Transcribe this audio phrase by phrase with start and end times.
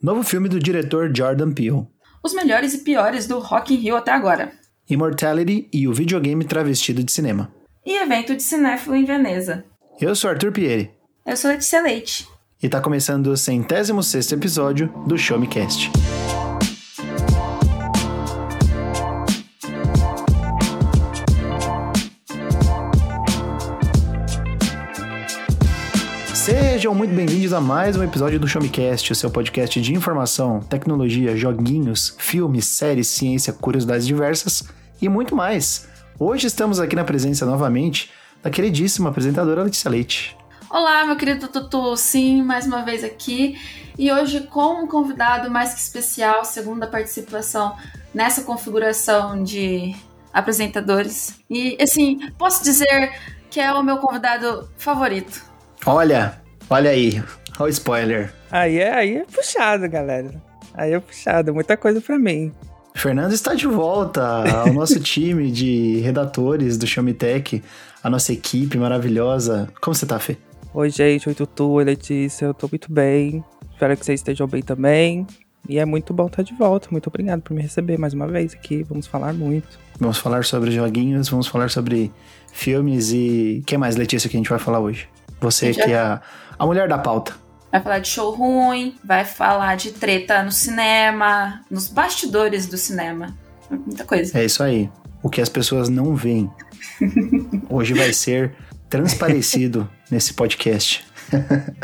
[0.00, 1.84] Novo filme do diretor Jordan Peele.
[2.22, 4.52] Os melhores e piores do Rock in Rio até agora.
[4.88, 7.52] Immortality e o videogame travestido de cinema.
[7.84, 9.64] E evento de cinéfilo em Veneza.
[10.00, 10.92] Eu sou Arthur Pieri.
[11.26, 12.28] Eu sou Letícia Leite.
[12.62, 15.90] E tá começando o centésimo sexto episódio do Show Me Cast.
[26.78, 29.92] Sejam muito bem-vindos a mais um episódio do Show Me Cast, o seu podcast de
[29.92, 34.62] informação, tecnologia, joguinhos, filmes, séries, ciência, curiosidades diversas
[35.02, 35.88] e muito mais.
[36.20, 40.36] Hoje estamos aqui na presença novamente da queridíssima apresentadora Letícia Leite.
[40.70, 43.58] Olá, meu querido Tutu, sim, mais uma vez aqui
[43.98, 47.74] e hoje com um convidado mais que especial, segunda participação
[48.14, 49.96] nessa configuração de
[50.32, 51.40] apresentadores.
[51.50, 53.18] E assim, posso dizer
[53.50, 55.42] que é o meu convidado favorito.
[55.84, 57.22] Olha, olha aí,
[57.58, 58.32] olha o spoiler.
[58.50, 60.30] Aí é, aí é puxado, galera.
[60.74, 62.52] Aí é puxado, muita coisa para mim.
[62.94, 64.22] Fernando está de volta
[64.60, 67.62] ao nosso time de redatores do Tech,
[68.02, 69.68] a nossa equipe maravilhosa.
[69.80, 70.36] Como você tá, Fê?
[70.74, 71.28] Oi, gente.
[71.28, 71.70] Oi, Tutu.
[71.70, 72.46] Oi, Letícia.
[72.46, 73.44] Eu tô muito bem.
[73.72, 75.26] Espero que vocês estejam bem também.
[75.68, 76.88] E é muito bom estar de volta.
[76.90, 78.82] Muito obrigado por me receber mais uma vez aqui.
[78.82, 79.78] Vamos falar muito.
[79.98, 82.12] Vamos falar sobre joguinhos, vamos falar sobre
[82.52, 83.60] filmes e.
[83.62, 85.08] O que mais, Letícia, que a gente vai falar hoje?
[85.40, 86.20] Você que é a,
[86.58, 87.34] a mulher da pauta.
[87.70, 93.36] Vai falar de show ruim, vai falar de treta no cinema, nos bastidores do cinema.
[93.70, 94.38] Muita coisa.
[94.38, 94.90] É isso aí.
[95.22, 96.50] O que as pessoas não veem.
[97.68, 98.54] Hoje vai ser
[98.88, 101.06] transparecido nesse podcast.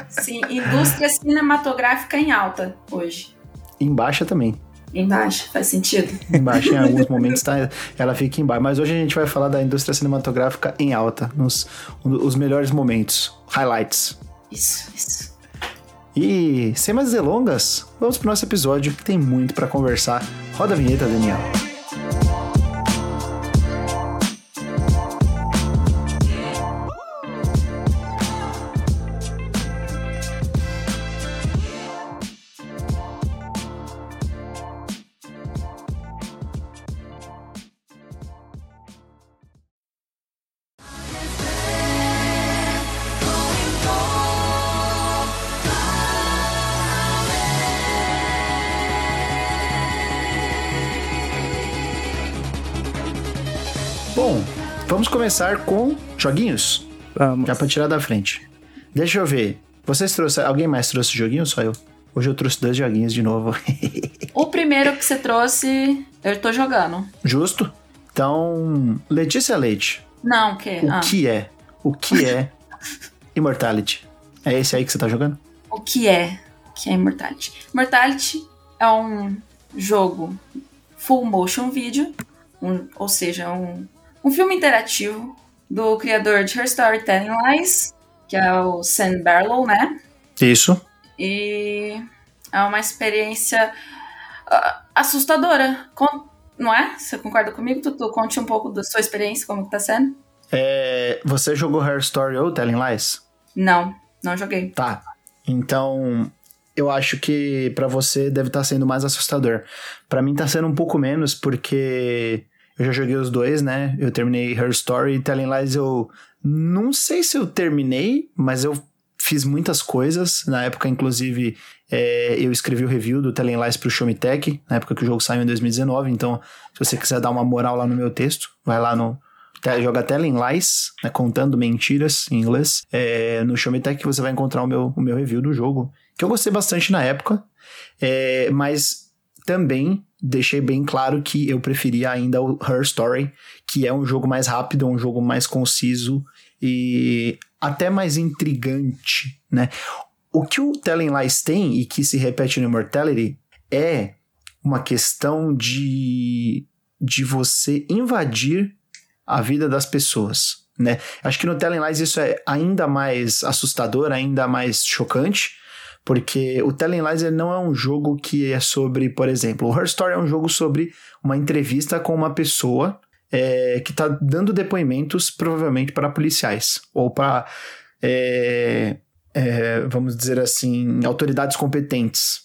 [0.08, 3.36] Sim, indústria cinematográfica em alta hoje.
[3.78, 4.58] Em baixa também.
[4.94, 6.08] Embaixo, faz sentido?
[6.32, 8.62] Embaixo, em alguns momentos tá, ela fica embaixo.
[8.62, 11.66] Mas hoje a gente vai falar da indústria cinematográfica em alta, nos
[12.02, 14.16] os melhores momentos, highlights.
[14.54, 15.34] Isso, isso.
[16.16, 20.24] E sem mais delongas, vamos pro nosso episódio que tem muito para conversar.
[20.56, 21.38] Roda a vinheta, Daniel.
[55.24, 56.86] Começar com joguinhos.
[57.14, 57.46] Vamos.
[57.46, 58.48] Já pra tirar da frente.
[58.94, 59.58] Deixa eu ver.
[59.84, 60.48] Vocês trouxeram.
[60.48, 61.44] Alguém mais trouxe joguinho?
[61.44, 61.72] Só eu.
[62.14, 63.56] Hoje eu trouxe dois joguinhos de novo.
[64.32, 67.04] o primeiro que você trouxe, eu tô jogando.
[67.24, 67.72] Justo.
[68.12, 70.06] Então, Letícia Leite.
[70.22, 70.80] Não, o quê?
[70.82, 71.00] O ah.
[71.00, 71.50] que é?
[71.82, 72.52] O que é
[73.34, 74.06] Immortality?
[74.44, 75.36] É esse aí que você tá jogando?
[75.70, 76.38] O que é?
[76.68, 77.52] O que é Immortality?
[77.72, 78.44] Immortality
[78.78, 79.36] é um
[79.76, 80.38] jogo
[80.96, 82.14] full motion video,
[82.62, 83.86] um, ou seja, um
[84.24, 85.36] um filme interativo
[85.68, 87.94] do criador de Her Story Telling Lies,
[88.26, 90.00] que é o Sam Barlow, né?
[90.40, 90.80] Isso.
[91.18, 92.02] E
[92.50, 93.72] é uma experiência
[94.50, 96.26] uh, assustadora, Com,
[96.58, 96.98] não é?
[96.98, 98.10] Você concorda comigo, Tutu?
[98.10, 100.16] Conte um pouco da sua experiência, como que tá sendo.
[100.50, 103.20] É, você jogou Her Story ou Telling Lies?
[103.54, 104.70] Não, não joguei.
[104.70, 105.02] Tá.
[105.46, 106.30] Então,
[106.74, 109.62] eu acho que para você deve estar tá sendo mais assustador.
[110.08, 112.46] Para mim tá sendo um pouco menos, porque
[112.78, 113.96] eu já joguei os dois, né?
[113.98, 116.10] Eu terminei Her Story e Telling Lies eu
[116.42, 118.80] não sei se eu terminei, mas eu
[119.18, 120.44] fiz muitas coisas.
[120.46, 121.56] Na época, inclusive,
[121.90, 125.02] é, eu escrevi o review do Telling Lies pro Show Me Tech, na época que
[125.02, 126.10] o jogo saiu em 2019.
[126.10, 126.40] Então,
[126.72, 129.18] se você quiser dar uma moral lá no meu texto, vai lá no.
[129.82, 132.82] Joga Telling Lies, né, contando mentiras em inglês.
[132.92, 135.90] É, no Show Me Tech você vai encontrar o meu, o meu review do jogo,
[136.18, 137.42] que eu gostei bastante na época.
[137.98, 139.03] É, mas
[139.44, 143.30] também deixei bem claro que eu preferia ainda o Her Story,
[143.66, 146.24] que é um jogo mais rápido, um jogo mais conciso
[146.60, 149.68] e até mais intrigante, né?
[150.32, 153.38] O que o Telling Lies tem e que se repete no Immortality
[153.70, 154.14] é
[154.62, 156.66] uma questão de,
[156.98, 158.74] de você invadir
[159.26, 160.98] a vida das pessoas, né?
[161.22, 165.52] Acho que no Telling Lies isso é ainda mais assustador, ainda mais chocante,
[166.04, 169.84] porque o Telling Lies não é um jogo que é sobre, por exemplo, o Her
[169.84, 170.92] Story é um jogo sobre
[171.22, 173.00] uma entrevista com uma pessoa
[173.32, 177.46] é, que está dando depoimentos, provavelmente para policiais ou para,
[178.02, 178.98] é,
[179.32, 182.44] é, vamos dizer assim, autoridades competentes.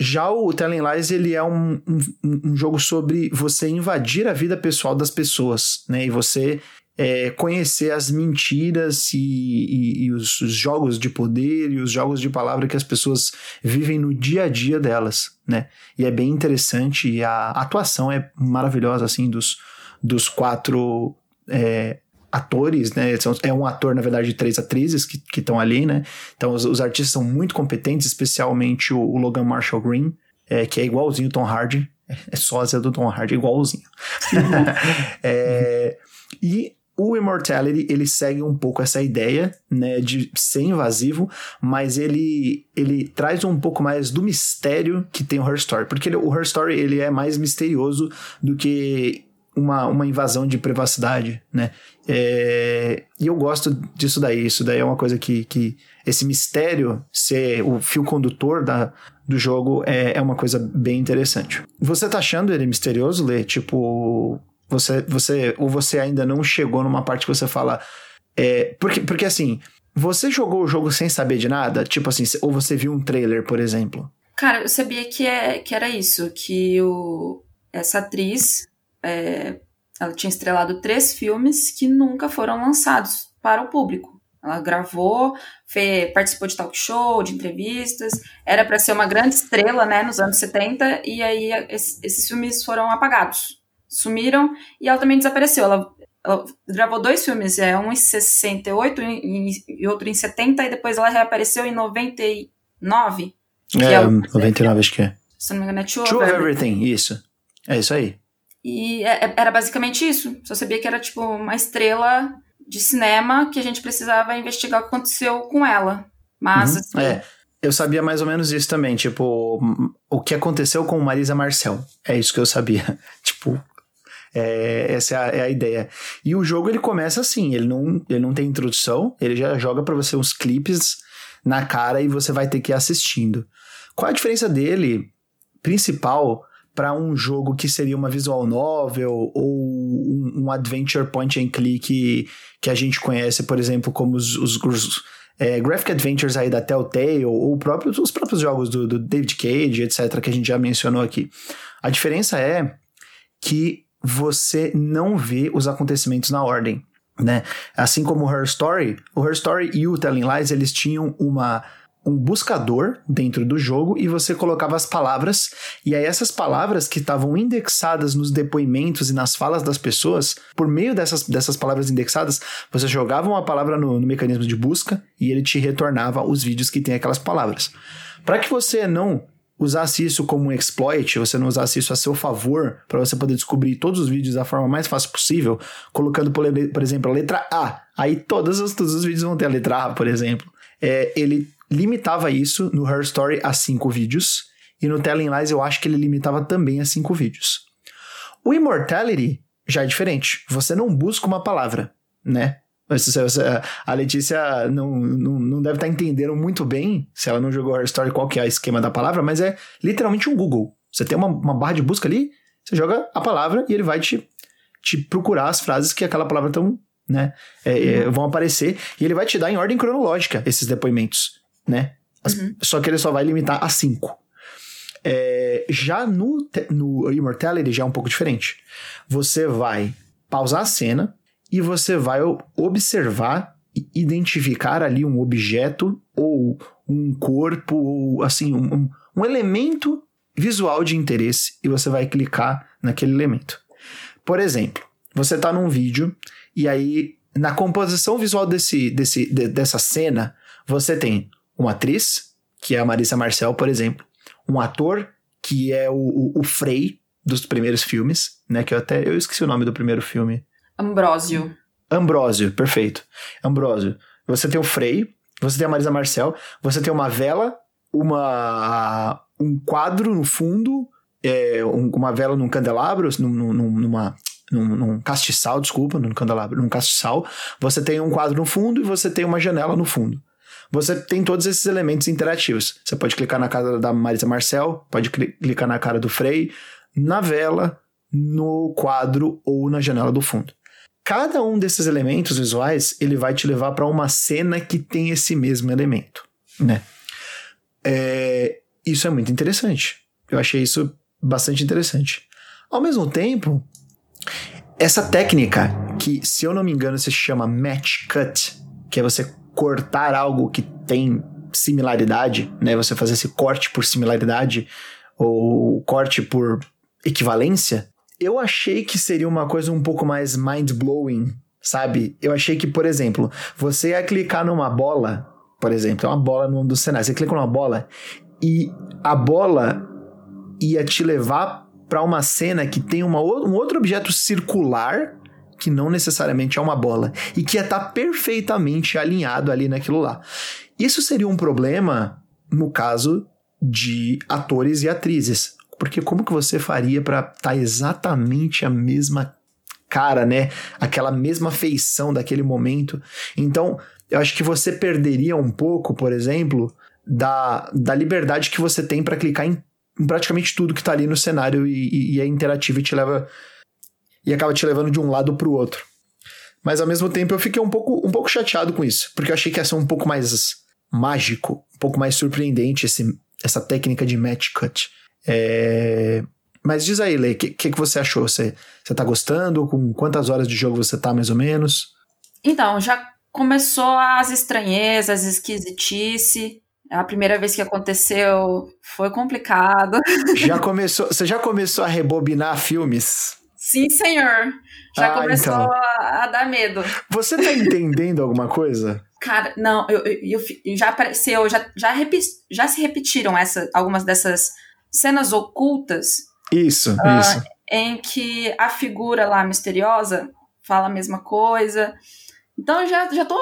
[0.00, 4.56] Já o Telling Lies ele é um, um, um, jogo sobre você invadir a vida
[4.56, 6.06] pessoal das pessoas, né?
[6.06, 6.60] E você
[6.96, 12.20] é, conhecer as mentiras e, e, e os, os, jogos de poder e os jogos
[12.20, 13.32] de palavra que as pessoas
[13.62, 15.68] vivem no dia a dia delas, né?
[15.98, 19.58] E é bem interessante e a atuação é maravilhosa, assim, dos,
[20.00, 21.16] dos quatro
[21.48, 21.98] é,
[22.30, 23.12] atores, né?
[23.42, 26.04] É um ator, na verdade, de três atrizes que estão ali, né?
[26.36, 30.16] Então os, os, artistas são muito competentes, especialmente o, o Logan Marshall Green,
[30.48, 31.90] é, que é igualzinho o Tom Hardy.
[32.30, 33.88] É sósia do Tom Hardy, igualzinho.
[35.22, 35.96] é,
[36.42, 41.28] e o Immortality, ele segue um pouco essa ideia, né, de ser invasivo,
[41.60, 46.08] mas ele, ele traz um pouco mais do mistério que tem o Her Story, porque
[46.08, 48.08] ele, o Her Story, ele é mais misterioso
[48.42, 49.24] do que
[49.56, 51.70] uma, uma invasão de privacidade, né?
[52.08, 54.46] É, e eu gosto disso daí.
[54.46, 58.92] Isso daí é uma coisa que, que esse mistério ser o fio condutor da,
[59.26, 61.62] do jogo é, é uma coisa bem interessante.
[61.78, 63.44] Você tá achando ele misterioso, Lê?
[63.44, 67.80] Tipo, você, você ou você ainda não chegou numa parte que você fala.
[68.36, 69.60] É, porque, porque assim,
[69.94, 71.84] você jogou o jogo sem saber de nada?
[71.84, 74.10] Tipo assim, ou você viu um trailer, por exemplo?
[74.36, 78.66] Cara, eu sabia que, é, que era isso, que o, essa atriz
[79.02, 79.60] é,
[80.00, 84.20] ela tinha estrelado três filmes que nunca foram lançados para o público.
[84.42, 85.34] Ela gravou,
[85.66, 88.12] fez, participou de talk show, de entrevistas,
[88.44, 92.90] era para ser uma grande estrela, né, nos anos 70, e aí esses filmes foram
[92.90, 93.62] apagados,
[93.96, 95.64] sumiram, e ela também desapareceu.
[95.64, 95.88] Ela,
[96.24, 100.98] ela gravou dois filmes, é, um em 68 e, e outro em 70, e depois
[100.98, 103.34] ela reapareceu em 99.
[103.80, 105.16] É, é o, 99 acho que é.
[105.38, 106.72] Se não me engano é True, True of Everything.
[106.72, 107.22] Everything, isso.
[107.68, 108.18] É isso aí.
[108.64, 110.36] E é, é, era basicamente isso.
[110.44, 112.34] Só sabia que era tipo uma estrela
[112.66, 116.06] de cinema que a gente precisava investigar o que aconteceu com ela.
[116.40, 116.72] Mas.
[116.72, 116.80] Uhum.
[116.80, 117.24] Assim, é.
[117.60, 119.58] Eu sabia mais ou menos isso também, tipo,
[120.10, 121.82] o que aconteceu com Marisa Marcel.
[122.06, 122.98] É isso que eu sabia.
[123.24, 123.58] tipo,
[124.34, 125.88] é, essa é a, é a, ideia.
[126.24, 129.82] E o jogo ele começa assim, ele não, ele não tem introdução, ele já joga
[129.82, 130.98] para você uns clipes
[131.44, 133.46] na cara e você vai ter que ir assistindo.
[133.94, 135.10] Qual a diferença dele
[135.62, 136.44] principal
[136.74, 142.28] para um jogo que seria uma visual novel ou um, um, adventure point and click
[142.60, 145.02] que a gente conhece, por exemplo, como os, os, os
[145.38, 149.82] é, graphic adventures aí da Telltale ou próprio, os próprios jogos do, do David Cage,
[149.82, 151.30] etc., que a gente já mencionou aqui.
[151.80, 152.74] A diferença é
[153.40, 156.84] que você não vê os acontecimentos na ordem,
[157.18, 157.42] né?
[157.74, 161.64] Assim como o Her Story, o Her Story e o Telling Lies, eles tinham uma
[162.06, 165.50] um buscador dentro do jogo e você colocava as palavras,
[165.86, 170.68] e aí essas palavras que estavam indexadas nos depoimentos e nas falas das pessoas, por
[170.68, 172.40] meio dessas, dessas palavras indexadas,
[172.70, 176.68] você jogava uma palavra no, no mecanismo de busca e ele te retornava os vídeos
[176.68, 177.72] que tem aquelas palavras.
[178.24, 179.24] Para que você não
[179.58, 183.34] usasse isso como um exploit, você não usasse isso a seu favor, para você poder
[183.34, 185.58] descobrir todos os vídeos da forma mais fácil possível,
[185.92, 187.82] colocando, por, exemplo, a letra A.
[187.96, 190.52] Aí todos os, todos os vídeos vão ter a letra A, por exemplo.
[190.80, 194.46] É, ele limitava isso no Her Story a cinco vídeos,
[194.82, 197.60] e no Telling Lies eu acho que ele limitava também a cinco vídeos.
[198.44, 200.44] O Immortality já é diferente.
[200.50, 202.58] Você não busca uma palavra, né?
[203.86, 207.84] A Letícia não, não, não deve estar entendendo muito bem, se ela não jogou Her
[207.84, 210.76] Story, qual que é o esquema da palavra, mas é literalmente um Google.
[210.92, 212.30] Você tem uma, uma barra de busca ali,
[212.64, 214.28] você joga a palavra e ele vai te,
[214.82, 216.78] te procurar as frases que aquela palavra tão,
[217.08, 217.32] né,
[217.64, 221.94] é, é, vão aparecer, e ele vai te dar em ordem cronológica esses depoimentos né?
[222.26, 222.54] Uhum.
[222.62, 224.18] Só que ele só vai limitar a 5.
[225.02, 228.58] É, já no, no Immortality já é um pouco diferente.
[229.08, 229.92] Você vai
[230.30, 231.14] pausar a cena
[231.54, 232.18] e você vai
[232.56, 236.58] observar e identificar ali um objeto ou
[236.88, 240.02] um corpo ou assim um, um elemento
[240.36, 243.60] visual de interesse e você vai clicar naquele elemento.
[244.24, 244.82] Por exemplo,
[245.14, 246.16] você está num vídeo
[246.56, 250.34] e aí na composição visual desse, desse, de, dessa cena
[250.66, 254.04] você tem uma atriz, que é a Marissa Marcel, por exemplo,
[254.48, 255.08] um ator,
[255.40, 258.64] que é o, o, o Frey dos primeiros filmes, né?
[258.64, 260.44] Que eu até eu esqueci o nome do primeiro filme.
[260.78, 261.56] Ambrósio.
[261.90, 263.02] Ambrósio, perfeito.
[263.42, 263.96] Ambrósio.
[264.26, 267.56] Você tem o Frey, você tem a Marisa Marcel, você tem uma vela,
[267.92, 270.88] uma um quadro no fundo,
[271.22, 274.14] é, um, uma vela num candelabro, num, num, numa
[274.50, 277.26] num, num, castiçal, desculpa, num candelabro, num castiçal.
[277.60, 280.22] Você tem um quadro no fundo e você tem uma janela no fundo
[280.74, 282.80] você tem todos esses elementos interativos.
[282.84, 286.50] Você pode clicar na cara da Marisa Marcel, pode clicar na cara do Frei,
[286.96, 287.78] na vela,
[288.12, 290.52] no quadro ou na janela do fundo.
[291.04, 295.36] Cada um desses elementos visuais ele vai te levar para uma cena que tem esse
[295.36, 296.26] mesmo elemento,
[296.58, 296.82] né?
[297.84, 299.98] É, isso é muito interessante.
[300.30, 302.26] Eu achei isso bastante interessante.
[302.70, 303.62] Ao mesmo tempo,
[304.78, 308.56] essa técnica que, se eu não me engano, se chama match cut,
[308.90, 312.74] que é você cortar algo que tem similaridade, né?
[312.76, 314.66] Você fazer esse corte por similaridade
[315.16, 316.60] ou corte por
[317.04, 317.88] equivalência.
[318.18, 322.16] Eu achei que seria uma coisa um pouco mais mind-blowing, sabe?
[322.22, 325.28] Eu achei que, por exemplo, você ia clicar numa bola,
[325.60, 327.88] por exemplo, é uma bola num dos cenários, você clica numa bola
[328.42, 328.70] e
[329.02, 329.88] a bola
[330.60, 335.16] ia te levar para uma cena que tem uma, um outro objeto circular
[335.58, 340.00] que não necessariamente é uma bola e que ia estar tá perfeitamente alinhado ali naquilo
[340.00, 340.20] lá.
[340.78, 343.26] Isso seria um problema no caso
[343.60, 349.36] de atores e atrizes, porque como que você faria para estar tá exatamente a mesma
[349.86, 350.50] cara, né?
[350.80, 353.00] Aquela mesma feição daquele momento.
[353.36, 353.78] Então,
[354.10, 356.74] eu acho que você perderia um pouco, por exemplo,
[357.06, 359.62] da, da liberdade que você tem para clicar em,
[360.00, 362.94] em, praticamente tudo que tá ali no cenário e, e, e é interativo e te
[362.94, 363.28] leva
[364.24, 365.84] e acaba te levando de um lado para o outro.
[366.62, 369.34] Mas ao mesmo tempo eu fiquei um pouco, um pouco chateado com isso, porque eu
[369.34, 370.54] achei que ia ser um pouco mais
[370.90, 373.06] mágico, um pouco mais surpreendente esse,
[373.44, 374.88] essa técnica de match cut.
[375.26, 376.22] É...
[376.62, 378.26] Mas diz aí, Lei, o que, que, que, você achou?
[378.26, 379.66] Você, você tá gostando?
[379.66, 381.94] Com quantas horas de jogo você tá, mais ou menos?
[382.42, 386.62] Então, já começou as estranhezas, esquisitice.
[386.90, 389.98] A primeira vez que aconteceu foi complicado.
[390.36, 393.36] Já começou, você já começou a rebobinar filmes?
[393.56, 394.52] Sim, senhor.
[394.94, 395.72] Já ah, começou então.
[395.72, 396.84] a, a, dar medo.
[397.10, 399.02] Você tá entendendo alguma coisa?
[399.20, 404.04] Cara, não, eu, eu, eu, já apareceu, já, já, repi, já se repetiram essa, algumas
[404.04, 404.50] dessas
[404.94, 406.16] cenas ocultas.
[406.52, 407.42] Isso, uh, isso.
[407.70, 410.30] Em que a figura lá misteriosa
[410.62, 411.94] fala a mesma coisa.
[412.58, 413.38] Então já, já tô.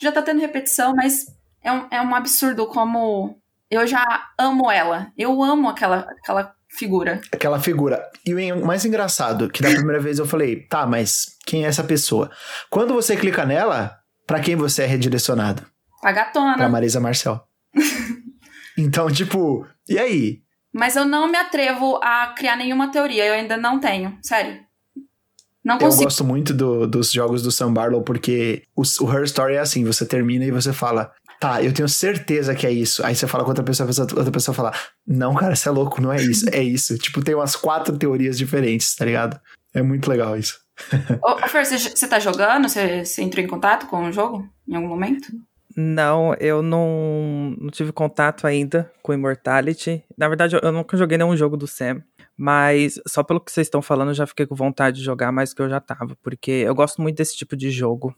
[0.00, 1.24] Já tá tendo repetição, mas
[1.62, 3.40] é um, é um absurdo como
[3.70, 4.04] eu já
[4.38, 5.10] amo ela.
[5.16, 7.20] Eu amo aquela, aquela figura.
[7.32, 8.04] Aquela figura.
[8.24, 11.82] E o mais engraçado, que da primeira vez eu falei, tá, mas quem é essa
[11.82, 12.30] pessoa?
[12.68, 15.64] Quando você clica nela, para quem você é redirecionado?
[16.02, 16.56] A gatona.
[16.56, 17.42] Pra Marisa Marcel.
[18.76, 20.42] então, tipo, e aí?
[20.76, 24.60] Mas eu não me atrevo a criar nenhuma teoria, eu ainda não tenho, sério.
[25.64, 26.02] Não consigo.
[26.02, 29.58] Eu gosto muito do, dos jogos do Sam Barlow porque o, o Her Story é
[29.58, 33.04] assim, você termina e você fala, tá, eu tenho certeza que é isso.
[33.06, 34.72] Aí você fala com outra pessoa, outra pessoa fala,
[35.06, 36.96] não, cara, você é louco, não é isso, é isso.
[37.00, 39.40] tipo, tem umas quatro teorias diferentes, tá ligado?
[39.72, 40.60] É muito legal isso.
[41.24, 42.68] Ô, Fer, você, você tá jogando?
[42.68, 45.28] Você, você entrou em contato com o jogo em algum momento?
[45.76, 50.02] Não, eu não, não tive contato ainda com Immortality.
[50.16, 52.02] Na verdade, eu, nunca joguei nenhum jogo do Sam.
[52.34, 55.50] Mas só pelo que vocês estão falando, eu já fiquei com vontade de jogar mais
[55.50, 56.16] do que eu já tava.
[56.22, 58.14] Porque eu gosto muito desse tipo de jogo.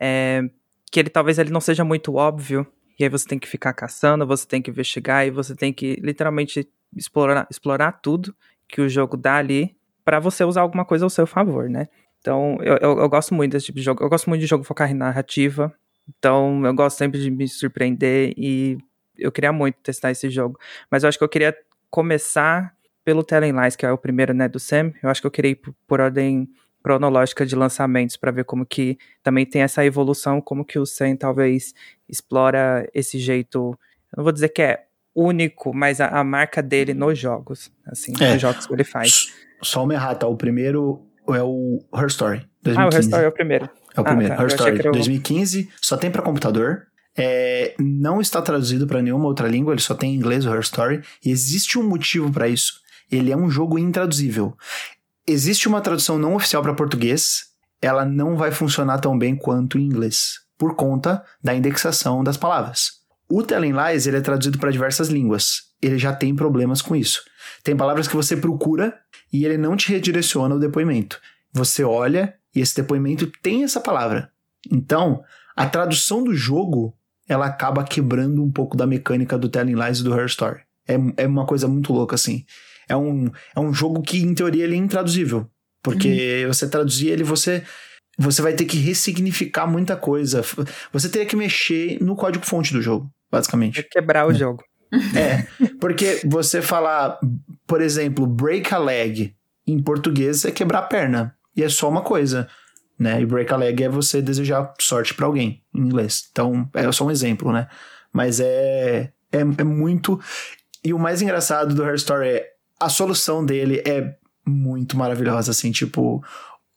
[0.00, 0.42] É,
[0.90, 2.66] que ele talvez ele não seja muito óbvio,
[2.98, 5.96] e aí você tem que ficar caçando, você tem que investigar e você tem que
[6.02, 8.34] literalmente explorar, explorar tudo
[8.68, 11.88] que o jogo dá ali para você usar alguma coisa ao seu favor, né?
[12.20, 14.02] Então, eu, eu, eu, gosto muito desse tipo de jogo.
[14.02, 15.72] Eu gosto muito de jogo focar em narrativa.
[16.08, 18.78] Então, eu gosto sempre de me surpreender e
[19.18, 20.58] eu queria muito testar esse jogo.
[20.90, 21.56] Mas eu acho que eu queria
[21.90, 24.92] começar pelo Telling Lies, que é o primeiro, né, do Sam.
[25.02, 26.48] Eu acho que eu queria ir por, ordem
[26.82, 31.16] cronológica de lançamentos para ver como que também tem essa evolução, como que o Sen
[31.16, 31.74] talvez
[32.08, 33.76] explora esse jeito,
[34.12, 34.84] eu não vou dizer que é
[35.14, 38.34] único, mas a, a marca dele nos jogos, assim, é.
[38.34, 39.32] nos jogos que ele faz.
[39.62, 42.78] Só uma errata, o primeiro é o Her Story, 2015.
[42.78, 43.70] Ah, o Her Story é o primeiro.
[43.96, 44.42] É o ah, primeiro, tá.
[44.42, 44.92] Her Story, eu...
[44.92, 46.86] 2015, só tem para computador,
[47.16, 50.60] é, não está traduzido para nenhuma outra língua, ele só tem em inglês o Her
[50.60, 52.80] Story, e existe um motivo para isso.
[53.10, 54.56] Ele é um jogo intraduzível
[55.26, 57.46] existe uma tradução não oficial para português,
[57.82, 62.92] ela não vai funcionar tão bem quanto em inglês, por conta da indexação das palavras.
[63.28, 65.64] O Telling Lies ele é traduzido para diversas línguas.
[65.82, 67.22] Ele já tem problemas com isso.
[67.64, 68.96] Tem palavras que você procura
[69.32, 71.20] e ele não te redireciona o depoimento.
[71.52, 74.30] Você olha e esse depoimento tem essa palavra.
[74.72, 75.22] Então,
[75.54, 76.96] a tradução do jogo
[77.28, 80.60] ela acaba quebrando um pouco da mecânica do Telling Lies e do Her Story.
[80.88, 82.44] É, é uma coisa muito louca, assim
[82.88, 85.48] é um, é um jogo que, em teoria, ele é intraduzível.
[85.82, 86.52] Porque uhum.
[86.52, 87.62] você traduzir ele, você
[88.18, 90.42] você vai ter que ressignificar muita coisa.
[90.90, 93.80] Você teria que mexer no código-fonte do jogo, basicamente.
[93.80, 94.34] É quebrar o é.
[94.34, 94.64] jogo.
[95.14, 95.46] É,
[95.78, 97.18] porque você falar,
[97.66, 99.34] por exemplo, break a leg
[99.66, 101.36] em português é quebrar a perna.
[101.56, 102.48] E é só uma coisa,
[102.98, 103.20] né?
[103.20, 106.28] E break a leg é você desejar sorte para alguém, em inglês.
[106.30, 107.68] Então, é só um exemplo, né?
[108.12, 110.20] Mas é, é, é muito...
[110.84, 114.14] E o mais engraçado do Her Story é a solução dele é
[114.46, 116.22] muito maravilhosa, assim, tipo,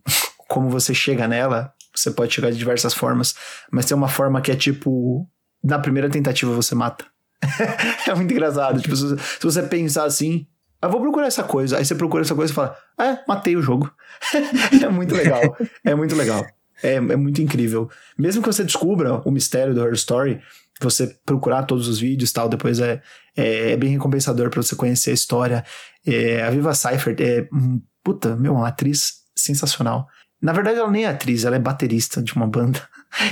[0.48, 3.36] como você chega nela, você pode chegar de diversas formas,
[3.72, 5.30] mas tem uma forma que é tipo,
[5.64, 7.06] na primeira tentativa você mata.
[8.08, 10.48] é muito engraçado, tipo, se, você pensar assim,
[10.82, 11.78] eu vou procurar essa coisa.
[11.78, 13.92] Aí você procura essa coisa e fala, é, matei o jogo.
[14.84, 15.42] é muito legal.
[15.84, 16.46] É muito legal.
[16.82, 17.90] É, é muito incrível.
[18.18, 20.42] Mesmo que você descubra o mistério do Her Story,
[20.82, 23.02] você procurar todos os vídeos e tal, depois é,
[23.36, 25.66] é, é bem recompensador para você conhecer a história.
[26.06, 27.48] É, a Viva Seifert é,
[28.04, 30.08] puta, meu, uma atriz sensacional.
[30.42, 32.82] Na verdade, ela nem é atriz, ela é baterista de uma banda.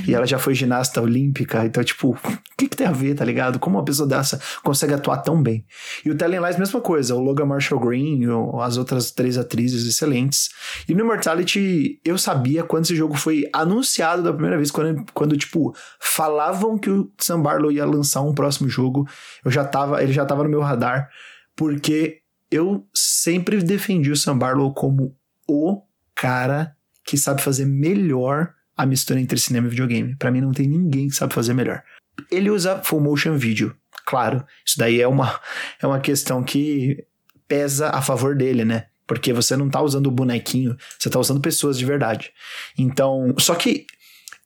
[0.07, 2.17] E ela já foi ginasta olímpica, então, tipo, o
[2.57, 3.59] que, que tem a ver, tá ligado?
[3.59, 5.65] Como uma pessoa dessa consegue atuar tão bem?
[6.03, 8.21] E o Telling Lies, mesma coisa, o Logan Marshall Green,
[8.61, 10.49] as outras três atrizes excelentes.
[10.89, 15.37] E no Immortality, eu sabia quando esse jogo foi anunciado da primeira vez, quando, quando
[15.37, 19.07] tipo, falavam que o Sam Barlow ia lançar um próximo jogo,
[19.45, 21.07] eu já tava, ele já tava no meu radar,
[21.55, 25.15] porque eu sempre defendi o Sam Barlow como
[25.47, 25.83] o
[26.15, 26.76] cara
[27.07, 30.15] que sabe fazer melhor a mistura entre cinema e videogame.
[30.17, 31.81] Para mim não tem ninguém que sabe fazer melhor.
[32.29, 33.73] Ele usa full motion video,
[34.05, 34.45] claro.
[34.65, 35.39] Isso daí é uma
[35.81, 37.05] é uma questão que
[37.47, 38.87] pesa a favor dele, né?
[39.07, 42.33] Porque você não tá usando o bonequinho, você tá usando pessoas de verdade.
[42.77, 43.87] Então, só que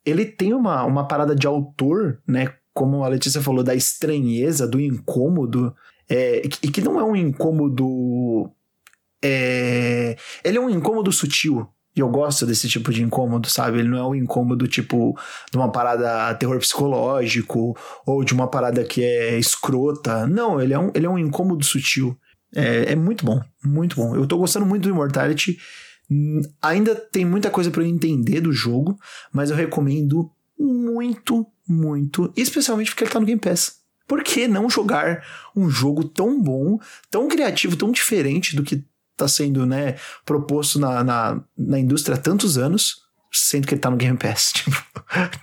[0.05, 2.53] ele tem uma, uma parada de autor, né?
[2.73, 5.75] Como a Letícia falou, da estranheza, do incômodo,
[6.07, 8.51] é, e que não é um incômodo.
[9.23, 13.79] É, ele é um incômodo sutil, e eu gosto desse tipo de incômodo, sabe?
[13.79, 15.17] Ele não é um incômodo tipo
[15.51, 20.25] de uma parada terror psicológico ou de uma parada que é escrota.
[20.25, 22.17] Não, ele é um, ele é um incômodo sutil.
[22.55, 24.15] É, é muito bom, muito bom.
[24.15, 25.57] Eu tô gostando muito do Immortality.
[26.61, 28.97] Ainda tem muita coisa para eu entender do jogo,
[29.31, 33.81] mas eu recomendo muito, muito, especialmente porque ele tá no Game Pass.
[34.07, 35.23] Por que não jogar
[35.55, 36.77] um jogo tão bom,
[37.09, 42.19] tão criativo, tão diferente do que está sendo né, proposto na, na, na indústria há
[42.19, 43.01] tantos anos,
[43.31, 44.75] sendo que ele tá no Game Pass, tipo,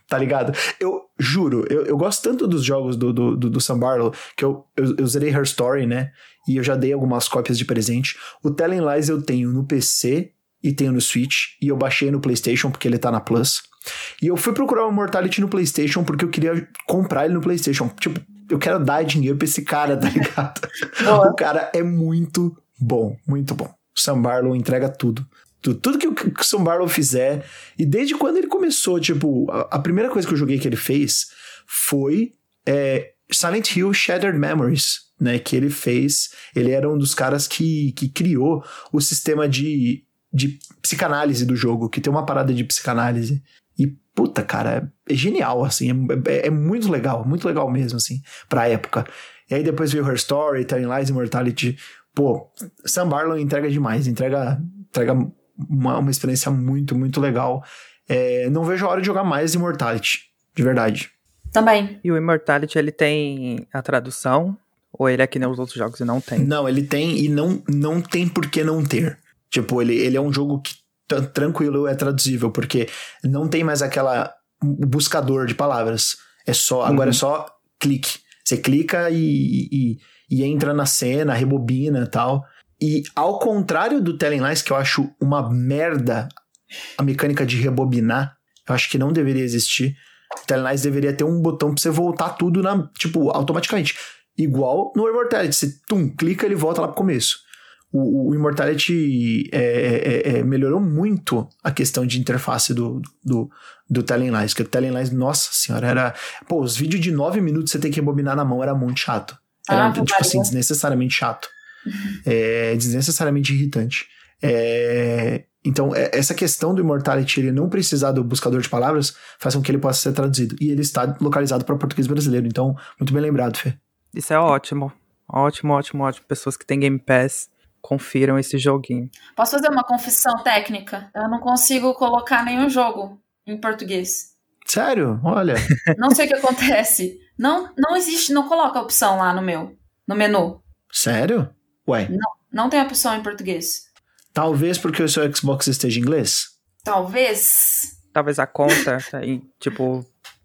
[0.07, 0.53] tá ligado?
[0.79, 4.45] Eu juro, eu, eu gosto tanto dos jogos do, do, do, do Sam Barlow, que
[4.45, 6.11] eu, eu, eu zerei Her Story, né?
[6.47, 8.17] E eu já dei algumas cópias de presente.
[8.43, 10.33] O Telling Lies eu tenho no PC
[10.63, 13.63] e tenho no Switch, e eu baixei no PlayStation porque ele tá na Plus.
[14.21, 17.89] E eu fui procurar o Mortality no PlayStation porque eu queria comprar ele no PlayStation.
[18.01, 18.21] Tipo,
[18.51, 20.61] eu quero dar dinheiro pra esse cara, tá ligado?
[21.31, 23.67] o cara é muito bom, muito bom.
[23.67, 25.27] O Sam Barlow entrega tudo.
[25.61, 26.15] Tudo, que, o,
[26.45, 27.45] Sam Barlow fizer.
[27.79, 31.27] E desde quando ele começou, tipo, a, primeira coisa que eu joguei que ele fez
[31.67, 32.33] foi
[32.67, 35.39] é, Silent Hill Shattered Memories, né?
[35.39, 36.31] Que ele fez.
[36.55, 41.89] Ele era um dos caras que, que criou o sistema de, de psicanálise do jogo,
[41.89, 43.43] que tem uma parada de psicanálise.
[43.79, 47.97] E, puta, cara, é, é genial, assim, é, é, é, muito legal, muito legal mesmo,
[47.97, 49.07] assim, pra época.
[49.51, 51.79] E aí depois veio Her Story, Telling Lies, Immortality,
[52.15, 52.51] pô,
[52.85, 55.15] Sam Barlow entrega demais, entrega, entrega
[55.69, 57.65] uma, uma experiência muito, muito legal.
[58.09, 60.23] É, não vejo a hora de jogar mais Immortality,
[60.55, 61.11] de verdade.
[61.53, 62.01] Também.
[62.03, 64.57] E o Immortality, ele tem a tradução?
[64.93, 66.41] Ou ele é que nem os outros jogos e não tem?
[66.41, 69.19] Não, ele tem e não, não tem por que não ter.
[69.51, 70.75] Tipo, ele, ele é um jogo que
[71.33, 72.89] tranquilo é traduzível, porque
[73.25, 76.17] não tem mais aquela buscador de palavras.
[76.47, 77.15] É só, agora é uhum.
[77.15, 77.47] só
[77.79, 78.19] clique.
[78.45, 79.99] Você clica e, e,
[80.31, 82.45] e entra na cena, rebobina e tal.
[82.81, 86.29] E ao contrário do Telling Lies, que eu acho uma merda
[86.97, 88.37] a mecânica de rebobinar,
[88.69, 89.97] eu acho que não deveria existir.
[90.43, 93.97] O Telling Lies deveria ter um botão pra você voltar tudo na, tipo, automaticamente.
[94.37, 97.39] Igual no Immortality, você tum, clica ele volta lá pro começo.
[97.91, 103.51] O, o Immortality é, é, é, melhorou muito a questão de interface do, do,
[103.89, 106.15] do Telling Lies, que o Telling Lies, nossa senhora, era.
[106.47, 109.37] Pô, os vídeos de 9 minutos você tem que rebobinar na mão era muito chato.
[109.69, 111.49] Era, ah, tipo assim, desnecessariamente chato.
[112.27, 114.07] é, desnecessariamente irritante.
[114.43, 119.55] É, então, é, essa questão do Immortality ele não precisar do buscador de palavras faz
[119.55, 120.57] com que ele possa ser traduzido.
[120.61, 122.47] E ele está localizado para português brasileiro.
[122.47, 123.75] Então, muito bem lembrado, Fê.
[124.15, 124.93] Isso é ótimo.
[125.29, 126.27] Ótimo, ótimo, ótimo.
[126.27, 127.51] Pessoas que têm Game Pass
[127.81, 129.11] confiram esse joguinho.
[129.37, 131.11] Posso fazer uma confissão técnica?
[131.15, 134.37] Eu não consigo colocar nenhum jogo em português.
[134.67, 135.21] Sério?
[135.25, 135.55] Olha.
[135.97, 137.19] Não sei o que acontece.
[137.39, 140.61] Não, não existe, não coloca a opção lá no meu, no menu.
[140.91, 141.49] Sério?
[141.87, 142.09] Ué.
[142.09, 143.87] Não, não tem opção em português.
[144.33, 146.59] Talvez porque o seu Xbox esteja em inglês?
[146.83, 147.99] Talvez.
[148.13, 150.05] Talvez a conta tá em, tipo,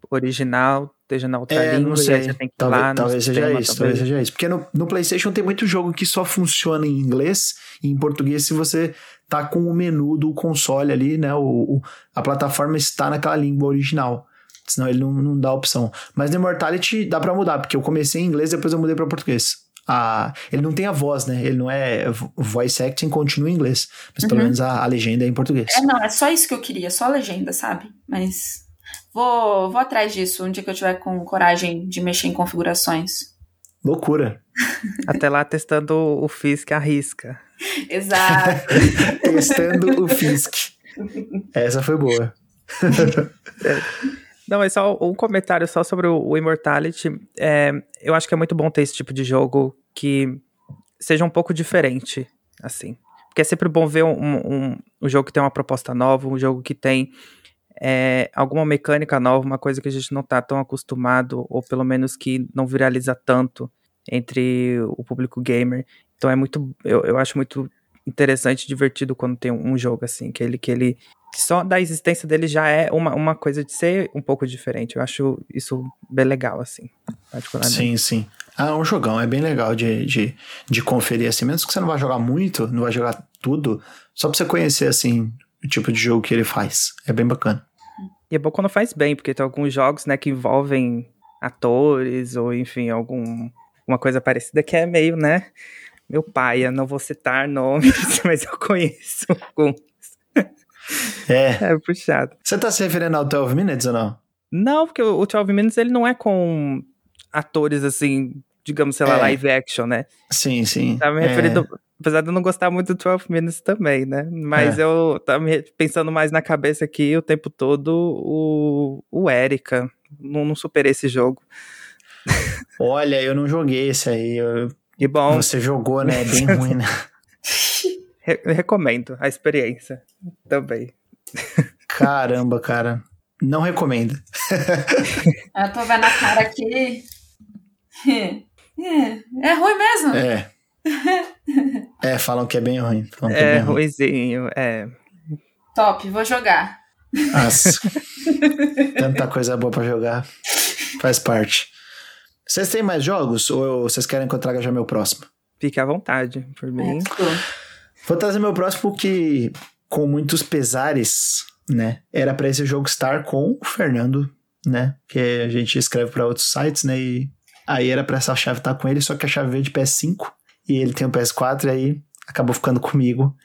[0.09, 2.23] original esteja na outra é, língua não sei.
[2.23, 3.93] você tem que talvez, lá talvez seja sistema, isso, talvez.
[3.93, 4.31] talvez seja isso.
[4.31, 8.45] Porque no, no PlayStation tem muito jogo que só funciona em inglês e em português
[8.45, 8.95] se você
[9.29, 11.33] tá com o menu do console ali, né?
[11.33, 11.81] O, o
[12.15, 14.27] a plataforma está naquela língua original.
[14.67, 15.91] Senão ele não, não dá opção.
[16.15, 18.95] Mas no Immortality dá pra mudar, porque eu comecei em inglês e depois eu mudei
[18.95, 19.63] pra português.
[19.87, 21.43] Ah, ele não tem a voz, né?
[21.43, 22.05] Ele não é
[22.37, 23.89] voice acting, continua em inglês.
[24.15, 24.29] Mas uhum.
[24.29, 25.67] pelo menos a, a, legenda é em português.
[25.75, 27.89] É, não, é só isso que eu queria, só a legenda, sabe?
[28.07, 28.63] Mas
[29.13, 33.33] vou, vou atrás disso um dia que eu tiver com coragem de mexer em configurações.
[33.83, 34.41] Loucura.
[35.05, 37.37] Até lá testando o Fisk arrisca.
[37.89, 38.67] Exato.
[39.21, 40.53] Testando o Fisk.
[41.53, 42.33] Essa foi boa.
[44.47, 47.09] Não, é só um comentário só sobre o, Immortality.
[47.39, 50.37] É, eu acho que é muito bom ter esse tipo de jogo que
[50.99, 52.27] seja um pouco diferente,
[52.61, 52.97] assim.
[53.29, 56.37] Porque é sempre bom ver um, um, um jogo que tem uma proposta nova, um
[56.37, 57.11] jogo que tem
[57.81, 61.83] é, alguma mecânica nova, uma coisa que a gente não tá tão acostumado, ou pelo
[61.83, 63.71] menos que não viraliza tanto
[64.09, 65.85] entre o público gamer.
[66.17, 66.75] Então é muito.
[66.83, 67.69] Eu, eu acho muito
[68.05, 70.97] interessante, divertido quando tem um jogo assim, que ele, que ele
[71.39, 74.95] só da existência dele já é uma, uma coisa de ser um pouco diferente.
[74.95, 76.89] Eu acho isso bem legal, assim,
[77.31, 77.75] particularmente.
[77.75, 78.27] Sim, sim.
[78.57, 80.35] Ah, é um jogão, é bem legal de, de,
[80.69, 83.81] de conferir, assim, mesmo que você não vá jogar muito, não vai jogar tudo,
[84.13, 86.93] só pra você conhecer, assim, o tipo de jogo que ele faz.
[87.07, 87.65] É bem bacana.
[88.29, 91.09] E é bom quando faz bem, porque tem alguns jogos, né, que envolvem
[91.41, 93.49] atores, ou enfim, algum,
[93.87, 95.47] uma coisa parecida que é meio, né,
[96.09, 99.81] meu pai, eu não vou citar nomes, mas eu conheço alguns.
[101.29, 101.71] É.
[101.73, 102.35] É puxado.
[102.43, 104.17] Você tá se referindo ao 12 Minutes ou não?
[104.51, 106.83] Não, porque o 12 Minutes ele não é com
[107.31, 109.21] atores assim, digamos, sei lá, É.
[109.21, 110.05] live action, né?
[110.31, 110.97] Sim, sim.
[110.97, 111.27] Tava me É.
[111.27, 111.67] referindo,
[111.99, 114.27] apesar de eu não gostar muito do 12 Minutes também, né?
[114.31, 114.83] Mas É.
[114.83, 119.89] eu tava me pensando mais na cabeça aqui o tempo todo o, o Erika.
[120.19, 121.41] Não, não superei esse jogo.
[122.79, 124.37] Olha, eu não joguei esse aí.
[124.37, 124.69] eu-
[124.99, 126.21] E bom, Você jogou, né?
[126.21, 126.85] É bem ruim, né?
[128.23, 130.01] re- recomendo a experiência
[130.47, 130.93] também.
[131.87, 133.03] Caramba, cara.
[133.41, 134.15] Não recomendo.
[135.55, 137.03] Eu tô vendo a cara aqui.
[138.07, 138.43] É,
[139.43, 140.15] é ruim mesmo.
[140.15, 140.49] É.
[142.03, 143.07] É, falam que é bem ruim.
[143.17, 143.73] Falam que é, É bem ruim.
[143.75, 144.87] ruizinho, é.
[145.75, 146.79] Top, vou jogar.
[147.13, 147.71] Nossa.
[148.97, 150.25] Tanta coisa boa pra jogar.
[151.01, 151.67] Faz parte.
[152.47, 153.49] Vocês têm mais jogos?
[153.49, 155.25] Ou vocês querem que eu traga já meu próximo?
[155.59, 156.99] Fique à vontade, por mim.
[158.07, 159.51] Vou trazer meu próximo que,
[159.87, 162.01] com muitos pesares, né?
[162.11, 164.29] Era pra esse jogo estar com o Fernando,
[164.65, 164.95] né?
[165.07, 166.99] Que a gente escreve pra outros sites, né?
[166.99, 167.31] E
[167.65, 170.31] aí era pra essa chave estar com ele, só que a chave veio de PS5
[170.67, 173.35] e ele tem o PS4 e aí acabou ficando comigo.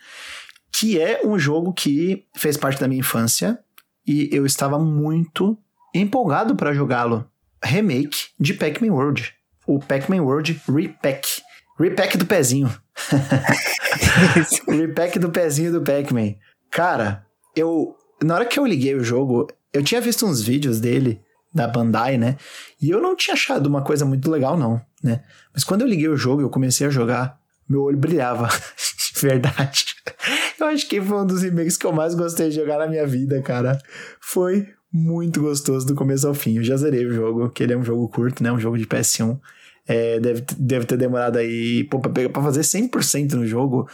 [0.72, 3.58] Que é um jogo que fez parte da minha infância
[4.06, 5.58] e eu estava muito
[5.94, 7.28] empolgado pra jogá-lo.
[7.62, 9.32] Remake de Pac-Man World.
[9.66, 11.42] O Pac-Man World Repack.
[11.78, 12.72] Repack do pezinho.
[14.66, 16.34] O repack do pezinho do Pac-Man.
[16.70, 17.94] Cara, eu.
[18.22, 21.20] Na hora que eu liguei o jogo, eu tinha visto uns vídeos dele,
[21.54, 22.36] da Bandai, né?
[22.80, 25.22] E eu não tinha achado uma coisa muito legal, não, né?
[25.54, 28.48] Mas quando eu liguei o jogo e eu comecei a jogar, meu olho brilhava.
[29.14, 29.94] De verdade.
[30.60, 33.06] Eu acho que foi um dos remakes que eu mais gostei de jogar na minha
[33.06, 33.80] vida, cara.
[34.20, 36.56] Foi muito gostoso do começo ao fim.
[36.56, 38.52] Eu já zerei o jogo, que ele é um jogo curto, né?
[38.52, 39.38] Um jogo de PS1.
[39.88, 43.88] É, deve, deve ter demorado aí, pô, pra, fazer 100% no jogo.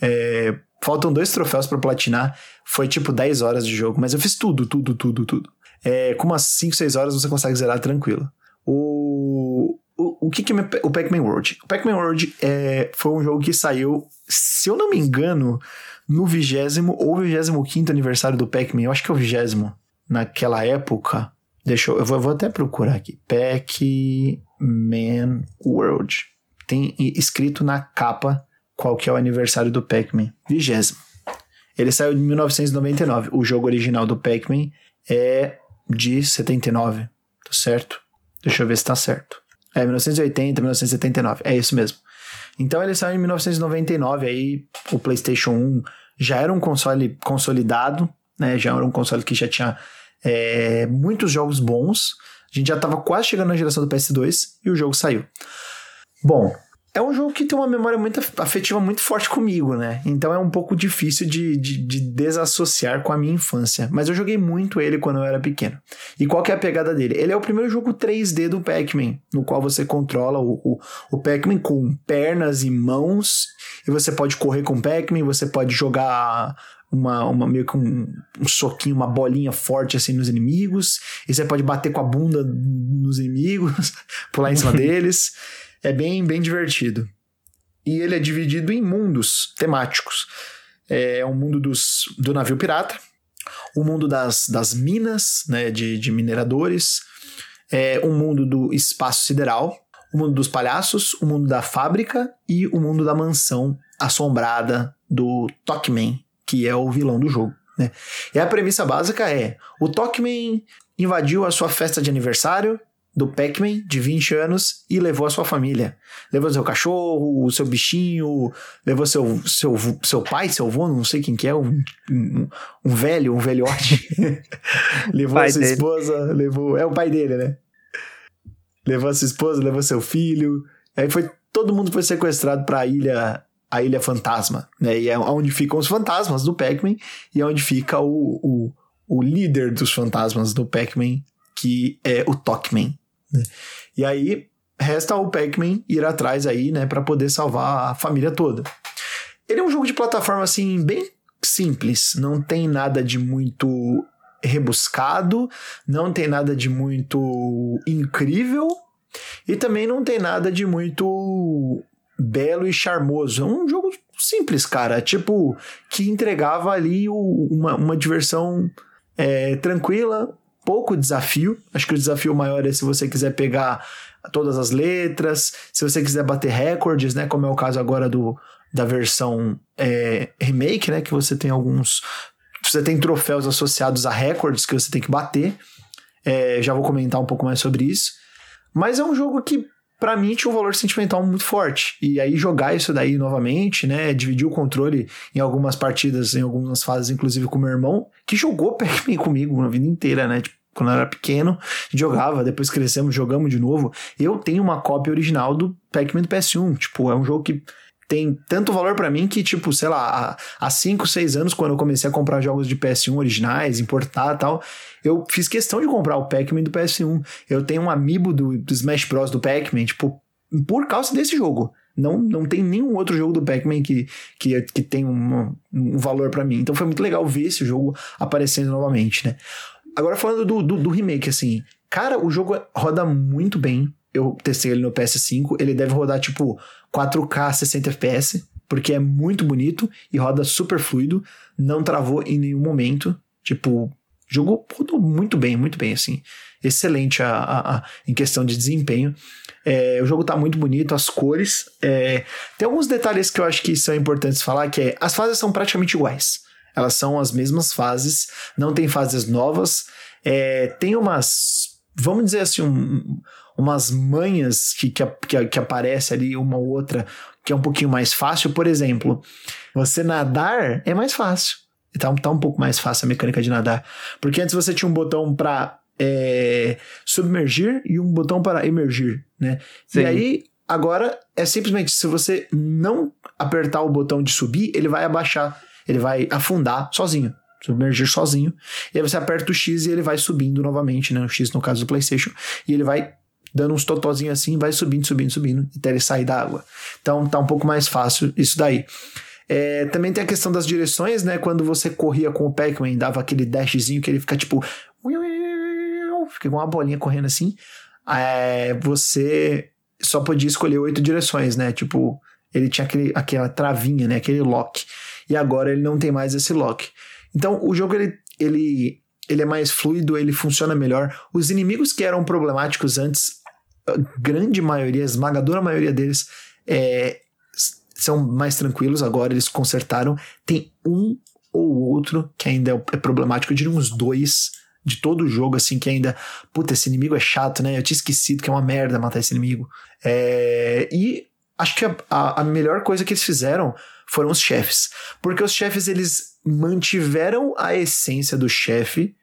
[0.00, 2.38] É, faltam dois troféus pra platinar.
[2.64, 5.50] Foi tipo 10 horas de jogo, mas eu fiz tudo, tudo, tudo, tudo.
[5.84, 8.30] É, com umas 5, 6 horas você consegue zerar tranquilo.
[8.64, 11.58] O, o, o que, que é o Pac-Man World?
[11.64, 15.58] O Pac-Man World é, foi um jogo que saiu, se eu não me engano,
[16.08, 18.82] no vigésimo ou vigésimo quinto aniversário do Pac-Man.
[18.82, 19.72] Eu acho que é o vigésimo.
[20.08, 21.32] Naquela época.
[21.64, 21.98] Deixa eu.
[21.98, 24.42] Eu vou, eu vou até procurar aqui.
[24.60, 26.26] Pac-Man World.
[26.66, 28.44] Tem escrito na capa
[28.76, 30.32] qual que é o aniversário do Pac-Man.
[30.48, 30.98] Vigésimo.
[31.76, 33.30] Ele saiu em 1999.
[33.32, 34.70] O jogo original do Pac-Man
[35.08, 37.02] é de 79.
[37.02, 38.00] Tá certo?
[38.42, 39.42] Deixa eu ver se tá certo.
[39.74, 41.42] É 1980, 1979.
[41.44, 41.98] É isso mesmo.
[42.58, 45.82] Então ele saiu em 1999, aí o PlayStation 1
[46.18, 48.58] já era um console consolidado, né?
[48.58, 49.78] Já era um console que já tinha
[50.22, 52.14] é, muitos jogos bons.
[52.52, 55.24] A gente já estava quase chegando na geração do PS2 e o jogo saiu.
[56.22, 56.52] Bom,
[56.92, 60.02] é um jogo que tem uma memória muito af- afetiva muito forte comigo, né?
[60.04, 63.88] Então é um pouco difícil de, de, de desassociar com a minha infância.
[63.92, 65.78] Mas eu joguei muito ele quando eu era pequeno.
[66.18, 67.14] E qual que é a pegada dele?
[67.16, 70.80] Ele é o primeiro jogo 3D do Pac-Man, no qual você controla o, o,
[71.12, 73.46] o Pac-Man com pernas e mãos,
[73.86, 76.56] e você pode correr com o Pac-Man, você pode jogar
[76.90, 80.98] uma, uma meio que um, um soquinho, uma bolinha forte assim nos inimigos,
[81.28, 83.92] e você pode bater com a bunda nos inimigos,
[84.32, 85.32] pular em cima deles.
[85.82, 87.08] É bem, bem divertido.
[87.86, 90.26] E ele é dividido em mundos temáticos.
[90.88, 92.98] É um mundo dos, do navio pirata,
[93.76, 97.00] o mundo das, das minas, né, de, de mineradores,
[97.70, 99.78] é, o mundo do espaço sideral,
[100.12, 105.46] o mundo dos palhaços, o mundo da fábrica e o mundo da mansão assombrada do
[105.64, 107.54] Tockman, que é o vilão do jogo.
[107.78, 107.92] Né?
[108.34, 110.64] E a premissa básica é: o Tockman
[110.98, 112.78] invadiu a sua festa de aniversário
[113.16, 115.96] do Pac-Man de 20 anos e levou a sua família.
[116.32, 118.52] Levou seu cachorro, o seu bichinho,
[118.86, 122.48] levou seu, seu, seu pai, seu avô, não sei quem que é, um, um,
[122.84, 124.08] um velho, um velhote.
[125.12, 125.72] levou a sua dele.
[125.72, 126.76] esposa, levou.
[126.76, 127.56] É o pai dele, né?
[128.86, 130.62] Levou a sua esposa, levou seu filho.
[130.96, 131.28] Aí foi.
[131.52, 134.98] Todo mundo foi sequestrado para a ilha a Ilha Fantasma, né?
[134.98, 136.96] E é onde ficam os fantasmas do Pac-Man
[137.34, 138.72] e é onde fica o, o,
[139.06, 141.20] o líder dos fantasmas do Pac-Man,
[141.54, 142.98] que é o Tokman.
[143.32, 143.42] Né?
[143.96, 148.62] E aí resta o Pac-Man ir atrás aí, né, para poder salvar a família toda.
[149.48, 151.10] Ele é um jogo de plataforma assim bem
[151.42, 154.04] simples, não tem nada de muito
[154.42, 155.48] rebuscado,
[155.86, 158.68] não tem nada de muito incrível
[159.46, 161.82] e também não tem nada de muito
[162.20, 163.42] belo e charmoso.
[163.42, 165.00] É um jogo simples, cara.
[165.00, 165.56] Tipo,
[165.88, 168.70] que entregava ali uma, uma diversão
[169.16, 171.58] é, tranquila, pouco desafio.
[171.72, 173.84] Acho que o desafio maior é se você quiser pegar
[174.32, 177.26] todas as letras, se você quiser bater recordes, né?
[177.26, 178.36] Como é o caso agora do,
[178.72, 181.00] da versão é, remake, né?
[181.00, 182.02] Que você tem alguns.
[182.62, 185.56] Você tem troféus associados a recordes que você tem que bater.
[186.24, 188.12] É, já vou comentar um pouco mais sobre isso.
[188.74, 189.66] Mas é um jogo que
[190.00, 191.96] para mim tinha um valor sentimental muito forte.
[192.00, 196.82] E aí jogar isso daí novamente, né, dividir o controle em algumas partidas, em algumas
[196.82, 200.90] fases, inclusive com meu irmão, que jogou Pac-Man comigo na vida inteira, né, tipo, quando
[200.90, 201.58] eu era pequeno,
[201.92, 203.92] jogava, depois crescemos, jogamos de novo.
[204.18, 207.62] Eu tenho uma cópia original do Pac-Man do PS1, tipo, é um jogo que
[208.10, 211.76] tem tanto valor para mim que, tipo, sei lá, há 5, 6 anos, quando eu
[211.76, 214.60] comecei a comprar jogos de PS1 originais, importar tal,
[215.04, 217.24] eu fiz questão de comprar o Pac-Man do PS1.
[217.48, 219.30] Eu tenho um amiibo do, do Smash Bros.
[219.30, 220.20] do Pac-Man, tipo,
[220.66, 221.72] por causa desse jogo.
[221.96, 224.08] Não, não tem nenhum outro jogo do Pac-Man que,
[224.40, 226.58] que, que tem um, um valor para mim.
[226.58, 229.36] Então foi muito legal ver esse jogo aparecendo novamente, né?
[229.94, 231.62] Agora falando do, do, do remake, assim.
[231.88, 233.94] Cara, o jogo roda muito bem.
[234.12, 235.56] Eu testei ele no PS5.
[235.60, 236.58] Ele deve rodar, tipo,
[236.92, 241.22] 4K 60 FPS, porque é muito bonito e roda super fluido,
[241.58, 243.18] não travou em nenhum momento.
[243.42, 243.90] Tipo,
[244.28, 246.22] jogou rodou muito bem, muito bem, assim.
[246.62, 249.14] Excelente a, a, a em questão de desempenho.
[249.64, 251.68] É, o jogo tá muito bonito, as cores.
[251.82, 252.24] É,
[252.56, 255.52] tem alguns detalhes que eu acho que são importantes falar, que é as fases são
[255.52, 256.40] praticamente iguais.
[256.74, 259.86] Elas são as mesmas fases, não tem fases novas.
[260.24, 263.20] É, tem umas, vamos dizer assim, um,
[263.60, 267.06] umas manhas que, que, que, que aparece ali, uma ou outra,
[267.44, 268.50] que é um pouquinho mais fácil.
[268.50, 269.22] Por exemplo,
[269.74, 271.58] você nadar é mais fácil.
[271.98, 273.84] Tá, tá um pouco mais fácil a mecânica de nadar.
[274.20, 279.58] Porque antes você tinha um botão para é, submergir e um botão para emergir, né?
[279.86, 280.00] Sim.
[280.00, 285.04] E aí, agora é simplesmente se você não apertar o botão de subir, ele vai
[285.04, 288.54] abaixar, ele vai afundar sozinho submergir sozinho.
[288.94, 291.20] E aí você aperta o X e ele vai subindo novamente, né?
[291.20, 292.30] O X no caso do PlayStation.
[292.66, 293.12] E ele vai
[293.54, 296.64] dando uns totozinhos assim, vai subindo, subindo, subindo, até ele sair da água.
[297.00, 298.84] Então tá um pouco mais fácil isso daí.
[299.48, 301.36] É, também tem a questão das direções, né?
[301.36, 304.64] Quando você corria com o Pac-Man, dava aquele dashzinho que ele fica tipo.
[306.30, 307.56] Fica com uma bolinha correndo assim.
[308.08, 311.72] É, você só podia escolher oito direções, né?
[311.72, 312.20] Tipo,
[312.54, 314.16] ele tinha aquele, aquela travinha, né?
[314.16, 314.84] Aquele lock.
[315.28, 316.88] E agora ele não tem mais esse lock.
[317.34, 321.12] Então o jogo ele, ele, ele é mais fluido, ele funciona melhor.
[321.32, 323.39] Os inimigos que eram problemáticos antes
[324.18, 326.28] grande maioria, esmagadora maioria deles,
[326.66, 327.20] é,
[327.94, 330.16] são mais tranquilos agora, eles consertaram.
[330.46, 331.18] Tem um
[331.52, 334.52] ou outro que ainda é problemático, eu diria uns dois
[334.84, 336.16] de todo o jogo, assim, que ainda.
[336.52, 337.76] Puta, esse inimigo é chato, né?
[337.76, 339.68] Eu tinha esquecido que é uma merda matar esse inimigo.
[340.04, 341.26] É, e
[341.58, 343.74] acho que a, a, a melhor coisa que eles fizeram
[344.06, 344.90] foram os chefes.
[345.20, 349.14] Porque os chefes, eles mantiveram a essência do chefe,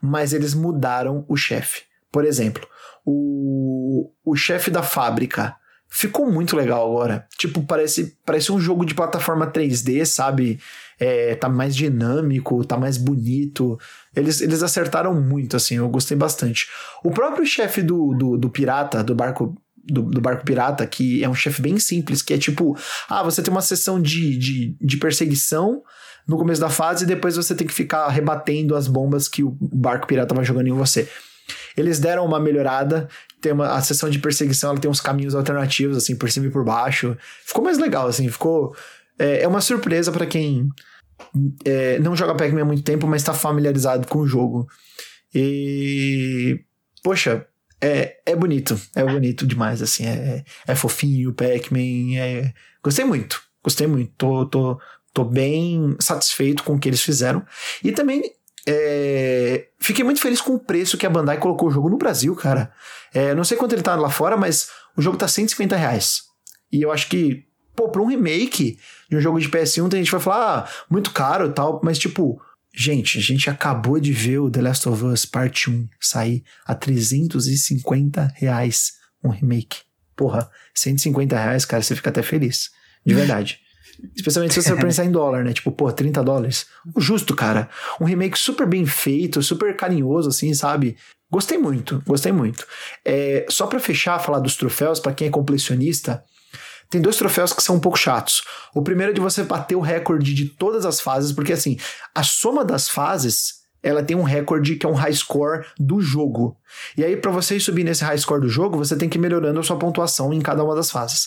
[0.00, 1.82] mas eles mudaram o chefe.
[2.10, 2.66] Por exemplo,
[3.04, 5.56] o, o chefe da fábrica
[5.94, 7.24] ficou muito legal agora.
[7.38, 10.58] Tipo, parece, parece um jogo de plataforma 3D, sabe?
[10.98, 13.78] É, tá mais dinâmico, tá mais bonito.
[14.14, 16.66] Eles, eles acertaram muito, assim, eu gostei bastante.
[17.04, 19.54] O próprio chefe do, do, do pirata, do barco.
[19.86, 22.74] Do, do barco pirata, que é um chefe bem simples, que é tipo:
[23.06, 25.82] ah, você tem uma sessão de, de, de perseguição
[26.26, 29.54] no começo da fase e depois você tem que ficar rebatendo as bombas que o
[29.60, 31.06] barco pirata vai jogando em você.
[31.76, 33.08] Eles deram uma melhorada,
[33.40, 36.50] tem uma, a sessão de perseguição ela tem uns caminhos alternativos, assim, por cima e
[36.50, 37.16] por baixo.
[37.44, 38.74] Ficou mais legal, assim, ficou.
[39.18, 40.68] É, é uma surpresa para quem
[41.64, 44.66] é, não joga Pac-Man há muito tempo, mas está familiarizado com o jogo.
[45.34, 46.60] E.
[47.02, 47.46] Poxa,
[47.80, 52.54] é, é bonito, é bonito demais, assim, é, é fofinho o Pac-Man, é...
[52.82, 54.80] Gostei muito, gostei muito, tô, tô,
[55.12, 57.44] tô bem satisfeito com o que eles fizeram.
[57.82, 58.32] E também
[58.66, 59.68] É...
[59.80, 62.72] Fiquei muito feliz com o preço que a Bandai colocou o jogo no Brasil, cara.
[63.12, 66.22] É, não sei quanto ele tá lá fora, mas o jogo tá 150 reais.
[66.72, 67.44] E eu acho que,
[67.76, 68.78] pô, pra um remake
[69.10, 71.80] de um jogo de PS1, tem gente que vai falar, ah, muito caro e tal,
[71.84, 72.40] mas tipo,
[72.74, 76.74] gente, a gente acabou de ver o The Last of Us Parte 1 sair a
[76.74, 79.82] 350 reais um remake.
[80.16, 82.70] Porra, 150 reais, cara, você fica até feliz.
[83.04, 83.60] De verdade.
[84.14, 85.52] Especialmente se você pensar em dólar, né?
[85.52, 86.66] Tipo, pô, 30 dólares.
[86.94, 87.68] O justo, cara.
[88.00, 90.96] Um remake super bem feito, super carinhoso, assim, sabe?
[91.30, 92.66] Gostei muito, gostei muito.
[93.04, 96.22] É, só para fechar, falar dos troféus, para quem é completionista,
[96.88, 98.44] tem dois troféus que são um pouco chatos.
[98.74, 101.76] O primeiro é de você bater o recorde de todas as fases, porque assim,
[102.14, 106.56] a soma das fases ela tem um recorde que é um high score do jogo.
[106.96, 109.60] E aí, para você subir nesse high score do jogo, você tem que ir melhorando
[109.60, 111.26] a sua pontuação em cada uma das fases.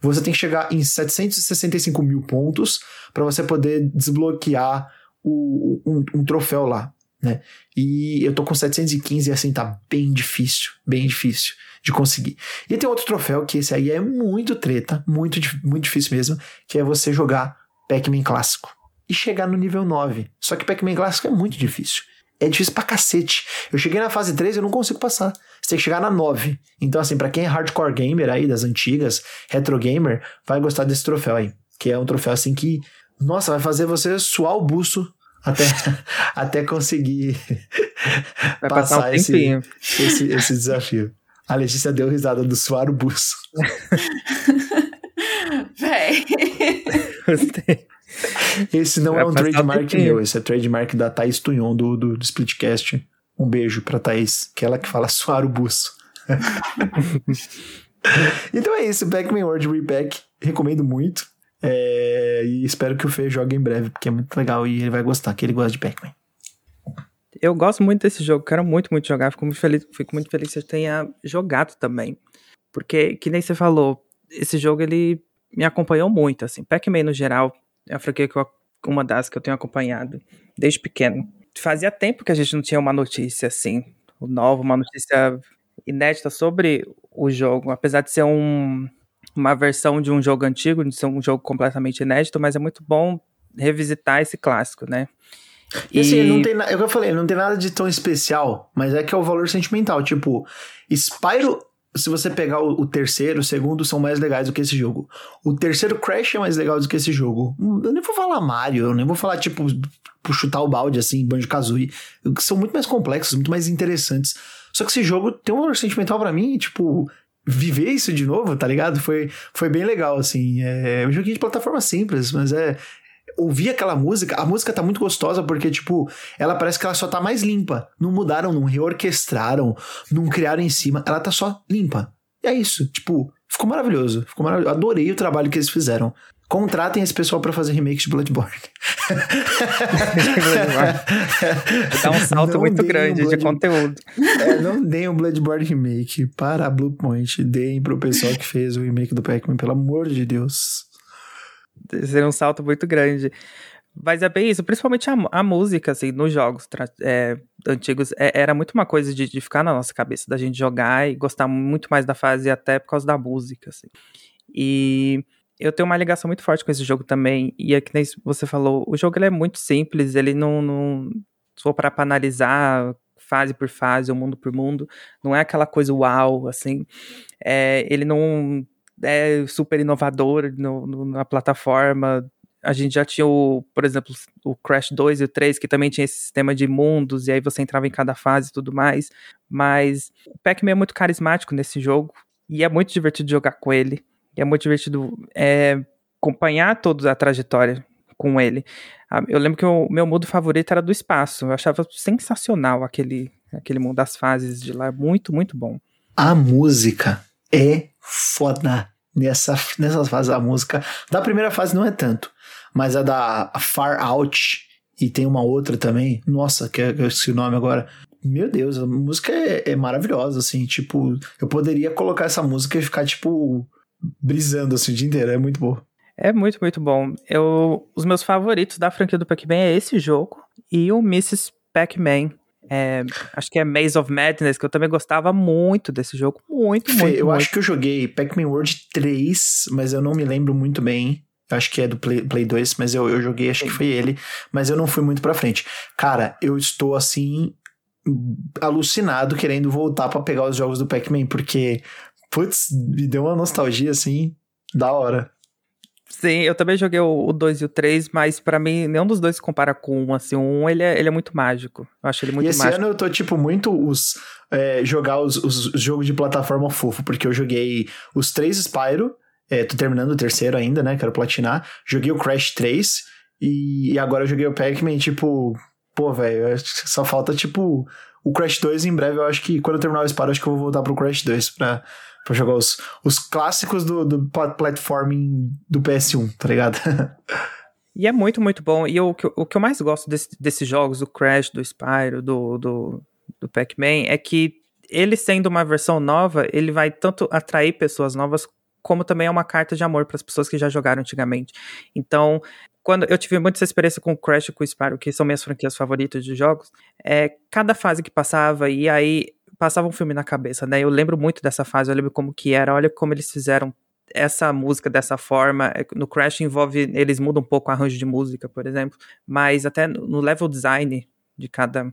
[0.00, 2.78] Você tem que chegar em 765 mil pontos
[3.12, 4.88] para você poder desbloquear
[5.22, 6.92] o, um, um, troféu lá.
[7.20, 7.40] Né?
[7.76, 12.36] E eu tô com 715 e assim tá bem difícil, bem difícil de conseguir.
[12.70, 16.38] E tem outro troféu que esse aí é muito treta, muito, muito difícil mesmo,
[16.68, 17.56] que é você jogar
[17.88, 18.75] Pac-Man clássico
[19.08, 20.30] e chegar no nível 9.
[20.40, 22.02] Só que Pac-Man clássico é muito difícil.
[22.38, 23.46] É difícil pra cacete.
[23.72, 25.32] Eu cheguei na fase 3 e eu não consigo passar.
[25.62, 26.58] Você tem que chegar na 9.
[26.80, 31.02] Então, assim, para quem é hardcore gamer aí, das antigas, retro gamer, vai gostar desse
[31.02, 31.52] troféu aí.
[31.78, 32.80] Que é um troféu assim que,
[33.20, 35.06] nossa, vai fazer você suar o buço
[35.42, 35.64] até,
[36.34, 37.38] até conseguir
[38.60, 41.12] vai passar, passar um esse, esse, esse desafio.
[41.48, 43.36] A Letícia deu risada do suar o buço.
[45.78, 46.24] Véi.
[47.26, 47.86] Gostei.
[48.72, 52.16] Esse não é, é um trademark meu, esse é trademark da Thaís Tunhon do, do,
[52.16, 53.06] do Splitcast.
[53.38, 55.92] Um beijo pra Thaís, que é ela que fala suar o buço.
[58.52, 60.20] então é isso, Pac-Man World Repack.
[60.40, 61.26] Recomendo muito.
[61.62, 64.90] É, e espero que o Fê jogue em breve, porque é muito legal e ele
[64.90, 66.14] vai gostar, que ele gosta de Pac-Man.
[67.40, 69.30] Eu gosto muito desse jogo, quero muito, muito jogar.
[69.30, 72.18] Fico muito feliz, fico muito feliz que você tenha jogado também.
[72.72, 75.22] Porque, que nem você falou, esse jogo ele
[75.54, 76.64] me acompanhou muito, assim.
[76.64, 77.52] Pac-Man no geral
[77.88, 78.46] é a franquia que eu,
[78.86, 80.20] uma das que eu tenho acompanhado
[80.56, 81.28] desde pequeno.
[81.58, 83.84] Fazia tempo que a gente não tinha uma notícia assim,
[84.20, 85.40] nova, uma notícia
[85.86, 88.88] inédita sobre o jogo, apesar de ser um,
[89.34, 92.82] uma versão de um jogo antigo, de ser um jogo completamente inédito, mas é muito
[92.86, 93.18] bom
[93.56, 95.08] revisitar esse clássico, né?
[95.90, 98.70] E, assim, não tem é o que eu falei, não tem nada de tão especial,
[98.74, 100.02] mas é que é o valor sentimental.
[100.02, 100.46] Tipo,
[100.90, 101.58] Spyro
[101.96, 105.08] se você pegar o, o, terceiro, o segundo são mais legais do que esse jogo.
[105.44, 107.56] O terceiro Crash é mais legal do que esse jogo.
[107.84, 109.64] Eu nem vou falar Mario, eu nem vou falar, tipo,
[110.32, 111.92] chutar o balde, assim, Banjo-Kazooie.
[112.38, 114.34] São muito mais complexos, muito mais interessantes.
[114.72, 117.10] Só que esse jogo tem um valor sentimental para mim, tipo,
[117.46, 118.98] viver isso de novo, tá ligado?
[119.00, 120.62] Foi, foi bem legal, assim.
[120.62, 122.76] É um joguinho de plataforma simples, mas é,
[123.36, 127.06] ouvir aquela música, a música tá muito gostosa porque, tipo, ela parece que ela só
[127.06, 127.88] tá mais limpa.
[128.00, 129.76] Não mudaram, não reorquestraram,
[130.10, 132.12] não criaram em cima, ela tá só limpa.
[132.42, 134.24] E é isso, tipo, ficou maravilhoso.
[134.26, 134.74] Ficou maravilhoso.
[134.74, 136.14] Adorei o trabalho que eles fizeram.
[136.48, 138.52] Contratem esse pessoal para fazer remake de Bloodborne.
[142.04, 143.36] Dá um salto não muito grande um Blood...
[143.36, 143.94] de conteúdo.
[144.42, 147.42] É, não deem um Bloodborne remake para a Bluepoint.
[147.42, 150.86] Deem pro pessoal que fez o remake do Pac-Man, pelo amor de Deus
[151.90, 153.30] seria um salto muito grande.
[154.02, 156.68] Mas é bem isso, principalmente a, a música, assim, nos jogos
[157.00, 160.58] é, antigos, é, era muito uma coisa de, de, ficar na nossa cabeça, da gente
[160.58, 163.88] jogar e gostar muito mais da fase, até por causa da música, assim.
[164.54, 165.24] E
[165.58, 168.46] eu tenho uma ligação muito forte com esse jogo também, e é que nem você
[168.46, 171.10] falou, o jogo ele é muito simples, ele não, não
[171.56, 174.86] se for para analisar fase por fase, ou mundo por mundo,
[175.24, 176.84] não é aquela coisa uau, assim,
[177.42, 178.66] é, ele não
[179.02, 182.28] é super inovador no, no, na plataforma.
[182.62, 185.90] A gente já tinha, o, por exemplo, o Crash 2 e o 3, que também
[185.90, 189.10] tinha esse sistema de mundos, e aí você entrava em cada fase e tudo mais.
[189.48, 192.12] Mas o Pac-Man é muito carismático nesse jogo,
[192.48, 194.04] e é muito divertido jogar com ele.
[194.36, 195.84] E é muito divertido é,
[196.20, 197.84] acompanhar toda a trajetória
[198.16, 198.64] com ele.
[199.10, 201.46] Ah, eu lembro que o meu mundo favorito era do espaço.
[201.46, 204.90] Eu achava sensacional aquele, aquele mundo das fases de lá.
[204.90, 205.78] Muito, muito bom.
[206.16, 210.84] A música é foda nessa, nessas fases da música.
[211.10, 212.30] Da primeira fase não é tanto,
[212.72, 214.64] mas a da Far Out
[215.00, 217.86] e tem uma outra também, nossa, que eu esqueci o nome agora.
[218.24, 222.82] Meu Deus, a música é, é maravilhosa, assim, tipo, eu poderia colocar essa música e
[222.82, 223.66] ficar, tipo,
[224.20, 225.78] brisando assim o dia inteiro, é muito bom.
[226.16, 227.14] É muito, muito bom.
[227.28, 230.38] Eu, os meus favoritos da franquia do Pac-Man é esse jogo
[230.72, 231.52] e o Mrs.
[231.74, 232.30] Pac-Man,
[232.70, 233.04] é,
[233.34, 236.40] acho que é Maze of Madness, que eu também gostava muito desse jogo.
[236.48, 237.16] Muito, Fê, muito.
[237.16, 237.36] Eu muito.
[237.38, 241.24] acho que eu joguei Pac-Man World 3, mas eu não me lembro muito bem.
[241.50, 244.18] acho que é do Play, Play 2, mas eu, eu joguei, acho que foi ele,
[244.52, 245.64] mas eu não fui muito pra frente.
[245.96, 247.54] Cara, eu estou assim,
[248.60, 251.82] alucinado querendo voltar para pegar os jogos do Pac-Man, porque,
[252.30, 254.34] putz, me deu uma nostalgia assim,
[254.74, 255.30] da hora.
[256.08, 259.36] Sim, eu também joguei o 2 e o 3, mas para mim nenhum dos dois
[259.36, 262.24] se compara com um, assim, o 1 ele é, ele é muito mágico, eu acho
[262.24, 262.76] ele muito e esse mágico.
[262.76, 264.14] ano eu tô, tipo, muito os,
[264.50, 269.14] é, jogar os, os, os, jogos de plataforma fofo, porque eu joguei os três Spyro,
[269.50, 273.02] é, tô terminando o terceiro ainda, né, quero platinar, joguei o Crash 3,
[273.40, 275.54] e, e agora eu joguei o Pac-Man, tipo,
[275.92, 277.84] pô, velho, só falta, tipo,
[278.24, 280.46] o Crash 2 em breve, eu acho que quando eu terminar o Spyro, acho que
[280.46, 281.82] eu vou voltar pro Crash 2 pra
[282.26, 286.76] pra jogar os, os clássicos do, do platforming do PS1, tá ligado?
[287.94, 288.84] e é muito, muito bom.
[288.84, 292.58] E o, o que eu mais gosto desse, desses jogos, do Crash, do Spyro, do,
[292.58, 293.02] do,
[293.40, 294.54] do Pac-Man, é que
[294.90, 298.44] ele sendo uma versão nova, ele vai tanto atrair pessoas novas,
[298.82, 301.54] como também é uma carta de amor para as pessoas que já jogaram antigamente.
[301.94, 302.42] Então,
[302.82, 305.76] quando eu tive muita experiência com Crash e com o Spyro, que são minhas franquias
[305.76, 306.72] favoritas de jogos,
[307.04, 310.80] é cada fase que passava e aí passava um filme na cabeça, né?
[310.80, 313.74] Eu lembro muito dessa fase, eu lembro como que era, olha como eles fizeram
[314.14, 315.72] essa música dessa forma.
[315.74, 319.66] É, no Crash envolve, eles mudam um pouco o arranjo de música, por exemplo, mas
[319.66, 321.92] até no level design de cada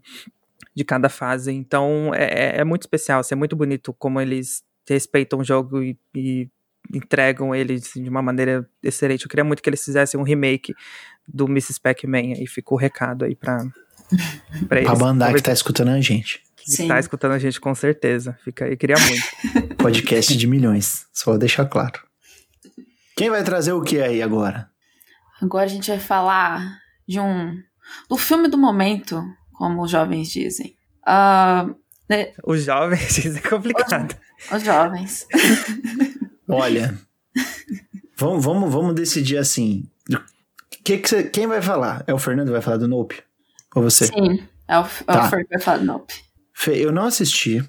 [0.76, 1.52] de cada fase.
[1.52, 5.82] Então é, é, é muito especial, assim, é muito bonito como eles respeitam o jogo
[5.82, 6.50] e, e
[6.94, 9.24] entregam ele assim, de uma maneira excelente.
[9.24, 10.74] Eu queria muito que eles fizessem um remake
[11.28, 11.80] do Mrs.
[11.80, 13.58] Pac-Man e ficou o recado aí pra,
[14.68, 14.90] pra eles.
[14.90, 16.88] Pra bandar que tá escutando a gente que Sim.
[16.88, 18.38] tá escutando a gente com certeza.
[18.44, 19.76] Fica aí, queria muito.
[19.78, 22.00] Podcast de milhões, só vou deixar claro.
[23.16, 24.70] Quem vai trazer o que aí agora?
[25.42, 27.58] Agora a gente vai falar de um.
[28.10, 30.76] do filme do momento, como os jovens dizem.
[31.06, 31.76] Uh,
[32.10, 32.32] né?
[32.44, 34.16] Os jovens dizem é complicado.
[34.48, 35.28] Os, os jovens.
[36.48, 36.98] Olha,
[38.18, 39.90] vamos, vamos, vamos decidir assim.
[40.84, 42.04] Que que cê, quem vai falar?
[42.08, 43.24] É o Fernando que vai falar do Nope?
[43.76, 44.08] Ou você?
[44.08, 45.26] Sim, é o, é tá.
[45.26, 46.14] o Fernando que vai falar do Nope.
[46.64, 47.62] Fê, eu não assisti.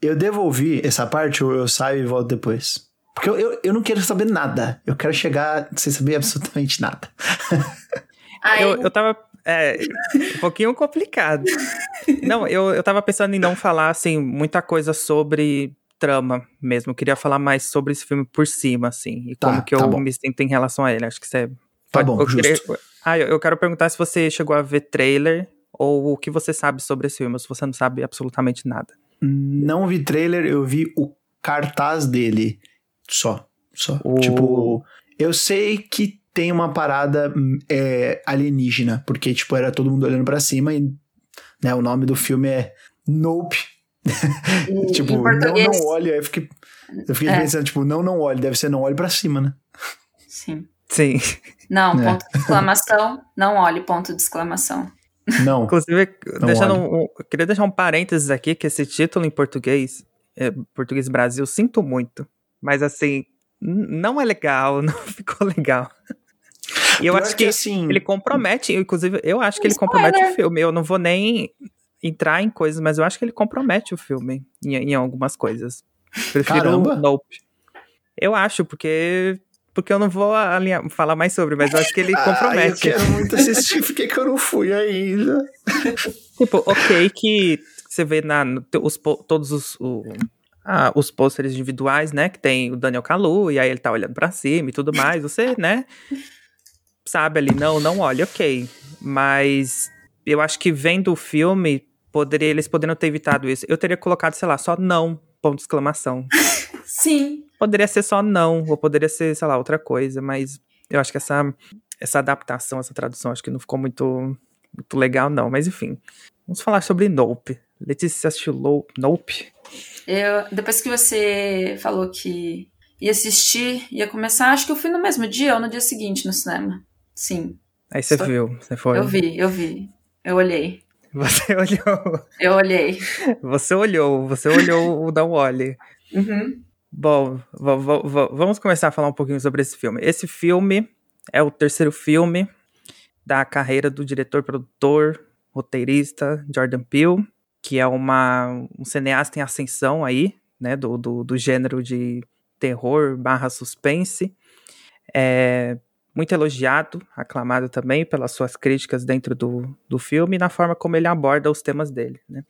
[0.00, 2.88] Eu devolvi essa parte ou eu saio e volto depois?
[3.12, 4.80] Porque eu, eu, eu não quero saber nada.
[4.86, 7.08] Eu quero chegar sem saber absolutamente nada.
[8.60, 9.16] eu, eu tava.
[9.44, 9.78] É,
[10.36, 11.44] um pouquinho complicado.
[12.22, 16.90] Não, eu, eu tava pensando em não falar, assim, muita coisa sobre trama mesmo.
[16.90, 19.24] Eu queria falar mais sobre esse filme por cima, assim.
[19.28, 19.98] E tá, como que tá eu bom.
[19.98, 21.04] me sinto em relação a ele.
[21.04, 21.50] Acho que você.
[21.90, 22.42] Tá bom, eu justo.
[22.42, 25.48] Queria, ah, eu, eu quero perguntar se você chegou a ver trailer
[25.78, 28.94] ou o que você sabe sobre esse filme, se você não sabe absolutamente nada?
[29.20, 32.58] Não vi trailer, eu vi o cartaz dele.
[33.08, 33.48] Só.
[33.72, 34.00] Só.
[34.04, 34.14] O...
[34.20, 34.84] Tipo,
[35.18, 37.32] eu sei que tem uma parada
[37.68, 40.92] é, alienígena, porque, tipo, era todo mundo olhando para cima e
[41.62, 42.74] né, o nome do filme é
[43.06, 43.56] Nope.
[44.92, 46.10] tipo, não, não olhe.
[46.10, 46.48] Aí eu fiquei,
[47.08, 47.40] eu fiquei é.
[47.40, 49.54] pensando, tipo, não, não olhe, deve ser não olhe para cima, né?
[50.28, 50.66] Sim.
[50.88, 51.20] Sim.
[51.70, 52.04] Não, é.
[52.04, 54.90] ponto de exclamação, não olhe, ponto de exclamação.
[55.44, 55.64] Não.
[55.64, 56.08] Inclusive,
[56.40, 60.04] não deixando um, queria deixar um parênteses aqui, que esse título em português,
[60.36, 62.26] é, português Brasil, sinto muito.
[62.60, 63.24] Mas assim,
[63.60, 65.90] não é legal, não ficou legal.
[67.00, 67.88] E eu Pior acho que, que assim...
[67.88, 70.60] ele compromete, inclusive, eu acho que ele compromete o filme.
[70.60, 71.50] Eu não vou nem
[72.02, 75.82] entrar em coisas, mas eu acho que ele compromete o filme em, em algumas coisas.
[76.32, 76.94] Prefiro Caramba.
[76.94, 77.40] Nope.
[78.16, 79.40] Eu acho, porque
[79.74, 82.88] porque eu não vou alinhar, falar mais sobre, mas eu acho que ele compromete.
[82.88, 85.44] Ah, eu quero muito assistir, fiquei que eu não fui ainda.
[86.38, 87.58] tipo, ok que
[87.88, 88.44] você vê na,
[88.80, 88.96] os,
[89.26, 90.04] todos os, o,
[90.64, 94.14] ah, os pôsteres individuais, né, que tem o Daniel Kalu, e aí ele tá olhando
[94.14, 95.84] para cima e tudo mais, você, né,
[97.04, 98.68] sabe ali, não, não olha, ok.
[99.00, 99.90] Mas
[100.24, 103.66] eu acho que vendo o filme, poderia, eles poderiam ter evitado isso.
[103.68, 106.26] Eu teria colocado, sei lá, só não, ponto de exclamação.
[106.86, 107.44] Sim.
[107.58, 111.18] Poderia ser só não, ou poderia ser, sei lá, outra coisa, mas eu acho que
[111.18, 111.54] essa,
[112.00, 114.36] essa adaptação, essa tradução, acho que não ficou muito,
[114.74, 115.50] muito legal, não.
[115.50, 115.98] Mas enfim,
[116.46, 117.60] vamos falar sobre Nope.
[117.78, 119.52] Letícia assistiu Nope?
[120.06, 125.02] Eu, depois que você falou que ia assistir, ia começar, acho que eu fui no
[125.02, 126.82] mesmo dia ou no dia seguinte no cinema.
[127.14, 127.58] Sim.
[127.90, 128.24] Aí você Só...
[128.24, 128.98] viu, você foi?
[128.98, 129.90] Eu vi, eu vi.
[130.24, 130.83] Eu olhei.
[131.16, 132.26] Você olhou.
[132.40, 132.98] Eu olhei.
[133.40, 135.76] Você olhou, você olhou o Não Olhe.
[136.12, 136.60] Uhum.
[136.90, 140.00] Bom, vamos começar a falar um pouquinho sobre esse filme.
[140.02, 140.88] Esse filme
[141.32, 142.48] é o terceiro filme
[143.24, 147.24] da carreira do diretor, produtor, roteirista Jordan Peele,
[147.62, 152.22] que é uma, um cineasta em ascensão aí, né, do, do, do gênero de
[152.58, 154.34] terror barra suspense.
[155.14, 155.78] É
[156.14, 160.96] muito elogiado, aclamado também pelas suas críticas dentro do, do filme e na forma como
[160.96, 162.20] ele aborda os temas dele.
[162.28, 162.44] Né?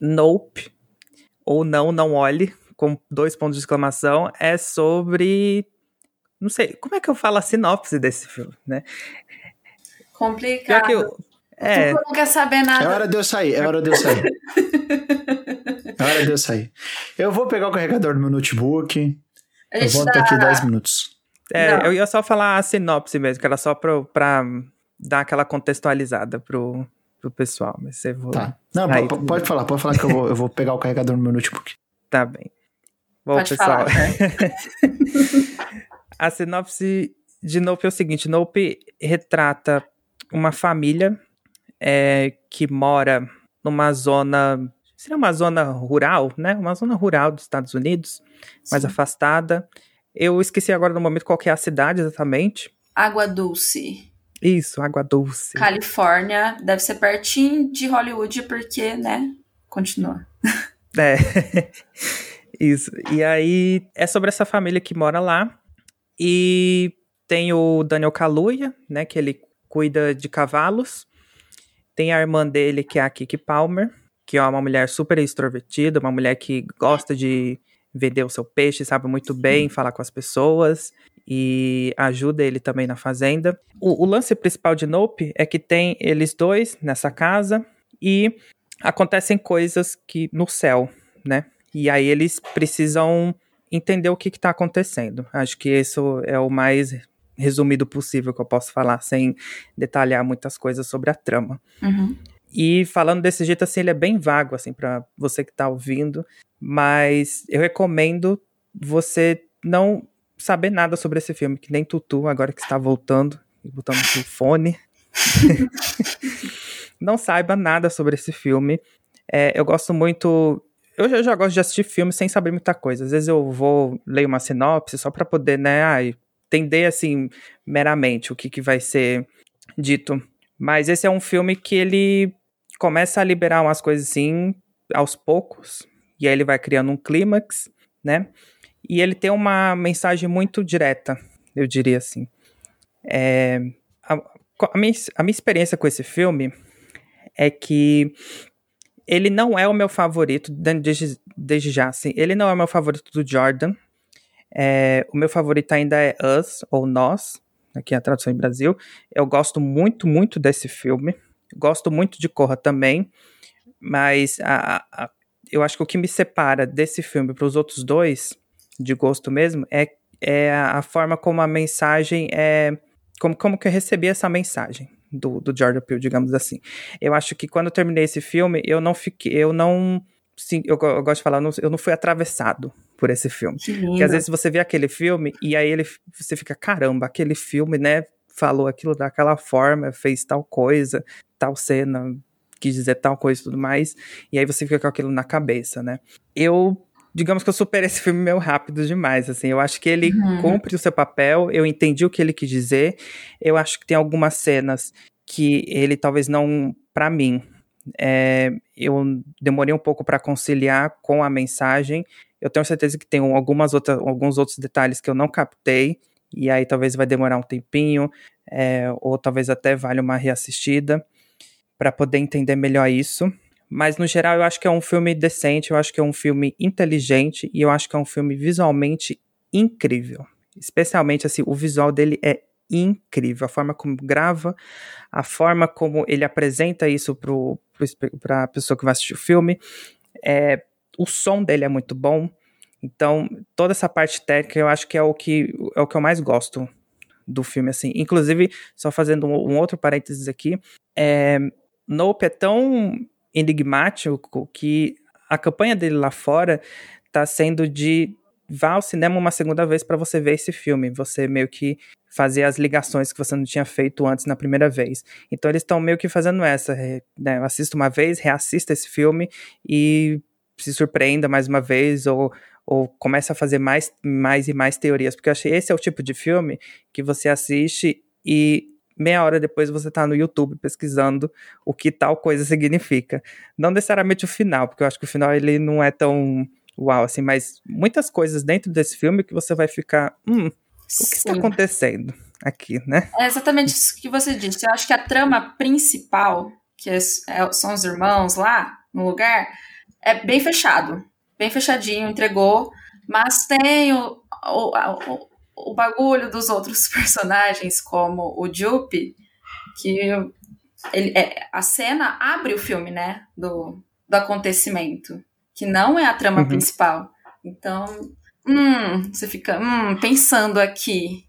[0.00, 0.70] Nope,
[1.44, 5.66] ou Não, Não Olhe, com dois pontos de exclamação, é sobre
[6.40, 8.82] Não sei, como é que eu falo a sinopse desse filme, né?
[10.12, 10.90] Complicado.
[10.90, 11.16] Eu,
[11.56, 11.92] é...
[11.92, 12.84] Tu não quer saber nada.
[12.84, 14.22] É hora de eu sair, é hora de eu sair.
[15.98, 16.72] é hora de eu sair.
[17.16, 19.18] Eu vou pegar o carregador do meu notebook.
[19.72, 20.20] Eu volto dá...
[20.20, 21.13] daqui 10 minutos.
[21.52, 21.86] É, não.
[21.86, 24.44] eu ia só falar a sinopse mesmo, que era só pra, pra
[24.98, 26.86] dar aquela contextualizada pro,
[27.20, 27.78] pro pessoal.
[27.80, 28.30] Mas você vou.
[28.30, 28.56] Tá.
[28.74, 31.22] Não, pode, pode falar, pode falar que eu vou, eu vou pegar o carregador no
[31.22, 31.74] meu notebook.
[32.10, 32.48] Tá bem.
[33.26, 33.88] Bom, pode pessoal.
[33.88, 34.54] Falar, né?
[36.16, 39.82] a sinopse de Nope é o seguinte: Nope retrata
[40.32, 41.18] uma família
[41.80, 43.28] é, que mora
[43.64, 44.72] numa zona.
[44.96, 46.54] Seria uma zona rural, né?
[46.54, 48.22] Uma zona rural dos Estados Unidos,
[48.62, 48.70] Sim.
[48.70, 49.68] mais afastada.
[50.14, 52.70] Eu esqueci agora no momento qual é a cidade exatamente.
[52.94, 54.12] Água Dulce.
[54.40, 55.54] Isso, Água Dulce.
[55.58, 59.34] Califórnia, deve ser pertinho de Hollywood, porque, né?
[59.68, 60.26] Continua.
[60.96, 61.16] É.
[62.60, 62.88] Isso.
[63.10, 65.58] E aí é sobre essa família que mora lá.
[66.16, 66.92] E
[67.26, 69.04] tem o Daniel Kaluuya, né?
[69.04, 71.04] Que ele cuida de cavalos.
[71.96, 73.90] Tem a irmã dele, que é a Kiki Palmer,
[74.24, 77.58] que é uma mulher super extrovertida, uma mulher que gosta de
[77.94, 80.92] vender o seu peixe, sabe muito bem falar com as pessoas
[81.26, 83.58] e ajuda ele também na fazenda.
[83.80, 87.64] O, o, lance principal de Nope é que tem eles dois nessa casa
[88.02, 88.36] e
[88.82, 90.90] acontecem coisas que no céu,
[91.24, 91.46] né?
[91.74, 93.34] E aí eles precisam
[93.70, 95.26] entender o que está acontecendo.
[95.32, 96.94] Acho que isso é o mais
[97.36, 99.34] resumido possível que eu posso falar, sem
[99.76, 101.60] detalhar muitas coisas sobre a trama.
[101.82, 102.16] Uhum.
[102.54, 106.24] E falando desse jeito, assim, ele é bem vago, assim, para você que tá ouvindo.
[106.60, 108.40] Mas eu recomendo
[108.72, 110.06] você não
[110.38, 114.24] saber nada sobre esse filme, que nem Tutu, agora que está voltando e botando o
[114.24, 114.78] fone.
[117.00, 118.80] não saiba nada sobre esse filme.
[119.30, 120.64] É, eu gosto muito.
[120.96, 123.04] Eu já, eu já, gosto de assistir filmes sem saber muita coisa.
[123.04, 126.14] Às vezes eu vou ler uma sinopse só para poder, né, ai,
[126.46, 127.28] entender assim
[127.66, 129.26] meramente o que, que vai ser
[129.76, 130.22] dito.
[130.56, 132.32] Mas esse é um filme que ele
[132.84, 134.54] começa a liberar umas coisas assim
[134.92, 135.88] aos poucos,
[136.20, 137.70] e aí ele vai criando um clímax,
[138.04, 138.28] né?
[138.86, 141.18] E ele tem uma mensagem muito direta,
[141.56, 142.28] eu diria assim.
[143.02, 143.58] É,
[144.02, 144.16] a,
[144.74, 146.52] a, minha, a minha experiência com esse filme
[147.34, 148.12] é que
[149.06, 152.68] ele não é o meu favorito, desde, desde já, assim, ele não é o meu
[152.68, 153.74] favorito do Jordan.
[154.54, 157.40] É, o meu favorito ainda é Us, ou Nós,
[157.74, 158.76] aqui é a tradução em Brasil.
[159.10, 161.16] Eu gosto muito, muito desse filme.
[161.56, 163.10] Gosto muito de Corra também,
[163.80, 165.10] mas a, a,
[165.50, 168.34] eu acho que o que me separa desse filme para os outros dois,
[168.78, 169.88] de gosto mesmo, é,
[170.20, 172.76] é a forma como a mensagem é.
[173.20, 176.60] Como, como que eu recebi essa mensagem do, do Jordan Peele, digamos assim.
[177.00, 179.32] Eu acho que quando eu terminei esse filme, eu não fiquei.
[179.32, 180.02] Eu não.
[180.36, 183.56] Sim, eu, eu gosto de falar, eu não, eu não fui atravessado por esse filme.
[183.90, 187.78] Porque às vezes você vê aquele filme e aí ele, você fica, caramba, aquele filme,
[187.78, 188.04] né?
[188.36, 191.04] Falou aquilo daquela forma, fez tal coisa,
[191.38, 192.16] tal cena,
[192.60, 193.94] quis dizer tal coisa e tudo mais,
[194.32, 195.98] e aí você fica com aquilo na cabeça, né?
[196.34, 196.76] Eu
[197.14, 200.42] digamos que eu superei esse filme meio rápido demais, assim, eu acho que ele uhum.
[200.42, 202.96] cumpre o seu papel, eu entendi o que ele quis dizer,
[203.40, 204.92] eu acho que tem algumas cenas
[205.24, 207.40] que ele talvez não, para mim,
[207.98, 212.04] é, eu demorei um pouco para conciliar com a mensagem,
[212.40, 216.00] eu tenho certeza que tem algumas outras, alguns outros detalhes que eu não captei,
[216.36, 218.10] e aí talvez vai demorar um tempinho,
[218.50, 221.04] é, ou talvez até valha uma reassistida
[221.78, 223.32] para poder entender melhor isso.
[223.68, 226.12] Mas no geral eu acho que é um filme decente, eu acho que é um
[226.12, 229.20] filme inteligente e eu acho que é um filme visualmente
[229.52, 230.26] incrível.
[230.56, 234.54] Especialmente assim, o visual dele é incrível, a forma como grava,
[235.10, 237.18] a forma como ele apresenta isso
[238.20, 239.58] para a pessoa que vai assistir o filme.
[240.24, 240.62] É,
[240.98, 242.30] o som dele é muito bom.
[242.84, 243.26] Então,
[243.56, 246.20] toda essa parte técnica eu acho que é o que, é o que eu mais
[246.20, 246.68] gosto
[247.26, 247.90] do filme, assim.
[247.94, 250.60] Inclusive, só fazendo um, um outro parênteses aqui,
[250.94, 251.38] é,
[251.88, 252.94] Nope é tão
[253.32, 254.96] enigmático que
[255.30, 256.60] a campanha dele lá fora
[257.10, 258.14] tá sendo de
[258.46, 261.78] vá ao cinema uma segunda vez para você ver esse filme, você meio que
[262.10, 265.02] fazer as ligações que você não tinha feito antes na primeira vez.
[265.32, 266.76] Então eles estão meio que fazendo essa,
[267.18, 267.38] né?
[267.42, 269.28] Assista uma vez, reassista esse filme
[269.66, 270.20] e
[270.56, 272.32] se surpreenda mais uma vez ou
[272.66, 275.78] ou comece a fazer mais, mais e mais teorias, porque eu achei esse é o
[275.78, 276.58] tipo de filme
[276.92, 281.30] que você assiste e meia hora depois você tá no YouTube pesquisando
[281.64, 283.22] o que tal coisa significa.
[283.58, 286.46] Não necessariamente o final, porque eu acho que o final ele não é tão
[286.78, 290.50] uau assim, mas muitas coisas dentro desse filme que você vai ficar, hum, o
[291.10, 293.10] que está acontecendo aqui, né?
[293.18, 294.66] É exatamente isso que você disse.
[294.66, 299.48] Eu acho que a trama principal, que é, é, são os irmãos lá no lugar,
[300.02, 301.04] é bem fechado,
[301.38, 302.70] bem fechadinho, entregou,
[303.08, 304.78] mas tem o, o,
[305.12, 309.14] o o bagulho dos outros personagens, como o Jupe,
[309.80, 309.98] que
[310.92, 313.22] ele, é, a cena abre o filme, né?
[313.36, 315.22] Do, do acontecimento.
[315.54, 316.48] Que não é a trama uhum.
[316.48, 317.10] principal.
[317.44, 317.84] Então,
[318.46, 321.24] hum, você fica hum, pensando aqui.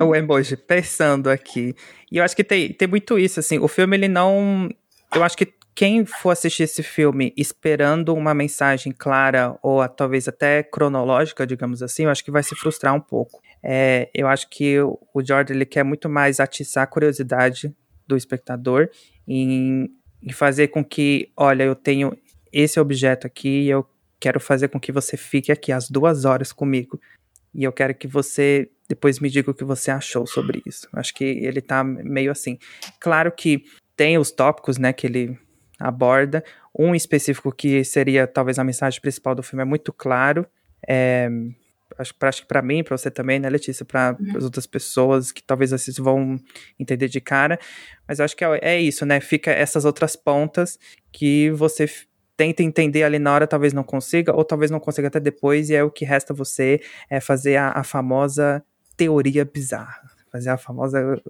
[0.00, 1.74] o emoji, pensando aqui.
[2.10, 3.58] E eu acho que tem, tem muito isso, assim.
[3.58, 4.68] O filme, ele não.
[5.12, 10.62] Eu acho que quem for assistir esse filme esperando uma mensagem clara ou talvez até
[10.62, 13.40] cronológica, digamos assim, eu acho que vai se frustrar um pouco.
[13.62, 17.74] É, eu acho que o Jordan ele quer muito mais atiçar a curiosidade
[18.06, 18.88] do espectador
[19.26, 19.88] em,
[20.22, 22.16] em fazer com que, olha, eu tenho
[22.52, 23.86] esse objeto aqui e eu
[24.20, 27.00] quero fazer com que você fique aqui as duas horas comigo.
[27.54, 30.86] E eu quero que você depois me diga o que você achou sobre isso.
[30.92, 32.58] Acho que ele tá meio assim.
[33.00, 33.64] Claro que
[33.96, 35.38] tem os tópicos, né, que ele
[35.82, 36.44] aborda.
[36.76, 40.46] Um específico que seria talvez a mensagem principal do filme é muito claro.
[40.88, 41.28] É,
[41.98, 44.36] acho, acho que para mim, para você também, né, Letícia, para uhum.
[44.36, 46.40] as outras pessoas que talvez assistam vão
[46.78, 47.58] entender de cara.
[48.06, 49.20] Mas acho que é, é isso, né?
[49.20, 50.78] Fica essas outras pontas
[51.12, 51.88] que você
[52.36, 55.74] tenta entender ali na hora, talvez não consiga, ou talvez não consiga até depois, e
[55.74, 58.64] é o que resta você é fazer a, a famosa
[58.96, 60.10] teoria bizarra.
[60.30, 61.20] Fazer a famosa.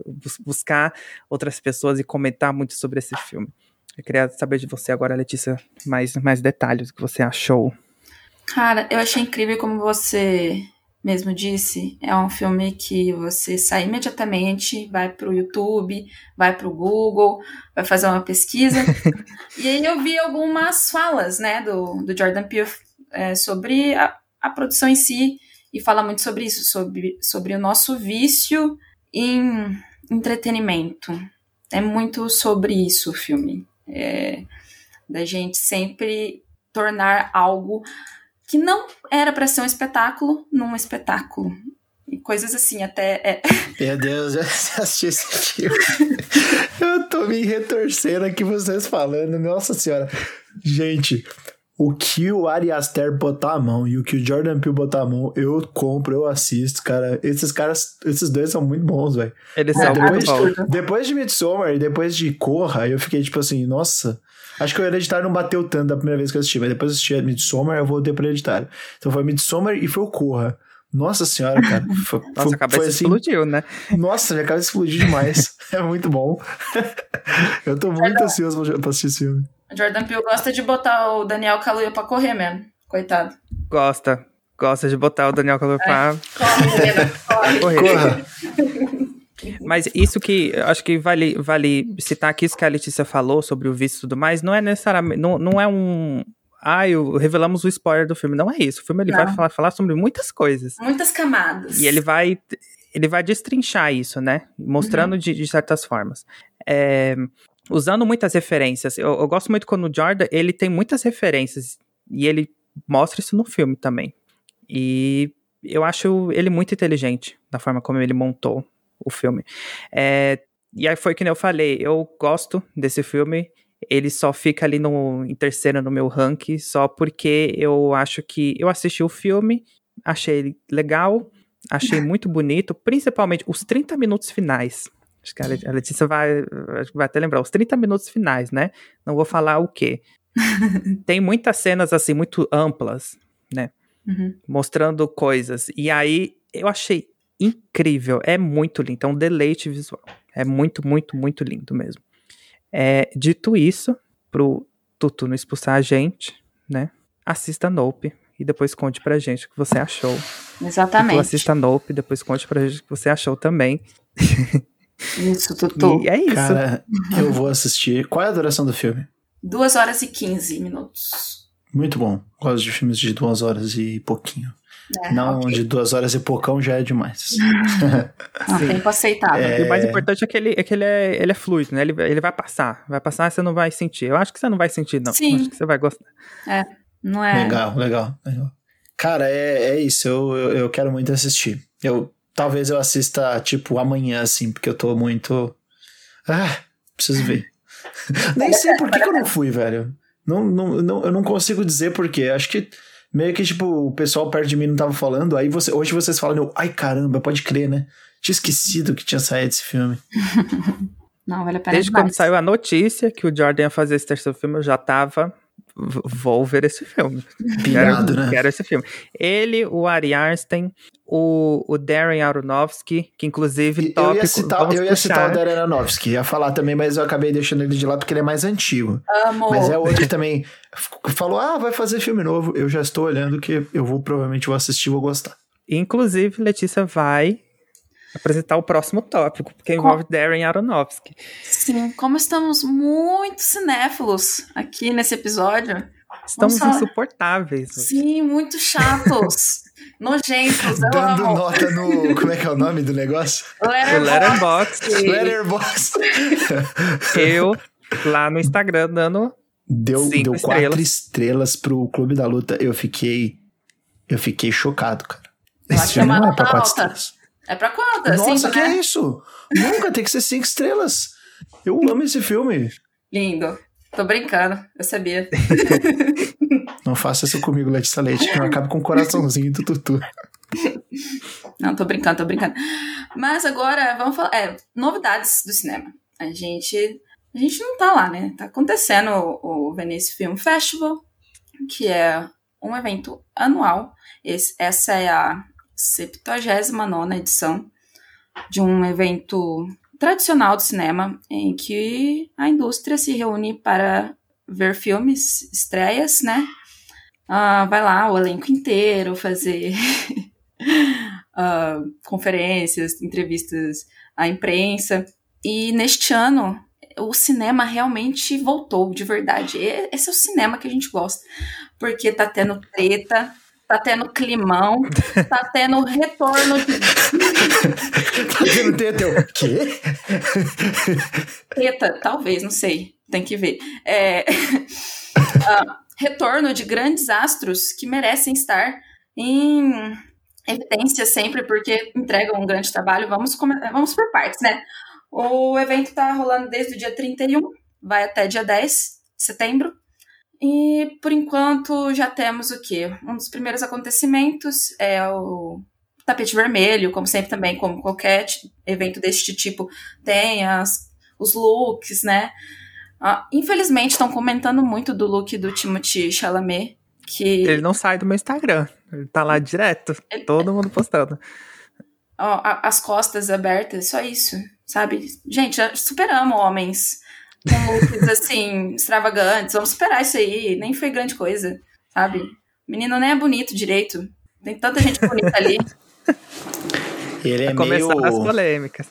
[0.44, 0.94] buscar
[1.28, 3.48] outras pessoas e comentar muito sobre esse filme.
[3.96, 7.72] Eu queria saber de você agora, Letícia, mais, mais detalhes do que você achou.
[8.46, 10.62] Cara, eu achei incrível como você
[11.02, 11.98] mesmo disse.
[12.00, 17.42] É um filme que você sai imediatamente, vai pro YouTube, vai pro Google,
[17.74, 18.78] vai fazer uma pesquisa.
[19.58, 22.70] e aí eu vi algumas falas, né, do, do Jordan Peele
[23.10, 25.38] é, sobre a, a produção em si,
[25.72, 28.78] e fala muito sobre isso, sobre, sobre o nosso vício
[29.12, 29.76] em
[30.10, 31.12] entretenimento.
[31.70, 33.66] É muito sobre isso o filme.
[33.88, 34.44] É,
[35.08, 37.82] da gente sempre tornar algo
[38.48, 41.52] que não era para ser um espetáculo num espetáculo.
[42.08, 43.14] E coisas assim, até.
[43.24, 43.42] É...
[43.80, 45.76] Meu Deus, eu assisti esse filme.
[46.80, 50.10] eu tô me retorcendo aqui vocês falando, nossa senhora.
[50.62, 51.24] Gente,
[51.84, 55.02] o que o Ari Aster botar a mão e o que o Jordan Peele botar
[55.02, 57.18] a mão, eu compro, eu assisto, cara.
[57.24, 59.32] Esses caras, esses dois são muito bons, velho.
[59.56, 60.68] Eles são depois, muito bons.
[60.68, 64.20] Depois de Midsommar e depois de Corra, eu fiquei tipo assim, nossa.
[64.60, 66.92] Acho que o Hereditário não bateu tanto da primeira vez que eu assisti, mas depois
[66.92, 68.68] eu assisti Midsommar, eu voltei pro Hereditário.
[68.98, 70.56] Então foi Midsommar e foi o Corra.
[70.92, 71.84] Nossa senhora, cara.
[72.04, 73.64] Foi, Nossa, foi, a cabeça assim, explodiu, né?
[73.96, 75.56] Nossa, minha cabeça explodiu demais.
[75.72, 76.38] é muito bom.
[77.64, 79.42] eu tô muito ansioso pra assistir esse filme.
[79.76, 82.64] Jordan Peele gosta de botar o Daniel Kaluuya pra correr mesmo.
[82.88, 83.34] Coitado.
[83.68, 84.26] Gosta.
[84.58, 86.16] Gosta de botar o Daniel Kaluuya pra...
[86.36, 87.60] Corre, menina, corre.
[87.60, 87.80] correr.
[87.80, 88.26] Corra.
[89.60, 93.68] Mas isso que acho que vale, vale citar aqui isso que a Letícia falou sobre
[93.68, 95.20] o vício e tudo mais, não é necessariamente.
[95.20, 96.24] Não, não é um.
[96.62, 98.36] Ah, eu, revelamos o spoiler do filme.
[98.36, 98.82] Não é isso.
[98.82, 99.24] O filme ele não.
[99.24, 100.76] vai falar, falar sobre muitas coisas.
[100.80, 101.80] Muitas camadas.
[101.80, 102.38] E ele vai.
[102.94, 104.42] Ele vai destrinchar isso, né?
[104.58, 105.18] Mostrando uhum.
[105.18, 106.26] de, de certas formas.
[106.66, 107.16] É,
[107.72, 108.98] usando muitas referências.
[108.98, 111.78] Eu, eu, gosto muito quando o Jordan, ele tem muitas referências
[112.10, 112.50] e ele
[112.86, 114.14] mostra isso no filme também.
[114.68, 118.64] E eu acho ele muito inteligente da forma como ele montou
[119.04, 119.44] o filme.
[119.92, 120.40] É,
[120.74, 123.50] e aí foi que eu falei, eu gosto desse filme.
[123.90, 128.54] Ele só fica ali no, em terceiro no meu ranking, só porque eu acho que
[128.58, 129.64] eu assisti o filme,
[130.04, 131.30] achei legal,
[131.68, 134.88] achei muito bonito, principalmente os 30 minutos finais.
[135.22, 136.44] Acho que a Letícia vai,
[136.92, 138.70] vai até lembrar, os 30 minutos finais, né?
[139.06, 140.02] Não vou falar o quê.
[141.06, 143.16] Tem muitas cenas, assim, muito amplas,
[143.52, 143.70] né?
[144.06, 144.34] Uhum.
[144.48, 145.68] Mostrando coisas.
[145.76, 147.08] E aí, eu achei
[147.38, 148.20] incrível.
[148.24, 149.06] É muito lindo.
[149.06, 150.02] É um deleite visual.
[150.34, 152.02] É muito, muito, muito lindo mesmo.
[152.72, 153.96] É, dito isso,
[154.30, 154.66] pro
[154.98, 156.34] Tutu não expulsar a gente,
[156.68, 156.90] né?
[157.24, 160.16] Assista Nope e depois conte pra gente o que você achou.
[160.60, 161.10] Exatamente.
[161.10, 163.80] Tutu, assista Nope depois conte pra gente o que você achou também.
[165.18, 166.02] Isso, Tutu.
[166.02, 166.34] E é isso.
[166.34, 166.84] Cara,
[167.16, 168.06] eu vou assistir.
[168.06, 169.06] Qual é a duração do filme?
[169.42, 171.48] Duas horas e quinze minutos.
[171.74, 172.22] Muito bom.
[172.40, 174.52] Gosto de filmes de duas horas e pouquinho.
[175.04, 175.54] É, não okay.
[175.54, 177.30] de duas horas e poucão já é demais.
[178.48, 179.42] Não, tempo aceitável.
[179.42, 179.60] É...
[179.60, 181.80] E o mais importante é que, ele é, que ele, é, ele é fluido, né?
[181.80, 182.84] Ele, ele vai passar.
[182.88, 184.06] Vai passar e você não vai sentir.
[184.06, 185.12] Eu acho que você não vai sentir, não.
[185.12, 185.36] Sim.
[185.36, 186.04] acho que você vai gostar.
[186.46, 186.64] É,
[187.02, 187.44] não é.
[187.44, 188.18] Legal, legal.
[188.24, 188.52] legal.
[188.96, 190.06] Cara, é, é isso.
[190.06, 191.62] Eu, eu, eu quero muito assistir.
[191.82, 195.54] Eu Talvez eu assista, tipo, amanhã, assim, porque eu tô muito.
[196.26, 196.58] Ah,
[196.96, 197.46] preciso ver.
[198.36, 199.94] Nem sei por que, que, eu não fui, velho.
[200.26, 202.30] Não, não, não, eu não consigo dizer por quê.
[202.30, 202.70] Acho que
[203.12, 205.36] meio que, tipo, o pessoal perto de mim não tava falando.
[205.36, 207.86] Aí você, hoje vocês falam, ai caramba, pode crer, né?
[208.22, 209.98] Tinha esquecido que tinha saído esse filme.
[211.26, 212.04] não, vale a pena Desde demais.
[212.04, 215.34] quando saiu a notícia que o Jordan ia fazer esse terceiro filme, eu já tava
[215.76, 217.24] vou ver esse filme.
[217.62, 218.30] Pirado, quero, né?
[218.30, 218.84] quero esse filme.
[219.18, 220.72] Ele, o Ari Arnstein,
[221.06, 224.96] o, o Darren Aronofsky, que inclusive Eu tópico, ia citar, eu ia puxar.
[224.96, 228.12] citar o Darren Aronofsky, ia falar também, mas eu acabei deixando ele de lado porque
[228.12, 229.00] ele é mais antigo.
[229.26, 229.50] Amo.
[229.50, 230.44] Mas é outro que também
[231.14, 232.56] falou: ah, vai fazer filme novo.
[232.56, 235.36] Eu já estou olhando que eu vou provavelmente vou assistir e vou gostar.
[235.68, 237.40] Inclusive, Letícia vai
[238.14, 241.14] apresentar o próximo tópico, porque envolve Darren Aronofsky.
[241.44, 245.76] Sim, como estamos muito cinéfilos aqui nesse episódio.
[246.26, 247.70] Estamos insuportáveis.
[247.76, 247.86] hoje.
[247.88, 249.62] Sim, muito chatos.
[249.98, 251.34] nojentos, eu Dando amo.
[251.38, 252.14] nota no.
[252.14, 253.46] Como é que é o nome do negócio?
[253.62, 255.08] Letterboxd.
[255.08, 255.98] Letterboxd, Letterboxd.
[257.18, 257.56] eu
[258.04, 259.34] lá no Instagram dando
[259.66, 260.78] Deu, Cinco deu quatro estrelas.
[260.80, 262.56] estrelas pro Clube da Luta.
[262.60, 263.38] Eu fiquei.
[264.08, 265.22] Eu fiquei chocado, cara.
[265.70, 266.68] Esse é filme uma não é pra quatro alta.
[266.68, 267.14] estrelas.
[267.48, 268.08] É pra quanto?
[268.10, 268.74] Nossa, Cinco, que né?
[268.76, 269.22] é isso?
[269.54, 271.10] Nunca tem que ser cinco estrelas.
[271.64, 272.70] Eu amo esse filme.
[273.12, 273.58] Lindo.
[273.94, 275.28] Tô brincando, eu sabia.
[276.86, 280.00] Não faça isso comigo, Letícia Leite, que eu acabo com o coraçãozinho do tutu.
[281.60, 282.54] Não, tô brincando, tô brincando.
[283.16, 284.34] Mas agora, vamos falar.
[284.34, 285.92] É, novidades do cinema.
[286.18, 287.00] A gente.
[287.34, 288.32] A gente não tá lá, né?
[288.36, 290.98] Tá acontecendo o, o Venice Film Festival,
[291.70, 292.28] que é
[292.62, 293.92] um evento anual.
[294.22, 295.42] Esse- essa é a
[295.82, 297.70] 79 edição
[298.50, 299.66] de um evento
[299.98, 304.16] tradicional do cinema, em que a indústria se reúne para
[304.48, 306.46] ver filmes, estreias, né?
[307.28, 309.74] Ah, vai lá o elenco inteiro fazer
[311.34, 315.06] ah, conferências, entrevistas à imprensa.
[315.44, 316.58] E neste ano,
[316.98, 319.58] o cinema realmente voltou de verdade.
[319.92, 321.24] Esse é o cinema que a gente gosta.
[321.78, 323.34] Porque tá tendo treta,
[323.72, 324.82] tá tendo climão,
[325.28, 329.02] tá tendo retorno de Tá teta?
[329.02, 329.80] Eu, quê?
[331.48, 332.94] treta, talvez, não sei.
[333.10, 333.58] Tem que ver.
[333.86, 334.26] É,
[335.46, 338.78] ah, retorno de grandes astros que merecem estar
[339.16, 339.72] em
[340.46, 343.08] evidência sempre, porque entregam um grande trabalho.
[343.08, 343.36] Vamos,
[343.72, 344.62] vamos por partes, né?
[345.10, 347.40] O evento está rolando desde o dia 31,
[347.82, 348.70] vai até dia 10
[349.16, 349.72] de setembro.
[350.42, 352.90] E por enquanto já temos o quê?
[353.06, 355.62] Um dos primeiros acontecimentos é o
[356.04, 358.26] tapete vermelho, como sempre também, como qualquer
[358.66, 359.68] evento deste tipo,
[360.02, 362.32] tem as, os looks, né?
[363.00, 366.76] Ah, infelizmente estão comentando muito do look do Timothy Chalamet,
[367.06, 368.66] que Ele não sai do meu Instagram.
[368.92, 369.94] Ele tá lá direto.
[370.10, 371.18] Ele- Todo mundo postando.
[372.18, 374.36] ó, a- as costas abertas, só isso,
[374.66, 375.06] sabe?
[375.26, 376.98] Gente, já superamos homens
[377.48, 379.54] com looks assim, extravagantes.
[379.54, 380.56] Vamos superar isso aí.
[380.56, 381.58] Nem foi grande coisa,
[381.92, 382.18] sabe?
[382.18, 384.08] O menino nem é bonito direito.
[384.42, 385.58] Tem tanta gente bonita ali.
[387.24, 388.88] Ele é meio, as polêmicas.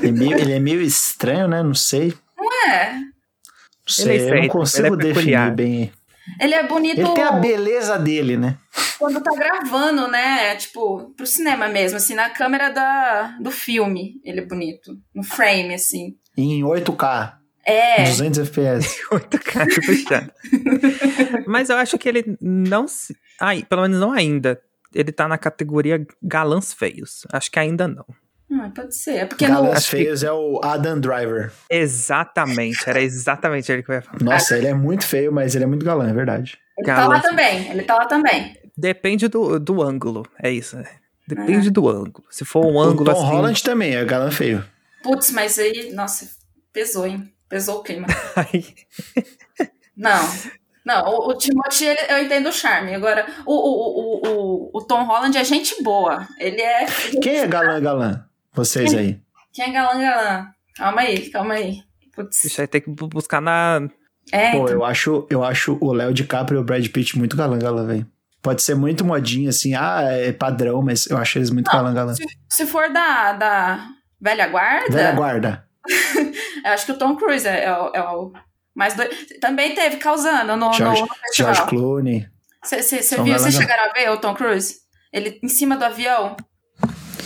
[0.00, 0.38] ele é meio.
[0.38, 1.62] Ele é meio estranho, né?
[1.62, 2.14] Não sei.
[2.68, 2.92] É.
[2.94, 3.02] Não
[3.88, 4.04] sei.
[4.04, 5.92] eu não estranho, consigo ele é definir bem.
[6.40, 8.56] Ele é bonito Ele tem a beleza dele, né?
[9.02, 10.54] quando tá gravando, né?
[10.54, 14.20] Tipo, pro cinema mesmo, assim, na câmera da, do filme.
[14.24, 14.96] Ele é bonito.
[15.12, 16.16] No frame, assim.
[16.36, 17.32] Em 8K,
[17.64, 18.04] É.
[18.04, 18.96] 200 FPS.
[19.10, 20.32] Muito caro puxando.
[21.46, 23.16] Mas eu acho que ele não se.
[23.40, 24.60] Ai, pelo menos não ainda.
[24.94, 27.26] Ele tá na categoria galãs feios.
[27.32, 28.04] Acho que ainda não.
[28.54, 29.12] Ah, pode ser.
[29.16, 31.50] É porque Galãs que- Feios é o Adam Driver.
[31.70, 34.18] Exatamente, era exatamente ele que eu ia falar.
[34.22, 36.58] Nossa, ele é muito feio, mas ele é muito galã, é verdade.
[36.76, 37.70] ele tá lá também.
[37.70, 38.54] Ele tá lá também.
[38.76, 40.76] Depende do, do ângulo, é isso.
[40.76, 40.84] né?
[41.26, 42.24] Depende do ângulo.
[42.30, 43.30] Se for um ângulo o Tom assim.
[43.34, 44.62] Holland também é galã feio.
[45.02, 46.28] Putz, mas aí, nossa,
[46.74, 47.32] pesou, hein?
[47.52, 48.06] Pesou o clima.
[49.94, 50.20] Não.
[50.86, 52.94] Não, o, o Timothy, ele- eu entendo o charme.
[52.94, 56.26] Agora, o, o, o, o, o Tom Holland é gente boa.
[56.40, 56.86] Ele é.
[57.22, 58.24] Quem é galã, galã?
[58.54, 59.20] Vocês aí.
[59.52, 60.46] Quem é galã, galã?
[60.74, 61.82] Calma aí, calma aí.
[62.14, 62.42] Putz.
[62.44, 63.82] Isso aí tem que bu- buscar na.
[64.32, 64.68] É, Pô, então.
[64.76, 68.06] eu acho, eu acho o Léo DiCaprio e o Brad Pitt muito galã, galã, velho.
[68.40, 71.92] Pode ser muito modinho, assim, ah, é padrão, mas eu acho eles muito Não, galã,
[71.94, 72.14] galã.
[72.14, 73.88] Se, se for da, da
[74.18, 75.68] velha guarda, Velha guarda.
[76.64, 78.32] eu acho que o Tom Cruise é, é o, é o
[78.74, 79.14] mais doido.
[79.40, 81.66] Também teve causando no, George, no George festival.
[81.66, 82.26] Clooney.
[82.64, 83.38] Você viu?
[83.38, 84.76] Vocês chegaram a ver o Tom Cruise?
[85.12, 86.36] Ele em cima do avião?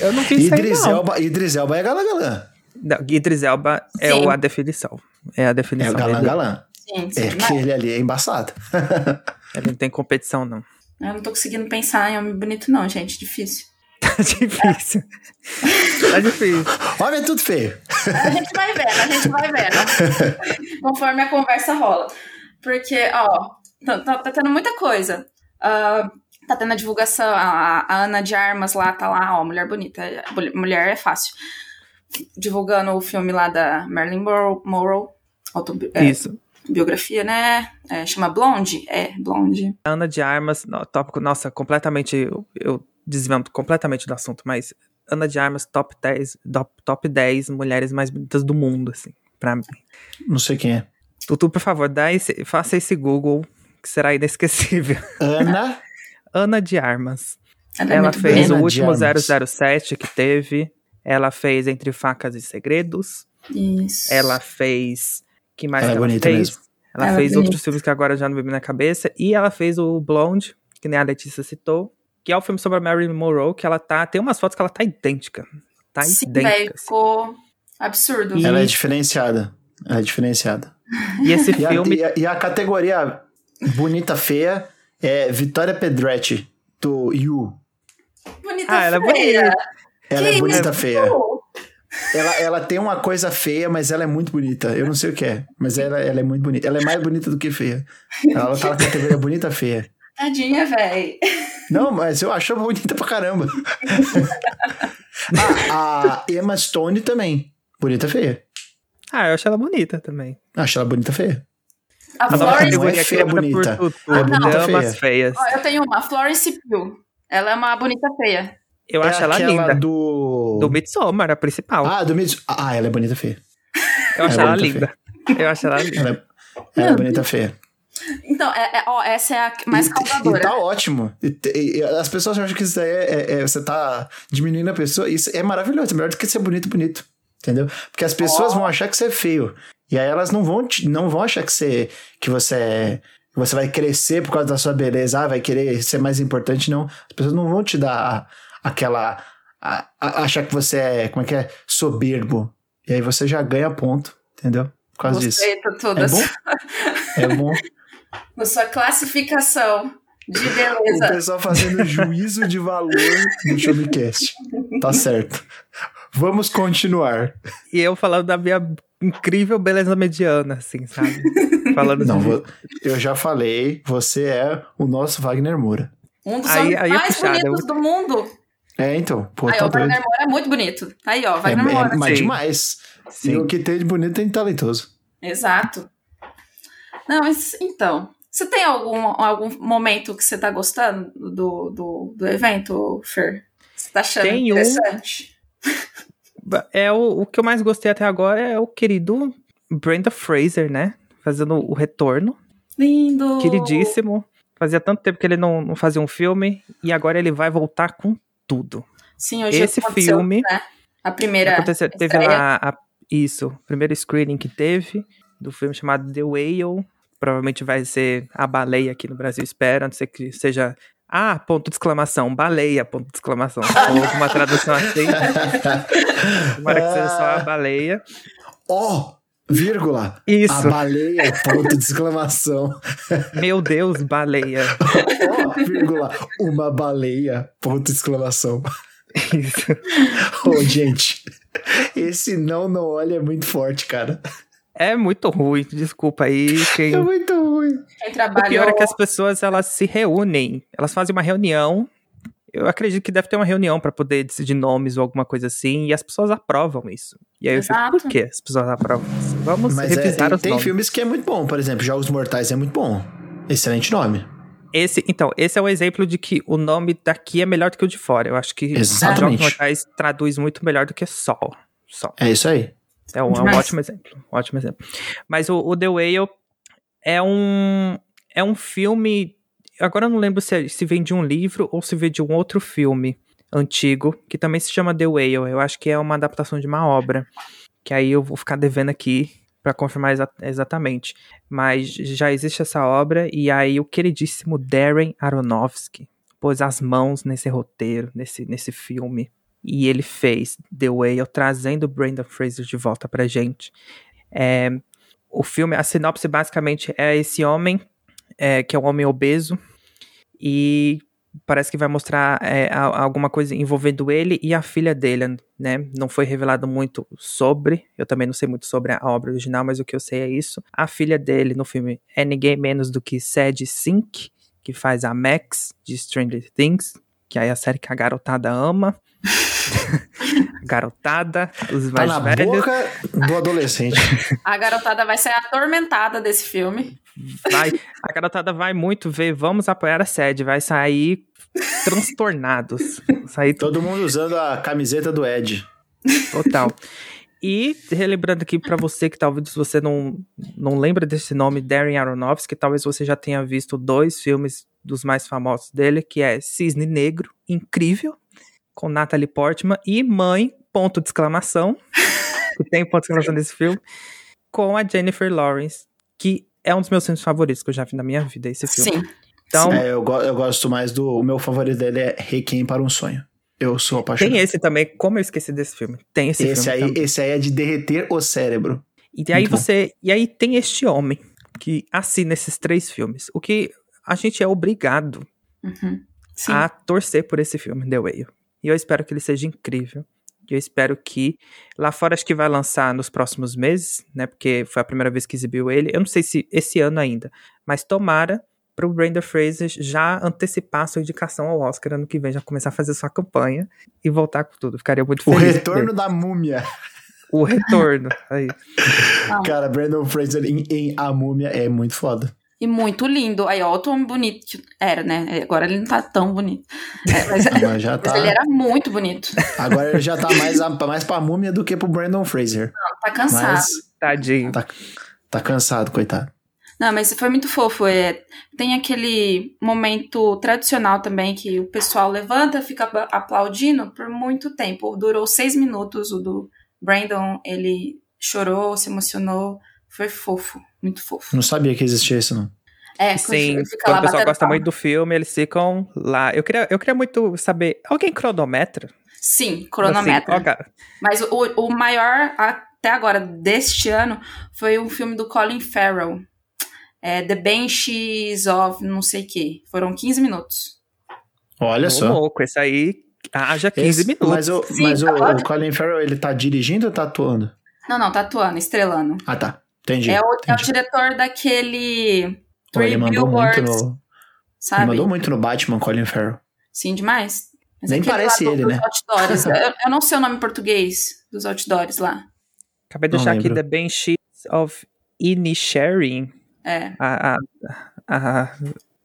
[0.01, 0.91] Eu não vi isso aí, Idris não.
[0.91, 2.47] Elba, Idris Elba é galã, galã.
[2.83, 4.25] Não, Idris Elba é Sim.
[4.27, 4.99] o, a definição.
[5.37, 5.93] É a É definição.
[5.93, 6.65] o galã, galã.
[6.75, 7.21] Sim, sim.
[7.21, 8.53] É Mas que ele ali é embaçado.
[9.55, 10.63] Ele não tem competição, não.
[11.01, 13.19] Eu não tô conseguindo pensar em homem bonito, não, gente.
[13.19, 13.65] Difícil.
[14.01, 15.03] Tá difícil.
[16.11, 16.65] tá difícil.
[17.01, 17.77] Homem é tudo feio.
[18.25, 20.81] A gente vai vendo, a gente vai vendo.
[20.83, 22.07] Conforme a conversa rola.
[22.63, 23.51] Porque, ó,
[23.85, 25.27] tá, tá- tá tendo muita coisa.
[25.61, 26.11] Ah,
[26.47, 30.03] tá tendo a divulgação, a, a Ana de Armas lá, tá lá, ó, mulher bonita.
[30.55, 31.35] Mulher é fácil.
[32.37, 34.25] Divulgando o filme lá da Marilyn
[34.65, 35.09] Monroe.
[35.95, 36.39] É, Isso.
[36.69, 37.71] Biografia, né?
[37.91, 38.85] É, chama Blonde?
[38.89, 39.77] É, Blonde.
[39.85, 44.75] Ana de Armas, no, tópico, nossa, completamente, eu, eu desviando completamente do assunto, mas
[45.11, 49.55] Ana de Armas, top 10, top, top 10 mulheres mais bonitas do mundo, assim, pra
[49.55, 49.63] mim.
[50.27, 50.87] Não sei quem é.
[51.27, 53.45] Tutu, por favor, dá esse, faça esse Google,
[53.83, 54.97] que será inesquecível.
[55.21, 55.81] Ana?
[56.33, 57.39] Ana de Armas.
[57.79, 59.27] Ela, é Ela muito fez o último Armas.
[59.51, 60.71] 007 que teve.
[61.05, 63.27] Ela fez Entre Facas e Segredos.
[63.51, 64.13] Isso.
[64.13, 65.23] Ela fez.
[65.57, 66.39] Que mais Ela que é ela bonita fez?
[66.39, 66.57] mesmo.
[66.95, 67.47] Ela, Ela é fez bonita.
[67.49, 69.11] outros filmes que agora já não me vem na cabeça.
[69.19, 71.93] E ela fez o Blonde, que nem a Letícia citou.
[72.25, 74.05] Que é o filme sobre a Marilyn Monroe, que ela tá.
[74.07, 75.47] Tem umas fotos que ela tá idêntica.
[75.93, 76.57] Tá Sim, idêntica.
[76.59, 77.35] velho, ficou
[77.79, 78.37] absurdo.
[78.37, 79.55] E- Ela é diferenciada.
[79.89, 80.75] Ela é diferenciada.
[81.23, 81.97] E esse E a, filme.
[81.97, 83.21] e a- e a categoria
[83.77, 84.67] bonita feia
[85.01, 86.51] é Vitória Pedretti,
[86.81, 87.53] do You.
[88.43, 89.41] Bonita Ah, ela é feia.
[89.43, 89.57] bonita.
[90.11, 90.81] Ela Que é bonita isso?
[90.81, 91.03] feia.
[92.15, 94.69] Ela, ela tem uma coisa feia, mas ela é muito bonita.
[94.69, 96.67] Eu não sei o que é, mas ela, ela é muito bonita.
[96.67, 97.85] Ela é mais bonita do que feia.
[98.31, 99.89] Ela tá na categoria bonita feia.
[100.17, 101.15] Tadinha, velho.
[101.71, 103.47] Não, mas eu acho bonita pra caramba.
[105.71, 107.53] ah, a Emma Stone também.
[107.79, 108.43] Bonita feia.
[109.13, 110.39] Ah, eu acho ela bonita também.
[110.57, 111.47] Acho ela bonita feia.
[112.19, 112.77] A é- Florence.
[112.77, 113.77] não é feia criada bonita.
[113.77, 115.35] Por É bonita damas feias.
[115.53, 116.97] Eu tenho uma, a Florence Pugh.
[117.31, 118.57] Ela é uma bonita feia.
[118.89, 119.75] Eu é acho ela linda.
[119.75, 120.26] do.
[120.59, 121.87] Do Midsommar, a principal.
[121.87, 122.35] Ah, do Mid...
[122.47, 123.39] Ah, ela é bonita feia.
[124.19, 124.93] eu acho é ela linda.
[125.39, 125.99] Eu acho ela linda.
[126.01, 126.11] Ela
[126.77, 127.55] é, ela é bonita feia.
[128.25, 130.41] Então, é, é- ó, essa é a mais E, e causadora.
[130.41, 131.13] tá ótimo.
[131.23, 131.39] E
[131.79, 135.09] e as pessoas acham que isso daí é, é- é- Você tá diminuindo a pessoa.
[135.09, 135.93] Isso é maravilhoso.
[135.93, 137.05] É melhor do que ser bonito, bonito.
[137.43, 137.67] Entendeu?
[137.91, 139.55] Porque as pessoas vão achar que você é feio.
[139.91, 141.89] E aí elas não vão, te- não vão achar que você,
[142.21, 143.01] que você é-
[143.33, 145.21] que você vai crescer por causa da sua beleza.
[145.21, 146.71] Ah, vai querer ser mais importante.
[146.71, 146.85] Não.
[146.85, 148.29] As pessoas não vão te dar
[148.63, 149.23] aquela.
[149.67, 151.09] A- a- achar que você é.
[151.09, 151.49] Como é que é?
[151.67, 152.53] Soberbo.
[152.89, 154.17] E aí você já ganha ponto.
[154.39, 154.71] Entendeu?
[154.95, 155.39] Por causa disso.
[155.39, 156.17] Gostei, Tutu, da, É bom?
[156.17, 156.31] sua,
[157.17, 157.53] É bom.
[158.37, 159.95] da sua classificação
[160.29, 161.09] de O beleza.
[161.09, 162.91] pessoal fazendo juízo de valor
[163.47, 164.35] no Showmecast.
[164.81, 165.45] Tá certo.
[166.13, 167.35] Vamos continuar.
[167.73, 168.61] E eu falando da minha
[169.03, 171.23] incrível beleza mediana, assim, sabe?
[171.75, 172.43] Falando Não, de...
[172.83, 175.93] eu já falei, você é o nosso Wagner Moura.
[176.25, 178.31] Um dos Aí- homens aí é mais puxado, bonitos do mundo.
[178.79, 179.31] É, então.
[179.35, 179.89] Pô, Aí, tá o doido.
[179.89, 180.95] Wagner Moura é muito bonito.
[181.07, 181.95] Aí, ó, É, Wagner Moura.
[181.95, 182.23] é, mas Sim.
[182.25, 182.77] demais.
[183.11, 183.31] Sim.
[183.33, 184.91] E o que tem de bonito tem de talentoso.
[185.23, 185.89] Exato.
[187.09, 188.11] Não, mas então.
[188.31, 193.47] Você tem algum, algum momento que você tá gostando do, do, do evento, Fer?
[193.75, 195.35] Você tá achando Tem um- interessante?
[196.73, 199.35] É o, o que eu mais gostei até agora é o querido
[199.71, 200.95] Brenda Fraser, né?
[201.25, 202.37] Fazendo o retorno.
[202.79, 203.39] Lindo!
[203.39, 204.25] Queridíssimo.
[204.55, 207.93] Fazia tanto tempo que ele não, não fazia um filme e agora ele vai voltar
[207.97, 208.17] com
[208.47, 208.85] tudo.
[209.19, 210.61] Sim, hoje Esse filme- Né?
[211.03, 211.53] A primeira.
[211.55, 212.29] Aconteceu, teve estreia.
[212.29, 212.75] lá a-
[213.11, 215.05] isso, o primeiro screening que teve
[215.41, 216.85] do filme chamado The Whale.
[217.19, 220.77] Provavelmente vai ser a baleia aqui no Brasil, espero, a não ser que seja.
[221.09, 223.63] Ah, ponto de exclamação, baleia, ponto de exclamação.
[223.63, 225.07] Ou alguma tradução assim.
[226.57, 228.03] Tomara que seja só a baleia.
[228.69, 229.15] Ó,
[229.49, 230.21] vírgula.
[230.27, 232.81] Isso, A baleia, ponto de exclamação.
[233.35, 234.65] meu Deus, baleia.
[235.47, 236.11] Ó, vírgula.
[236.41, 238.63] Uma baleia, ponto de exclamação.
[239.33, 239.77] Isso.
[240.49, 241.25] Ô, gente,
[241.95, 244.21] esse não, não olha é muito forte, cara.
[244.79, 246.49] É muito ruim, desculpa aí.
[246.75, 246.93] Quem...
[246.93, 247.79] É muito ruim.
[247.99, 248.49] Quem O trabalhou.
[248.51, 251.89] pior é que as pessoas elas se reúnem, elas fazem uma reunião.
[252.57, 255.87] Eu acredito que deve ter uma reunião pra poder decidir nomes ou alguma coisa assim,
[255.87, 257.19] e as pessoas aprovam isso.
[257.41, 257.99] E aí eu fico, Exato.
[257.99, 259.37] por que as pessoas aprovam isso?
[259.39, 260.65] Vamos Mas é, revisar tem, os tem nomes.
[260.65, 263.05] filmes que é muito bom, por exemplo, Jogos Mortais é muito bom.
[263.49, 264.27] Excelente nome.
[264.73, 267.85] Esse, então, esse é o exemplo de que o nome daqui é melhor do que
[267.85, 268.29] o de fora.
[268.29, 269.39] Eu acho que Exatamente.
[269.39, 271.55] Jogos Mortais traduz muito melhor do que Sol.
[271.87, 272.15] Sol.
[272.19, 272.75] É isso aí.
[273.15, 274.13] É um, é um ótimo exemplo.
[274.33, 274.87] um ótimo exemplo.
[275.29, 276.29] Mas o, o The Whale
[277.05, 277.99] é um,
[278.35, 279.37] é um filme.
[279.81, 282.23] Agora eu não lembro se, é- se vem de um livro ou se vem de
[282.23, 283.19] um outro filme
[283.53, 285.35] antigo, que também se chama The Whale.
[285.51, 287.27] Eu acho que é uma adaptação de uma obra.
[287.85, 289.31] Que aí eu vou ficar devendo aqui
[289.63, 291.15] pra confirmar exa- exatamente.
[291.49, 296.09] Mas já existe essa obra, e aí o queridíssimo Darren Aronofsky
[296.41, 299.31] pôs as mãos nesse roteiro, nesse, nesse filme.
[299.65, 303.73] E ele fez The Whale, trazendo Brendan Fraser de volta pra gente.
[304.31, 304.71] É,
[305.31, 307.81] o filme, a sinopse basicamente é esse homem,
[308.39, 309.59] é, que é um homem obeso,
[310.41, 310.99] e
[311.45, 315.87] parece que vai mostrar é, a- alguma coisa envolvendo ele e a filha dele, né?
[315.97, 319.79] Não foi revelado muito sobre, eu também não sei muito sobre a obra original, mas
[319.81, 320.63] o que eu sei é isso.
[320.73, 324.31] A filha dele no filme é ninguém menos do que Sadie Sink,
[324.63, 326.95] que faz a Max de Stranger Things,
[327.29, 328.97] que aí é a série que a garotada ama.
[330.63, 332.47] a garotada, os Tá mais na velhos.
[332.47, 332.91] boca
[333.27, 333.97] do adolescente.
[334.45, 336.99] A garotada vai ser atormentada desse filme.
[337.51, 341.25] Vai, a garotada vai muito ver, vamos apoiar a sede, vai sair
[341.85, 343.01] transtornados.
[343.27, 345.67] Sair Todo mundo usando a camiseta do Ed.
[346.31, 346.71] total.
[347.43, 350.19] E relembrando aqui pra você que talvez você não,
[350.57, 355.27] não lembra desse nome, Darren Aronofsky, talvez você já tenha visto dois filmes dos mais
[355.27, 358.17] famosos dele, que é Cisne Negro, incrível,
[358.75, 361.77] com Natalie Portman, e Mãe, ponto de exclamação,
[362.57, 363.79] que tem ponto de exclamação nesse filme,
[364.51, 365.87] com a Jennifer Lawrence,
[366.19, 368.67] que é um dos meus filmes favoritos que eu já vi na minha vida, esse
[368.67, 369.01] filme.
[369.07, 369.13] Sim.
[369.47, 371.09] Então, É, eu, go- eu gosto mais do.
[371.09, 373.25] O meu favorito dele é Requiem para um Sonho.
[373.59, 374.33] Eu sou apaixonado.
[374.35, 375.97] tem esse também, como eu esqueci desse filme?
[376.13, 377.03] Tem esse, Esse, filme aí, também.
[377.05, 378.85] esse aí é de derreter o cérebro.
[379.17, 379.57] E aí Muito bom.
[379.57, 379.93] você.
[380.03, 381.19] E aí tem este homem
[381.59, 383.31] que assina esses três filmes.
[383.33, 383.71] O que
[384.07, 385.27] a gente é obrigado
[385.65, 386.01] Uhum.
[386.35, 386.53] Sim.
[386.53, 388.27] a torcer por esse filme, The Whale.
[388.63, 390.05] E eu espero que ele seja incrível.
[390.55, 391.39] Eu espero que
[391.79, 394.27] lá fora acho que vai lançar nos próximos meses, né?
[394.27, 395.91] Porque foi a primeira vez que exibiu ele.
[395.93, 397.31] Eu não sei se esse ano ainda,
[397.67, 398.41] mas tomara
[398.75, 402.73] pro Brenda Fraser já antecipar sua indicação ao Oscar ano que vem, já começar a
[402.73, 403.67] fazer sua campanha
[404.05, 404.77] e voltar com tudo.
[404.77, 405.55] Ficaria muito O feliz.
[405.55, 406.63] retorno da múmia.
[407.33, 408.11] O retorno.
[408.31, 408.49] Aí.
[409.45, 412.36] Cara, Brandon Fraser em, em A Múmia é muito foda.
[412.61, 413.47] E muito lindo.
[413.47, 415.41] Aí, ó, o Tom bonito que era, né?
[415.43, 416.65] Agora ele não tá tão bonito.
[417.07, 418.19] É, mas, Agora já mas tá.
[418.19, 419.29] ele era muito bonito.
[419.59, 422.73] Agora ele já tá mais, a- mais pra múmia do que pro Brandon Fraser.
[423.03, 423.53] Tá cansado.
[423.53, 423.67] Mas
[424.01, 424.53] Tadinho.
[424.53, 424.67] tá,
[425.31, 426.33] tá cansado, coitado.
[426.81, 427.87] Não, mas foi muito fofo.
[427.87, 428.23] É,
[428.57, 434.97] tem aquele momento tradicional também que o pessoal levanta, fica apla- aplaudindo por muito tempo.
[434.97, 436.11] Durou seis minutos.
[436.13, 436.51] O do
[436.81, 439.59] Brandon, ele chorou, se emocionou.
[439.89, 441.35] Foi fofo, muito fofo.
[441.35, 442.51] Não sabia que existia isso, não.
[442.99, 444.55] É, Sim, quando o pessoal gosta palma.
[444.55, 446.35] muito do filme, eles ficam lá.
[446.35, 447.81] Eu queria, eu queria muito saber.
[447.89, 448.89] Alguém cronometra?
[449.21, 450.35] Sim, cronometra.
[450.37, 450.71] Assim, ó, cara,
[451.03, 454.19] Mas o, o maior até agora deste ano
[454.55, 456.21] foi um filme do Colin Farrell.
[457.03, 459.63] É, The Banshees of não sei o que.
[459.71, 460.77] Foram 15 minutos.
[461.61, 462.13] Olha ô só.
[462.13, 462.95] louco, esse aí
[463.33, 464.29] haja 15 Esse- minutos.
[464.29, 465.43] Mas, o, Sim, mas o, pode.
[465.43, 467.51] o Colin Farrell, ele tá dirigindo ou tá atuando?
[467.89, 469.17] Não, não, tá atuando, estrelando.
[469.27, 469.61] Ah, tá.
[469.89, 470.11] Entendi.
[470.11, 470.65] É o, é o entendi.
[470.65, 472.41] diretor daquele
[472.73, 473.95] Pô, ele mandou muito no, ele
[474.59, 474.87] sabe?
[474.87, 476.39] mandou muito no Batman, Colin Farrell.
[476.73, 477.45] Sim, demais.
[477.81, 478.81] Mas Nem parece ele, né?
[478.83, 479.47] Outdoors.
[479.47, 479.53] eu,
[479.85, 482.25] eu não sei o nome em português dos outdoors lá.
[482.91, 483.63] Acabei de Não deixar aqui lembro.
[483.63, 484.17] The Banshees
[484.51, 484.87] of
[485.21, 486.33] Inisherin.
[486.65, 486.93] É.
[486.99, 487.37] A, a,
[488.09, 488.57] a,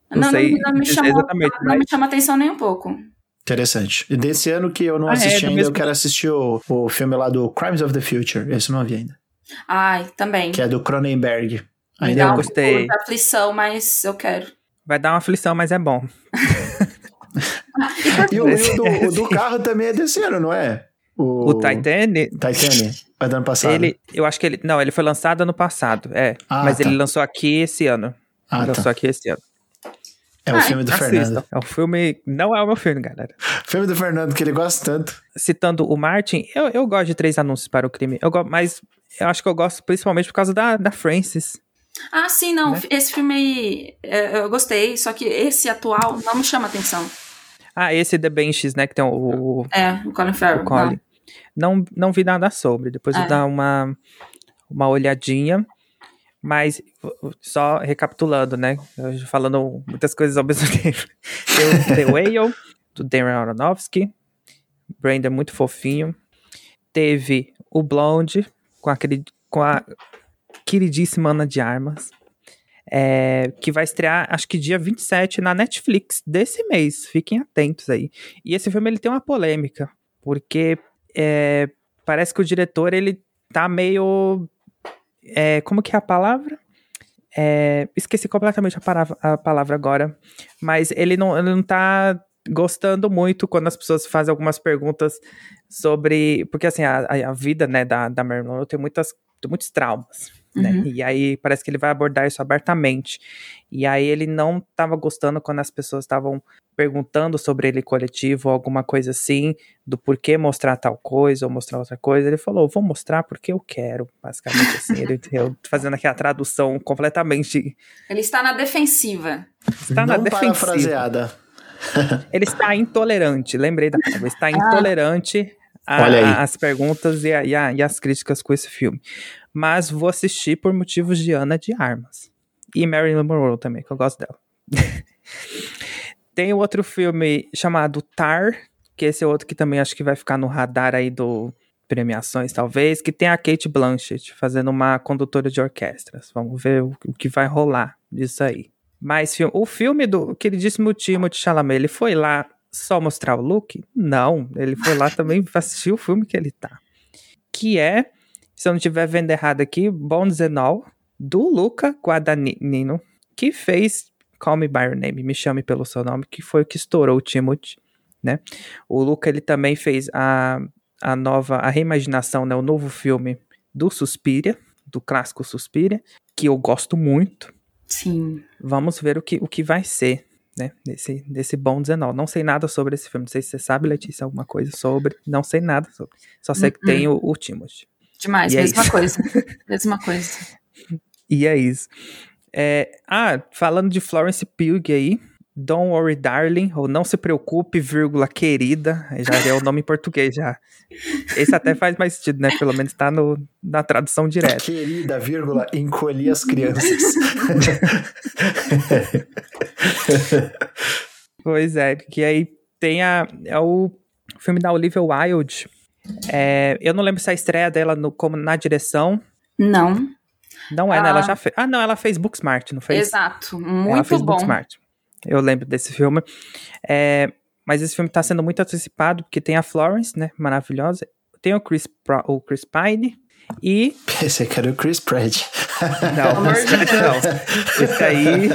[0.10, 2.98] Não Não, sei não, me chamou, exatamente, não me mas- chama atenção nem um pouco.
[3.44, 4.06] Interessante.
[4.10, 6.30] E desse ano que eu não Ah, é, assisti do ainda, mesmo- eu quero assistir
[6.30, 8.52] o, o filme lá do Crimes of the Future.
[8.52, 9.20] Esse eu não vi ainda.
[9.68, 10.52] Ai, também.
[10.52, 11.64] Que é do Cronenberg.
[12.00, 12.88] Ainda dá não um gostei.
[12.88, 14.48] de aflição, mas eu quero.
[14.86, 16.06] vai dar uma aflição, mas é bom.
[18.32, 20.86] E o, e o do, o do carro também é desse ano, não é?
[21.18, 23.06] O Titanic, Titanic.
[23.20, 23.72] É do ano passado.
[23.72, 26.36] ele, eu acho que ele, não, ele foi lançado ano passado, é.
[26.50, 26.84] Ah, mas tá.
[26.84, 28.14] ele lançou aqui esse ano.
[28.50, 28.90] Ah, lançou tá.
[28.90, 29.42] aqui esse ano.
[30.52, 31.10] É o Ah, filme do Assistam.
[31.12, 31.44] Fernando.
[31.52, 33.34] É um filme, não é o meu filme, galera.
[33.66, 35.22] Filme do Fernando que ele gosta tanto.
[35.36, 38.18] citando o Martin, eu, eu gosto de Três Anúncios para o Crime.
[38.22, 38.82] Eu go- mas
[39.20, 41.60] eu acho que eu gosto principalmente por causa da, da Frances.
[42.12, 42.72] Ah, sim, não.
[42.72, 42.82] Né?
[42.90, 47.06] Esse filme aí é, eu gostei, só que esse atual não me chama atenção.
[47.76, 48.88] Ah, esse The Benches, né?
[48.88, 49.10] Que tem o,
[49.62, 50.62] o, É, o Colin Farrell.
[50.62, 51.00] o Colin.
[51.56, 52.90] Não, não vi nada sobre.
[52.92, 53.28] Depois eu É.
[53.28, 53.96] dar uma,
[54.70, 55.66] uma olhadinha.
[56.42, 56.82] Mas,
[57.40, 58.78] só recapitulando, né?
[58.98, 61.06] eu Falando muitas coisas ao mesmo tempo.
[61.56, 62.54] Tem o The Whale,
[62.96, 64.12] do Darren Aronofsky.
[65.00, 66.16] Brandon muito fofinho.
[66.92, 68.46] Teve o Blonde,
[68.82, 69.86] com, aquele, com a
[70.66, 72.10] queridíssima Ana de Armas.
[72.92, 77.06] é, que vai estrear, acho que dia 27 na Netflix desse mês.
[77.06, 78.12] Fiquem atentos aí.
[78.44, 79.90] E esse filme ele tem uma polêmica,
[80.22, 80.78] porque
[81.16, 81.70] é,
[82.06, 83.22] parece que o diretor ele
[83.54, 84.48] tá meio.
[85.24, 86.58] É, como que é a palavra?
[87.36, 90.18] É, esqueci completamente a palavra, a palavra agora.
[90.62, 92.20] Mas ele não, ele não tá
[92.50, 95.20] gostando muito quando as pessoas fazem algumas perguntas
[95.70, 96.46] sobre.
[96.46, 100.32] Porque assim, a, a- vida né, da, da Marilyn Monroe tem muitas, tem muitos traumas.
[100.54, 100.72] Né?
[100.72, 100.86] Uhum.
[100.88, 103.20] E aí parece que ele vai abordar isso abertamente.
[103.72, 106.44] E aí ele não estava gostando quando as pessoas estavam
[106.76, 109.54] perguntando sobre ele coletivo ou alguma coisa assim,
[109.86, 112.28] do porquê mostrar tal coisa ou mostrar outra coisa.
[112.28, 115.02] Ele falou, vou mostrar porque eu quero, basicamente assim.
[115.02, 117.76] ele eu fazendo aqui a tradução completamente.
[118.10, 119.46] Ele está na defensiva.
[119.70, 120.54] Está na não defensiva.
[120.54, 121.32] parafraseada.
[122.32, 124.28] Ele está intolerante, lembrei da palavra.
[124.28, 124.52] Está Ah.
[124.52, 125.52] intolerante
[125.88, 126.24] a- Olha aí.
[126.26, 129.02] a- às perguntas e, a- e a- e as críticas com esse filme.
[129.52, 132.32] Mas vou assistir por motivos de Ana de Armas.
[132.76, 134.38] E Marilyn Monroe também, que eu gosto dela.
[136.34, 138.58] Tem outro filme chamado Tar,
[138.96, 141.54] que esse é outro que também acho que vai ficar no radar aí do
[141.88, 146.32] premiações, talvez, que tem a Kate Blanchett fazendo uma condutora de orquestras.
[146.34, 148.72] Vamos ver o, o que vai rolar disso aí.
[149.00, 153.84] Mas o filme do queridíssimo Timothy Chalamet, ele foi lá só mostrar o look?
[153.94, 156.80] Não, ele foi lá também assistir o filme que ele tá.
[157.52, 158.12] Que é,
[158.56, 160.86] se eu não estiver vendo errado aqui, Bones and All,
[161.20, 163.02] do Luca Guadagnino,
[163.36, 164.11] que fez
[164.42, 167.18] Call Me By Your Name, Me Chame Pelo Seu Nome, que foi o que estourou
[167.18, 167.78] o Timothy,
[168.24, 168.40] né?
[168.90, 170.60] O Luca, ele também fez a,
[171.00, 172.56] a nova, a reimaginação, né?
[172.56, 173.38] O novo filme
[173.74, 176.04] do Suspiria, do clássico Suspiria,
[176.36, 177.54] que eu gosto muito.
[177.86, 178.44] Sim.
[178.60, 180.26] Vamos ver o que, o que vai ser,
[180.58, 180.72] né?
[180.84, 182.18] Desse, desse bom 19.
[182.18, 183.26] Não sei nada sobre esse filme.
[183.26, 185.16] Não sei se você sabe, Letícia, alguma coisa sobre.
[185.28, 186.18] Não sei nada sobre.
[186.42, 186.86] Só sei que uh -uh.
[186.86, 187.88] tem o, o Timothy.
[188.20, 189.24] Demais, e é mesma é coisa.
[189.70, 190.30] mesma coisa.
[191.30, 191.88] E é isso.
[192.54, 195.20] É, ah, falando de Florence Pugh aí,
[195.56, 200.34] Don't Worry Darling, ou Não Se Preocupe, vírgula, querida, já é o nome em português
[200.34, 200.58] já.
[201.36, 202.50] Esse até faz mais sentido, né?
[202.58, 204.64] Pelo menos tá no, na tradução direta.
[204.64, 206.84] Querida, vírgula, encolhi as crianças.
[211.44, 212.48] pois é, que aí
[212.80, 213.92] tem a, é o
[214.40, 215.68] filme da Olivia Wilde.
[216.32, 219.22] É, eu não lembro se a estreia dela no, como na direção.
[219.60, 220.08] Não.
[220.72, 221.04] Não é, ah.
[221.04, 221.10] né?
[221.10, 221.54] Ela já fez.
[221.58, 223.08] Ah, não, ela fez Booksmart, não fez?
[223.08, 224.34] Exato, muito ela fez bom.
[224.34, 224.76] Booksmart.
[225.26, 226.22] Eu lembro desse filme.
[226.88, 227.32] É,
[227.66, 230.32] mas esse filme tá sendo muito antecipado, porque tem a Florence, né?
[230.38, 231.08] Maravilhosa.
[231.42, 233.18] Tem o Chris, Pro, o Chris Pine.
[233.62, 233.96] E.
[234.20, 235.44] Pensei que era o Chris Pratt.
[236.16, 236.52] Não, não.
[236.52, 238.50] Esse aí.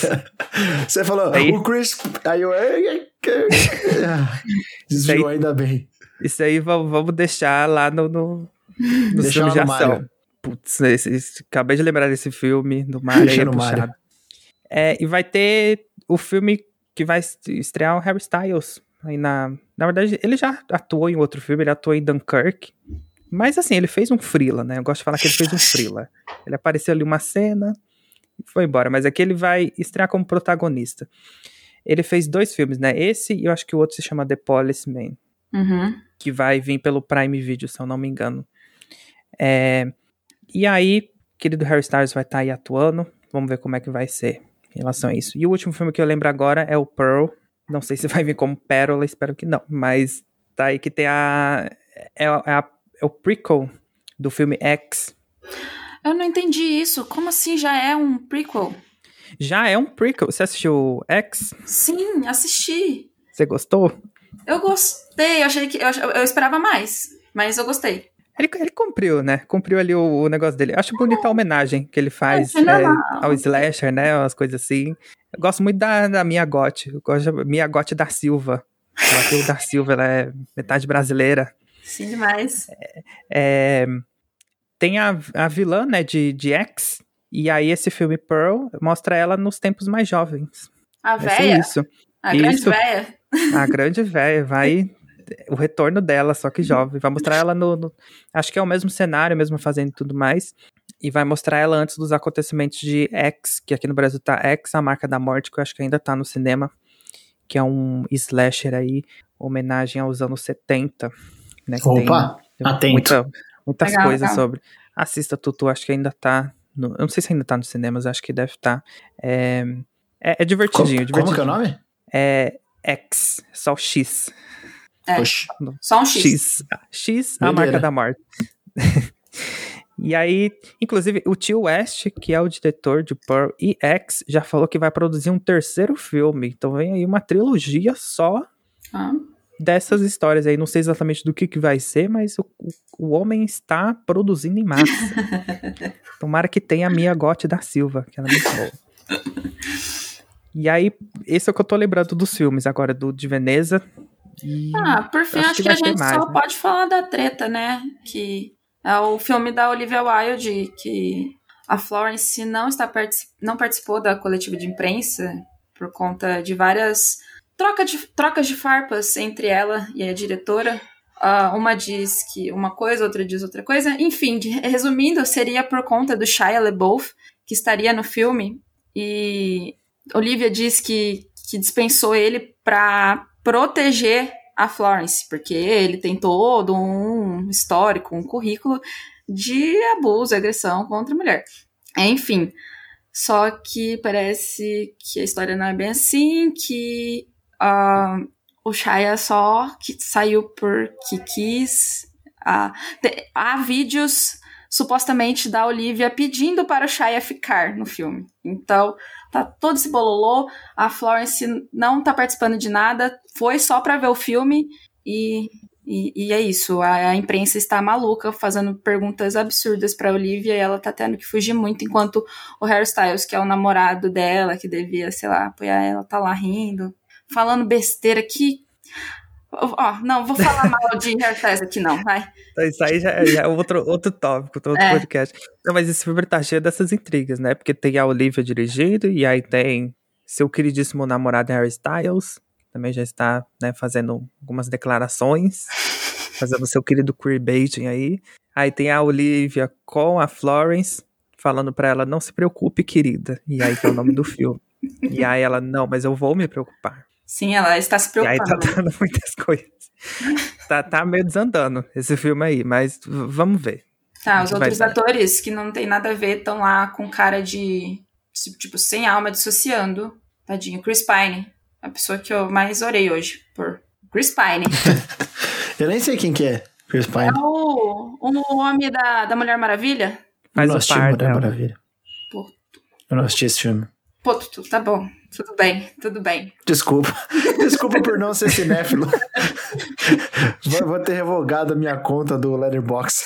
[0.88, 1.50] Você falou, aí...
[1.50, 1.98] o Chris.
[2.24, 2.52] Aí eu.
[4.88, 5.88] Desviou ainda bem.
[6.22, 8.48] Isso aí vamos deixar lá no, no,
[9.14, 10.08] no filme de ação.
[10.44, 13.94] Putz, esse, esse, acabei de lembrar desse filme do Mario aí é puxado.
[14.68, 16.62] É, e vai ter o filme
[16.94, 17.18] que vai
[17.48, 18.82] estrear o Harry Styles.
[19.02, 22.74] Aí na, na verdade, ele já atuou em outro filme, ele atuou em Dunkirk.
[23.30, 24.76] Mas assim, ele fez um frila, né?
[24.76, 26.10] Eu gosto de falar que ele fez um frila.
[26.46, 27.72] Ele apareceu ali uma cena
[28.38, 28.90] e foi embora.
[28.90, 31.08] Mas aqui ele vai estrear como protagonista.
[31.86, 32.92] Ele fez dois filmes, né?
[32.94, 35.16] Esse e eu acho que o outro se chama The Policeman.
[35.54, 35.98] Uhum.
[36.18, 38.46] Que vai vir pelo Prime Video, se eu não me engano.
[39.38, 39.90] É,
[40.54, 43.06] e aí, querido Harry Styles vai estar tá aí atuando.
[43.32, 44.42] Vamos ver como é que vai ser
[44.74, 45.36] em relação a isso.
[45.36, 47.26] E o último filme que eu lembro agora é o Pearl.
[47.68, 49.60] Não sei se vai vir como Pérola, espero que não.
[49.68, 50.22] Mas
[50.54, 51.68] tá aí que tem a.
[52.16, 52.68] É, é, a,
[53.00, 53.68] é o prequel
[54.18, 55.14] do filme X.
[56.04, 57.04] Eu não entendi isso.
[57.06, 58.74] Como assim já é um prequel?
[59.40, 60.30] Já é um prequel.
[60.30, 61.54] Você assistiu X?
[61.64, 63.10] Sim, assisti.
[63.32, 63.92] Você gostou?
[64.46, 65.42] Eu gostei.
[65.42, 68.13] Eu achei que eu, eu esperava mais, mas eu gostei.
[68.38, 69.38] Ele, ele cumpriu, né?
[69.46, 70.74] Cumpriu ali o, o negócio dele.
[70.76, 72.84] Acho bonita a homenagem que ele faz é, é,
[73.22, 74.12] ao slasher, né?
[74.12, 74.88] As coisas assim.
[75.32, 76.92] Eu gosto muito da, da Mia Gotti.
[76.92, 78.64] Eu gosto da Mia Gotti da Silva.
[79.32, 81.54] o da Silva, ela é metade brasileira.
[81.84, 82.66] Sim, demais.
[82.70, 83.86] É, é,
[84.78, 87.02] tem a, a vilã, né, de, de X.
[87.30, 90.70] E aí esse filme Pearl mostra ela nos tempos mais jovens.
[91.02, 91.58] A véia?
[91.58, 91.86] Isso.
[92.22, 92.42] A isso.
[92.42, 93.06] grande véia.
[93.54, 94.44] A grande véia.
[94.44, 94.90] Vai
[95.48, 97.00] o retorno dela, só que jovem.
[97.00, 97.92] Vai mostrar ela no, no,
[98.32, 100.54] Acho que é o mesmo cenário, mesmo fazendo tudo mais.
[101.00, 104.74] E vai mostrar ela antes dos acontecimentos de X, que aqui no Brasil tá X,
[104.74, 106.70] a marca da morte, que eu acho que ainda tá no cinema.
[107.46, 109.02] Que é um slasher aí,
[109.38, 111.10] homenagem aos anos 70.
[111.66, 112.92] Né, Opa, tem, atento.
[112.92, 113.30] Muita,
[113.66, 114.34] muitas legal, coisas legal.
[114.34, 114.60] sobre.
[114.96, 116.52] Assista Tutu, acho que ainda tá.
[116.76, 118.80] No, eu não sei se ainda tá nos cinemas, acho que deve estar.
[118.80, 118.84] Tá.
[119.22, 119.64] É,
[120.20, 121.24] é, é divertidinho, como, divertidinho.
[121.24, 121.78] Como que é o nome?
[122.12, 124.30] É X, só o X.
[125.06, 125.22] É,
[125.80, 126.22] só um X.
[126.22, 128.20] X, X a marca da morte.
[129.98, 130.50] e aí,
[130.80, 134.78] inclusive, o tio West, que é o diretor de Pearl e X, já falou que
[134.78, 136.48] vai produzir um terceiro filme.
[136.48, 138.42] Então vem aí uma trilogia só
[138.92, 139.12] ah.
[139.60, 140.56] dessas histórias aí.
[140.56, 142.46] Não sei exatamente do que, que vai ser, mas o,
[142.98, 144.84] o homem está produzindo em massa.
[146.18, 148.84] Tomara que tenha a Mia Gotti da Silva, que ela é muito boa.
[150.54, 150.92] E aí,
[151.26, 153.82] esse é o que eu tô lembrando dos filmes agora, do de Veneza,
[154.44, 156.32] e ah, por fim, acho, acho que, que a gente mais, só né?
[156.32, 157.82] pode falar da treta, né?
[158.04, 158.52] Que
[158.84, 161.30] é o filme da Olivia Wilde, que
[161.66, 163.30] a Florence não, está particip...
[163.40, 165.34] não participou da coletiva de imprensa
[165.74, 167.18] por conta de várias
[167.56, 167.98] troca de...
[168.08, 170.80] trocas de farpas entre ela e a diretora.
[171.16, 173.90] Uh, uma diz que uma coisa, outra diz outra coisa.
[173.98, 177.14] Enfim, resumindo, seria por conta do Shia LaBeouf,
[177.46, 178.60] que estaria no filme.
[178.94, 179.76] E
[180.12, 187.48] Olivia diz que, que dispensou ele para proteger a Florence, porque ele tem todo um
[187.50, 188.80] histórico, um currículo
[189.28, 191.44] de abuso e agressão contra a mulher.
[191.96, 192.52] Enfim,
[193.12, 197.26] só que parece que a história não é bem assim, que
[197.62, 198.28] uh,
[198.64, 202.06] o Shia só que saiu porque quis.
[202.46, 204.38] Ah, te- há vídeos
[204.70, 208.26] supostamente da Olivia pedindo para o Shia ficar no filme.
[208.44, 208.94] Então,
[209.34, 210.48] tá todo esse bololô.
[210.76, 214.68] A Florence não tá participando de nada, foi só pra ver o filme
[215.04, 215.50] e,
[215.84, 216.80] e, e é isso.
[216.80, 221.26] A, a imprensa está maluca, fazendo perguntas absurdas pra Olivia e ela tá tendo que
[221.26, 222.24] fugir muito, enquanto
[222.60, 226.20] o Harry Styles, que é o namorado dela, que devia, sei lá, apoiar ela, tá
[226.20, 226.94] lá rindo,
[227.32, 228.60] falando besteira que.
[229.56, 232.26] Ó, não, vou falar mal de Harry Styles aqui, não, vai.
[232.52, 234.90] Então, Isso aí já, é- já é outro, outro tópico, outro É.
[234.92, 235.38] podcast.
[235.64, 237.54] Não, mas esse filme tá cheio dessas intrigas, né?
[237.54, 239.94] Porque tem a Olivia dirigindo, e aí tem
[240.26, 242.40] seu queridíssimo namorado Harry Styles,
[242.72, 245.66] também já está né, fazendo algumas declarações,
[246.38, 248.18] fazendo seu querido queerbaiting aí.
[248.56, 251.02] Aí tem a Olivia com a Florence,
[251.38, 253.40] falando pra ela, não se preocupe, querida.
[253.46, 254.60] E aí que é o nome do filme.
[255.10, 257.06] E aí ela, não, mas eu vou me preocupar.
[257.26, 258.76] Sim, ela está se E aí tá preocupando.
[258.76, 259.66] dando muitas coisas.
[260.68, 263.84] Tá, tá meio desandando esse filme aí, mas vamos ver.
[264.22, 268.02] Tá, os outros atores que não tem nada a ver estão lá com cara de.
[268.58, 270.18] Tipo, sem alma, dissociando.
[270.46, 270.82] Tadinho.
[270.82, 271.52] Chris Pine.
[271.80, 273.80] A pessoa que eu mais orei hoje por.
[274.10, 274.64] Chris Pine.
[275.78, 276.64] Eu nem sei quem que é.
[276.88, 277.28] Chris Pine.
[277.28, 280.18] É o, o homem da, da Mulher Maravilha?
[280.54, 281.34] Faz não o assisti Mulher.
[281.34, 281.76] Maravilha.
[282.30, 282.46] Pô.
[283.10, 283.86] Eu não assisti esse filme.
[284.22, 285.08] Pô, tu, tá bom.
[285.36, 286.52] Tudo bem, tudo bem.
[286.66, 287.14] Desculpa.
[287.58, 289.10] Desculpa por não ser cinéfilo.
[290.64, 293.24] vou, vou ter revogado a minha conta do Letterboxd.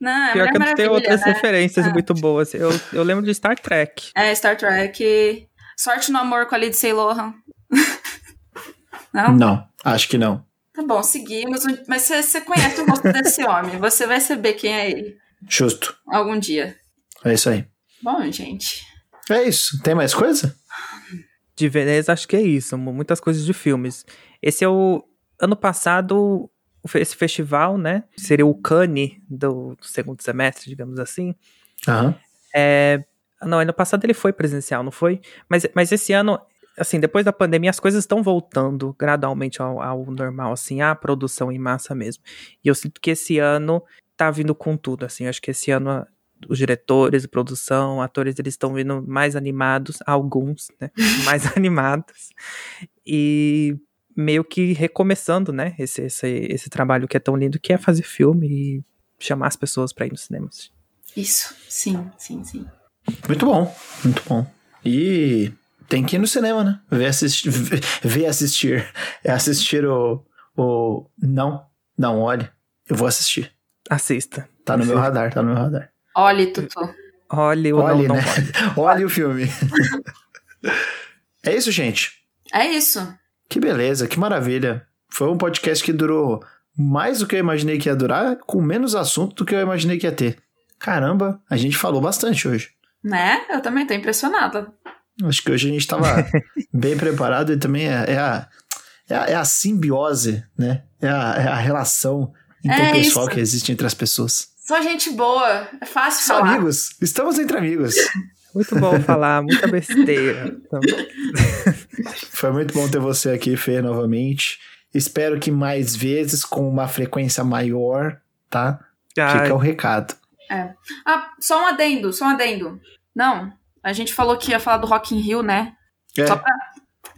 [0.00, 1.32] Não, é Pior que eu não tenho outras né?
[1.32, 1.90] referências Ah.
[1.90, 2.54] muito boas.
[2.54, 4.10] Eu, eu lembro de Star Trek.
[4.14, 5.48] É, Star Trek.
[5.76, 7.34] Sorte no amor com a Lindsay Lohan.
[9.12, 9.32] não?
[9.34, 10.44] Não, acho que não.
[10.72, 11.64] Tá bom, seguimos.
[11.88, 13.78] Mas você, você conhece o rosto desse homem.
[13.78, 15.16] Você vai saber quem é ele
[15.48, 15.96] Justo.
[16.06, 16.76] algum dia.
[17.24, 17.66] É isso aí.
[18.00, 18.86] Bom, gente.
[19.28, 19.82] É isso.
[19.82, 20.54] Tem mais coisa?
[21.58, 22.78] De Veneza, acho que é isso.
[22.78, 24.06] mu- Muitas coisas de filmes.
[24.40, 25.04] Esse é o.
[25.40, 26.48] Ano passado,
[26.94, 28.04] esse festival, né?
[28.16, 31.34] Seria o Cannes do segundo semestre, digamos assim.
[31.88, 32.14] Aham.
[32.54, 33.04] É,
[33.42, 35.20] não, ano passado ele foi presencial, não foi?
[35.48, 36.40] Mas, mas esse ano,
[36.76, 41.50] assim, depois da pandemia, as coisas estão voltando gradualmente ao, ao normal, assim, a produção
[41.52, 42.22] em massa mesmo.
[42.64, 43.82] E eu sinto que esse ano
[44.16, 45.24] tá vindo com tudo, assim.
[45.24, 46.04] Eu acho que esse ano
[46.48, 50.90] os diretores, a produção, atores, eles estão vindo mais animados, alguns, né?
[51.24, 52.30] mais animados.
[53.06, 53.76] E
[54.16, 55.74] meio que recomeçando, né?
[55.78, 58.84] Esse, esse, esse trabalho que é tão lindo, que é fazer filme e
[59.18, 60.70] chamar as pessoas pra ir nos cinemas.
[61.16, 61.54] Isso.
[61.68, 62.66] Sim, sim, sim.
[63.26, 63.74] Muito bom.
[64.04, 64.46] Muito bom.
[64.84, 65.52] E
[65.88, 66.80] tem que ir no cinema, né?
[66.90, 67.50] Ver assistir.
[67.50, 68.92] Ver, ver assistir.
[69.24, 70.24] É assistir o,
[70.56, 71.06] o.
[71.20, 71.66] Não.
[71.96, 72.52] Não, olha.
[72.88, 73.52] Eu vou assistir.
[73.88, 74.48] Assista.
[74.64, 75.90] Tá no meu radar, tá no meu radar.
[76.20, 76.80] Olhe, Tutu.
[77.30, 78.22] Olhe ou Olhe, não, né?
[78.76, 78.98] não olhe.
[78.98, 79.48] Olhe o filme.
[81.44, 82.10] é isso, gente.
[82.52, 83.14] É isso.
[83.48, 84.84] Que beleza, que maravilha.
[85.08, 86.42] Foi um podcast que durou
[86.76, 89.96] mais do que eu imaginei que ia durar, com menos assunto do que eu imaginei
[89.96, 90.38] que ia ter.
[90.80, 92.70] Caramba, a gente falou bastante hoje.
[93.02, 93.46] Né?
[93.48, 94.72] Eu também tô impressionada.
[95.22, 96.26] Acho que hoje a gente estava
[96.74, 98.48] bem preparado e também é, é a,
[99.08, 100.82] é, a, é a simbiose, né?
[101.00, 102.32] É a, é a relação
[102.64, 103.34] interpessoal isso.
[103.34, 104.57] que existe entre as pessoas.
[104.68, 105.66] Só gente boa.
[105.80, 106.50] É fácil São falar.
[106.56, 107.94] amigos, estamos entre amigos.
[108.54, 110.54] Muito bom falar, muita besteira.
[110.66, 110.78] Então,
[112.30, 114.58] Foi muito bom ter você aqui, Fê, novamente.
[114.92, 118.20] Espero que mais vezes, com uma frequência maior,
[118.50, 118.78] tá?
[119.18, 120.14] ai, Fica o recado.
[120.50, 122.78] Ah, só um adendo, só um adendo.
[123.14, 123.50] Não,
[123.82, 125.72] a gente falou que ia falar do Rock in Rio, né?
[126.16, 126.26] É.
[126.26, 126.52] Só pra...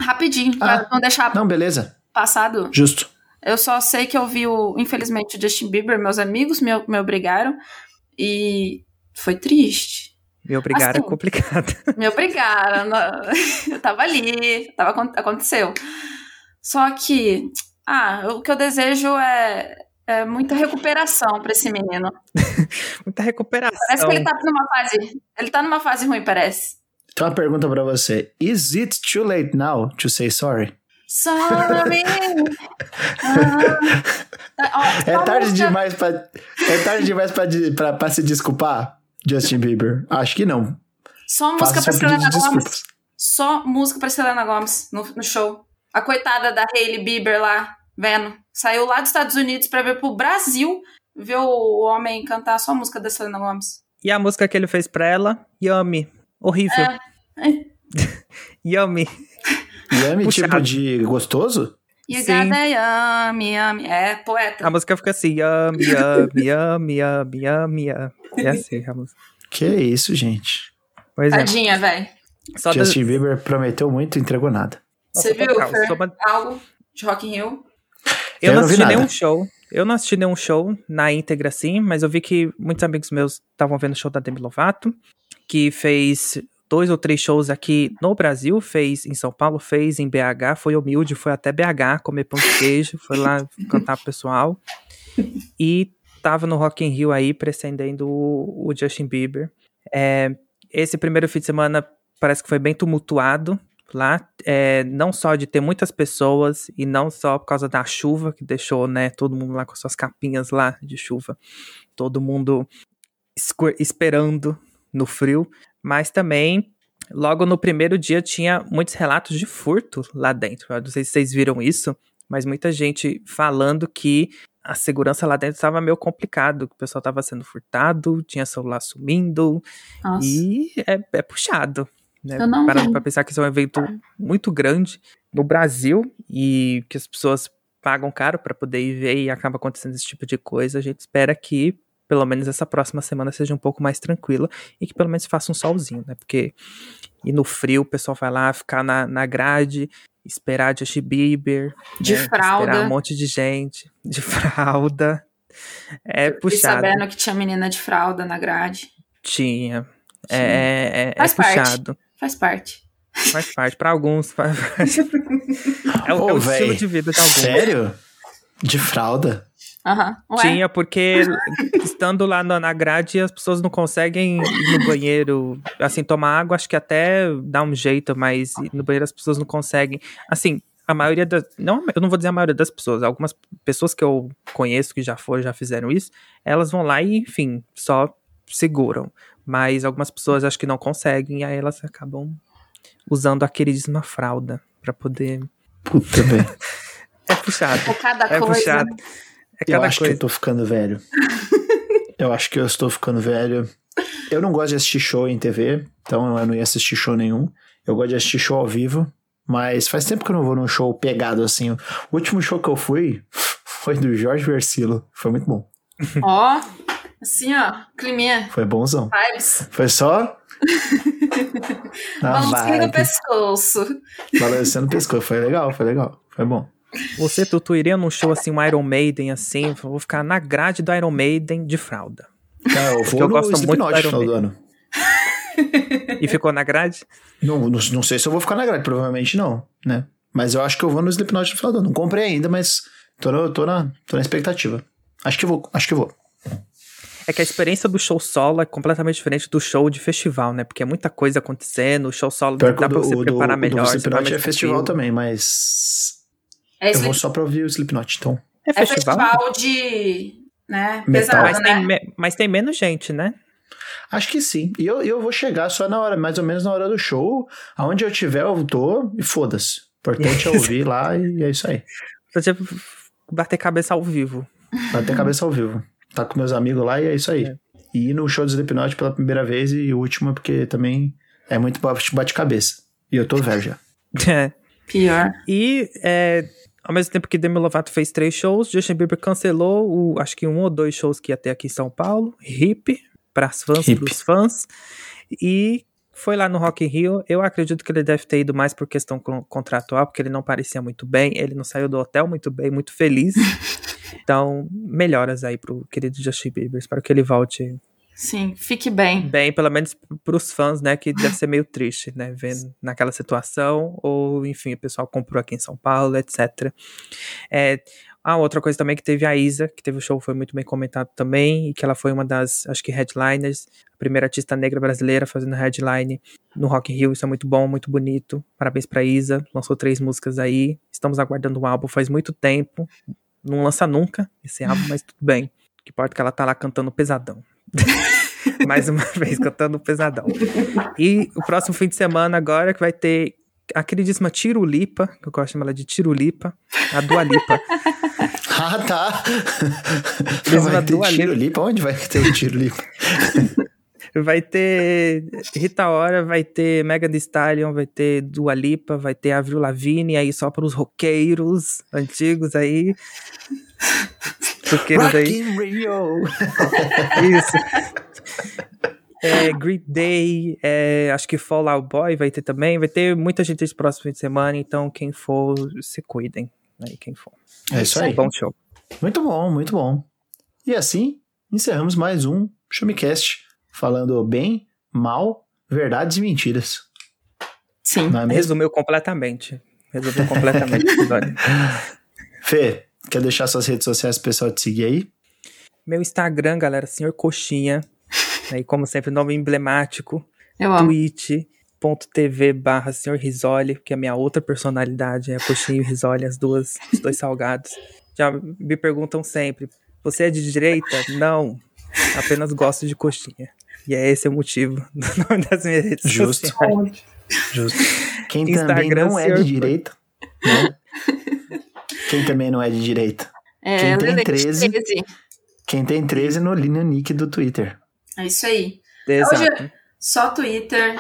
[0.01, 0.79] Rapidinho, Ah.
[0.79, 1.97] pra não deixar Não, beleza.
[2.13, 2.71] passado.
[2.73, 3.10] Justo.
[3.43, 6.99] Eu só sei que eu vi, o, infelizmente, o Justin Bieber, meus amigos me, me
[6.99, 7.57] obrigaram.
[8.19, 8.85] E
[9.17, 10.11] foi triste.
[10.45, 11.75] me obrigar é assim, complicado.
[11.97, 12.91] Me obrigaram.
[13.71, 15.73] Eu tava ali, tava, acon- aconteceu.
[16.63, 17.51] Só que,
[17.87, 19.75] ah, o que eu desejo é,
[20.07, 22.11] é muita recuperação pra esse menino.
[23.07, 23.79] Muita recuperação.
[23.89, 25.23] Parece que ele tá numa fase.
[25.39, 26.77] Ele tá numa fase ruim, parece.
[27.13, 30.75] Então, uma pergunta pra você: Is it too late now to say sorry?
[31.13, 31.43] Sorry.
[34.59, 38.09] Ah, ó, É só tarde música- demais pra, é tarde demais pra, de- pra, pra
[38.11, 40.07] se desculpar, Justin Bieber?
[40.09, 40.79] Acho que não.
[41.27, 42.35] Só música pedido Selena Gomes.
[42.35, 42.83] desculpas.
[43.17, 45.67] Só música pra Selena Gomes no, no show.
[45.93, 48.35] A coitada da Hailey Bieber lá, vendo.
[48.53, 50.81] Saiu lá dos Estados Unidos pra vir pro Brasil
[51.17, 53.83] ver o homem cantar só a música da Selena Gomes.
[54.05, 55.45] E a música que ele fez pra ela?
[55.63, 56.09] Yummy.
[56.41, 56.85] Horrível.
[57.37, 57.65] É.
[58.65, 59.09] Yummy.
[59.93, 60.49] Yummy, Puxado.
[60.49, 61.77] tipo de gostoso?
[62.09, 62.49] You Sim.
[62.49, 63.87] got a yummy, yummy.
[63.87, 64.67] É, poeta.
[64.67, 68.13] A música fica assim, yummy, yummy, yummy, yummy, yummy, yummy.
[68.39, 69.21] É assim a música.
[69.51, 70.73] Que isso, gente.
[71.15, 71.37] Pois é.
[71.39, 72.07] Tadinha, velho.
[72.75, 74.81] Justin Bieber prometeu muito e entregou nada.
[75.15, 76.13] Você Nossa, viu, Fer?
[76.27, 76.61] Algo.
[76.95, 77.65] de Rock in Rio?
[78.43, 78.95] Eu, Eu não assisti nada.
[78.97, 79.47] nenhum show.
[79.71, 83.41] Eu não assisti nenhum show na íntegra, assim, mas eu vi que muitos amigos meus
[83.53, 84.93] estavam vendo o show da Demi Lovato,
[85.47, 86.39] que fez
[86.71, 90.77] dois ou três shows aqui no Brasil, fez em São Paulo, fez em BH, foi
[90.77, 94.59] humilde, foi até BH comer pão de queijo, foi lá cantar pro pessoal.
[95.59, 95.91] E
[96.23, 99.51] tava no Rock in Rio aí, precedendo o, o Justin Bieber.
[99.93, 100.37] É,
[100.73, 101.85] esse primeiro fim de semana
[102.21, 103.59] parece que foi bem tumultuado
[103.93, 108.33] lá, é, não só de ter muitas pessoas e não só por causa da chuva
[108.33, 111.37] que deixou, né, todo mundo lá com suas capinhas lá de chuva,
[111.97, 112.69] todo mundo
[113.81, 114.57] esperando
[114.93, 115.51] no frio,
[115.83, 116.73] mas também
[117.11, 120.73] logo no primeiro dia tinha muitos relatos de furto lá dentro.
[120.73, 121.97] Eu não sei se vocês viram isso,
[122.29, 124.31] mas muita gente falando que
[124.63, 128.81] a segurança lá dentro estava meio complicado, que o pessoal estava sendo furtado, tinha celular
[128.81, 129.63] sumindo,
[130.05, 130.27] Nossa.
[130.27, 131.89] e é, é puxado.
[132.23, 132.37] Né?
[132.39, 133.81] Eu não Parando pra pensar que isso é um evento
[134.19, 135.01] muito grande
[135.33, 137.51] no Brasil e que as pessoas
[137.81, 140.79] pagam caro para poder ir ver e acaba acontecendo esse tipo de coisa.
[140.79, 141.79] A gente espera que
[142.11, 144.49] pelo menos essa próxima semana seja um pouco mais tranquila
[144.81, 146.17] e que pelo menos faça um solzinho, né?
[146.17, 146.53] Porque
[147.25, 149.89] ir no frio, o pessoal vai lá ficar na, na grade,
[150.25, 152.25] esperar Justin Bieber, De né?
[152.29, 152.65] fralda.
[152.65, 155.25] esperar um monte de gente de fralda.
[156.05, 156.81] É E puxado.
[156.85, 158.89] sabendo que tinha menina de fralda na grade.
[159.23, 159.83] Tinha.
[160.29, 160.37] Sim.
[160.37, 161.59] É, é, é Faz parte.
[161.61, 161.99] puxado.
[162.19, 162.83] Faz parte.
[163.33, 163.77] Faz parte.
[163.77, 165.01] Pra alguns faz parte.
[166.09, 167.35] É, o- Ô, é o estilo de vida de alguns.
[167.37, 167.95] Sério?
[168.63, 169.47] De fralda?
[170.31, 171.23] Ué, Tinha, porque
[171.83, 175.61] estando lá na grade, as pessoas não conseguem ir no banheiro.
[175.79, 179.47] Assim, tomar água, acho que até dá um jeito, mas no banheiro as pessoas não
[179.47, 179.99] conseguem.
[180.29, 181.45] Assim, a maioria das.
[181.59, 183.03] Não, eu não vou dizer a maioria das pessoas.
[183.03, 183.35] Algumas
[183.65, 186.11] pessoas que eu conheço que já foram, já fizeram isso,
[186.45, 188.13] elas vão lá e, enfim, só
[188.47, 189.11] seguram.
[189.47, 192.35] Mas algumas pessoas acho que não conseguem, e aí elas acabam
[193.11, 195.41] usando a queridíssima fralda pra poder.
[195.85, 196.47] Puta, velho.
[197.29, 197.81] É puxado.
[197.89, 198.55] é cada É coisa.
[198.55, 198.91] puxado.
[199.67, 200.15] É Eu cada acho que coisa.
[200.15, 201.01] eu tô ficando velho.
[202.19, 203.69] eu acho que eu estou ficando velho.
[204.31, 207.49] Eu não gosto de assistir show em TV, então eu não ia assistir show nenhum.
[207.87, 209.11] Eu gosto de assistir show ao vivo,
[209.47, 211.71] mas faz tempo que eu não vou num show pegado assim.
[211.71, 211.79] O
[212.13, 213.23] último show que eu fui
[213.65, 215.05] foi do Jorge Versilo.
[215.13, 215.69] Foi muito bom.
[216.23, 216.61] Ó,
[217.21, 218.49] assim, ó, climinha.
[218.51, 219.11] Foi bonzão.
[219.11, 219.69] Vibes.
[219.71, 220.37] Foi só.
[222.23, 223.87] Mãozinha no pescoço.
[224.39, 225.23] balançando o pescoço.
[225.23, 226.23] Foi legal, foi legal.
[226.31, 226.69] Foi bom.
[227.19, 230.93] Você, Tutu, iria num show assim, um Iron Maiden, assim, vou ficar na grade do
[230.93, 232.27] Iron Maiden de fralda.
[232.73, 234.57] Cara, eu vou eu no gosto muito Slipknot do no Iron final do ano.
[236.21, 237.05] E ficou na grade?
[237.43, 240.07] Não, não, não sei se eu vou ficar na grade, provavelmente não, né?
[240.33, 241.87] Mas eu acho que eu vou no Slipknot no final do ano.
[241.89, 242.83] Não comprei ainda, mas
[243.21, 244.85] tô, no, tô, na, tô na expectativa.
[245.25, 246.13] Acho que vou, acho que vou.
[247.27, 250.65] É que a experiência do show solo é completamente diferente do show de festival, né?
[250.65, 253.19] Porque é muita coisa acontecendo, o show solo Pior dá pra o do, você o
[253.19, 253.85] do, preparar o melhor.
[253.85, 256.20] do você vai Slipknot é festival também, mas
[256.81, 258.41] É, eu vou só pra ouvir o Slipknot, então.
[258.67, 259.19] É é festival?
[259.19, 260.35] festival de.
[260.69, 261.05] né?
[261.07, 261.43] Metal.
[261.43, 261.65] Pesado, Mas, né?
[261.75, 263.35] tem me- mas tem menos gente, né?
[264.11, 264.73] Acho que sim.
[264.79, 267.49] E eu, eu vou chegar só na hora, mais ou menos na hora do show.
[267.77, 269.81] Aonde eu tiver, eu tô e foda-se.
[270.07, 271.83] O importante é ouvir lá e é isso aí.
[272.33, 272.57] Pra você
[273.31, 274.47] bater cabeça ao vivo.
[274.93, 275.83] Bater cabeça ao vivo.
[276.15, 277.45] Tá com meus amigos lá e é isso aí.
[277.45, 277.55] É.
[277.93, 281.13] E ir no show do Slipknot pela primeira vez e última, porque também
[281.49, 282.83] é muito bate- bate-cabeça.
[283.11, 283.79] E eu tô velho já.
[284.29, 284.53] É.
[284.87, 285.33] Pior.
[285.47, 286.49] E é,
[286.83, 290.47] ao mesmo tempo que Demi Lovato fez três shows, Justin Bieber cancelou o, acho que
[290.47, 292.99] um ou dois shows que ia ter aqui em São Paulo, hip,
[293.33, 294.01] para as fãs, Hip.
[294.01, 294.67] pros fãs,
[295.41, 297.25] e foi lá no Rock in Rio.
[297.29, 300.43] Eu acredito que ele deve ter ido mais por questão con- contratual, porque ele não
[300.43, 303.35] parecia muito bem, ele não saiu do hotel muito bem, muito feliz.
[304.23, 307.75] então, melhoras aí pro querido Justin Bieber, espero que ele volte
[308.21, 309.27] Sim, fique bem.
[309.27, 313.99] bem, pelo menos pros fãs, né, que deve ser meio triste, né, vendo naquela situação,
[314.03, 316.71] ou enfim, o pessoal comprou aqui em São Paulo, etc.
[317.51, 317.83] É,
[318.23, 320.63] a outra coisa também que teve a Isa, que teve o show, foi muito bem
[320.63, 324.79] comentado também, e que ela foi uma das, acho que headliners, a primeira artista negra
[324.79, 326.21] brasileira fazendo headline
[326.55, 329.99] no Rock in Rio, isso é muito bom, muito bonito, parabéns pra Isa, lançou três
[329.99, 332.87] músicas aí, estamos aguardando um álbum faz muito tempo,
[333.43, 336.45] não lança nunca esse álbum, mas tudo bem, o que importa é que ela tá
[336.45, 337.43] lá cantando pesadão.
[338.67, 340.27] Mais uma vez, cantando pesadão.
[340.99, 343.35] E o próximo fim de semana agora que vai ter
[343.75, 346.55] a queridíssima Tirulipa, que eu gosto de chamar ela de Tirulipa,
[346.93, 347.61] a Dua Lipa.
[348.63, 349.25] Ah, tá.
[350.61, 351.63] Vai ter Dua tiro lipa?
[351.63, 352.85] Onde vai ter o tiro lipa?
[354.15, 355.25] Vai ter
[355.55, 360.17] Rita Ora, vai ter Megan Thee Stallion, vai ter Dua Lipa, vai ter Avril Lavigne,
[360.17, 362.93] aí só para os roqueiros antigos aí.
[364.77, 365.41] Rock aí.
[365.41, 366.23] in Rio.
[367.37, 367.57] Isso.
[369.23, 372.79] É, Green Day, é, acho que Fall Out Boy vai ter também.
[372.79, 376.51] Vai ter muita gente esse próximo fim de semana, então quem for, se cuidem.
[376.83, 377.33] aí quem for.
[377.73, 378.15] É isso aí.
[378.15, 378.55] Bom show.
[379.03, 380.03] Muito bom, muito bom.
[380.67, 381.21] E assim,
[381.53, 386.81] encerramos mais um Showmecast falando bem, mal, verdades e mentiras.
[387.83, 388.09] Sim.
[388.09, 388.35] Não é mesmo?
[388.35, 389.61] Resumiu completamente.
[389.93, 391.35] Resumiu completamente o episódio.
[392.43, 395.11] Fê, quer deixar suas redes sociais pro pessoal te seguir aí?
[395.87, 397.81] Meu Instagram, galera, Senhor Coxinha.
[398.53, 400.25] Aí, como sempre, nome emblemático.
[400.59, 400.89] Eu amo.
[400.89, 406.37] twitch.tv barra Senhor Risoli, que é a minha outra personalidade, é Coxinha e Risoli, as
[406.37, 407.71] duas, os dois salgados.
[408.19, 409.71] Já me perguntam sempre,
[410.03, 410.87] você é de direita?
[411.11, 411.59] Não,
[412.17, 413.49] apenas gosto de coxinha.
[413.87, 416.49] E é esse o motivo do nome das minhas redes Justo.
[416.49, 417.05] sociais.
[417.53, 417.79] Justo.
[418.29, 419.93] Quem Instagram, também não é de direita,
[420.45, 420.77] né?
[422.11, 423.31] Quem também não é de direita?
[423.63, 424.69] É, Quem tem Lelete 13?
[424.69, 425.05] 13.
[425.65, 427.79] Quem tem 13 no, no nick do Twitter.
[428.19, 428.81] É isso aí.
[429.07, 429.71] Exato.
[429.99, 430.95] Só Twitter.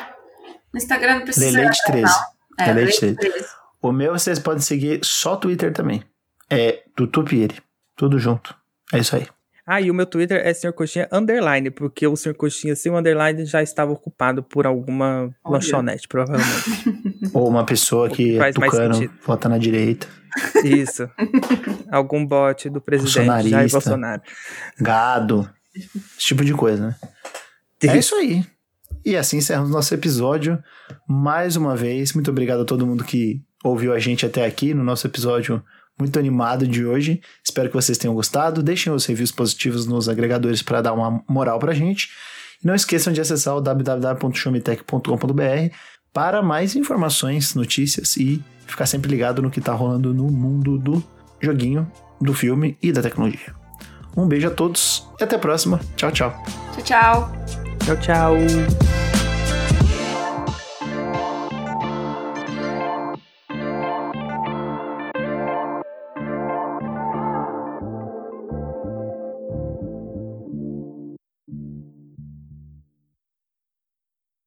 [0.72, 1.50] No Instagram não precisa.
[1.50, 2.12] Leleite 13.
[2.60, 3.14] É, 13.
[3.16, 3.46] 13.
[3.82, 6.04] O meu vocês podem seguir só Twitter também.
[6.48, 7.60] É do Tupieri.
[7.96, 8.54] Tudo junto.
[8.92, 9.26] É isso aí.
[9.72, 12.98] Ah, e o meu Twitter é Senhor Coxinha Underline, porque o Senhor Coxinha sem o
[12.98, 15.54] Underline já estava ocupado por alguma Olha.
[15.54, 16.98] lanchonete, provavelmente.
[17.32, 20.08] Ou uma pessoa que que é tucano, vota na direita.
[20.64, 21.08] Isso.
[21.88, 23.70] Algum bot do presidente Jair.
[23.70, 24.22] Bolsonaro.
[24.76, 25.48] Gado.
[25.72, 25.88] Esse
[26.18, 26.96] tipo de coisa, né?
[27.84, 28.44] É isso aí.
[29.04, 30.60] E assim encerramos nosso episódio.
[31.08, 34.82] Mais uma vez, muito obrigado a todo mundo que ouviu a gente até aqui no
[34.82, 35.62] nosso episódio
[36.00, 37.20] muito animado de hoje.
[37.44, 38.62] Espero que vocês tenham gostado.
[38.62, 42.08] Deixem os reviews positivos nos agregadores para dar uma moral pra gente.
[42.62, 45.74] E não esqueçam de acessar o www.showmetech.com.br
[46.12, 51.02] para mais informações, notícias e ficar sempre ligado no que tá rolando no mundo do
[51.40, 51.90] joguinho,
[52.20, 53.54] do filme e da tecnologia.
[54.16, 55.80] Um beijo a todos e até a próxima.
[55.96, 56.42] Tchau, tchau.
[56.74, 57.32] Tchau, tchau.
[57.84, 58.34] Tchau, tchau.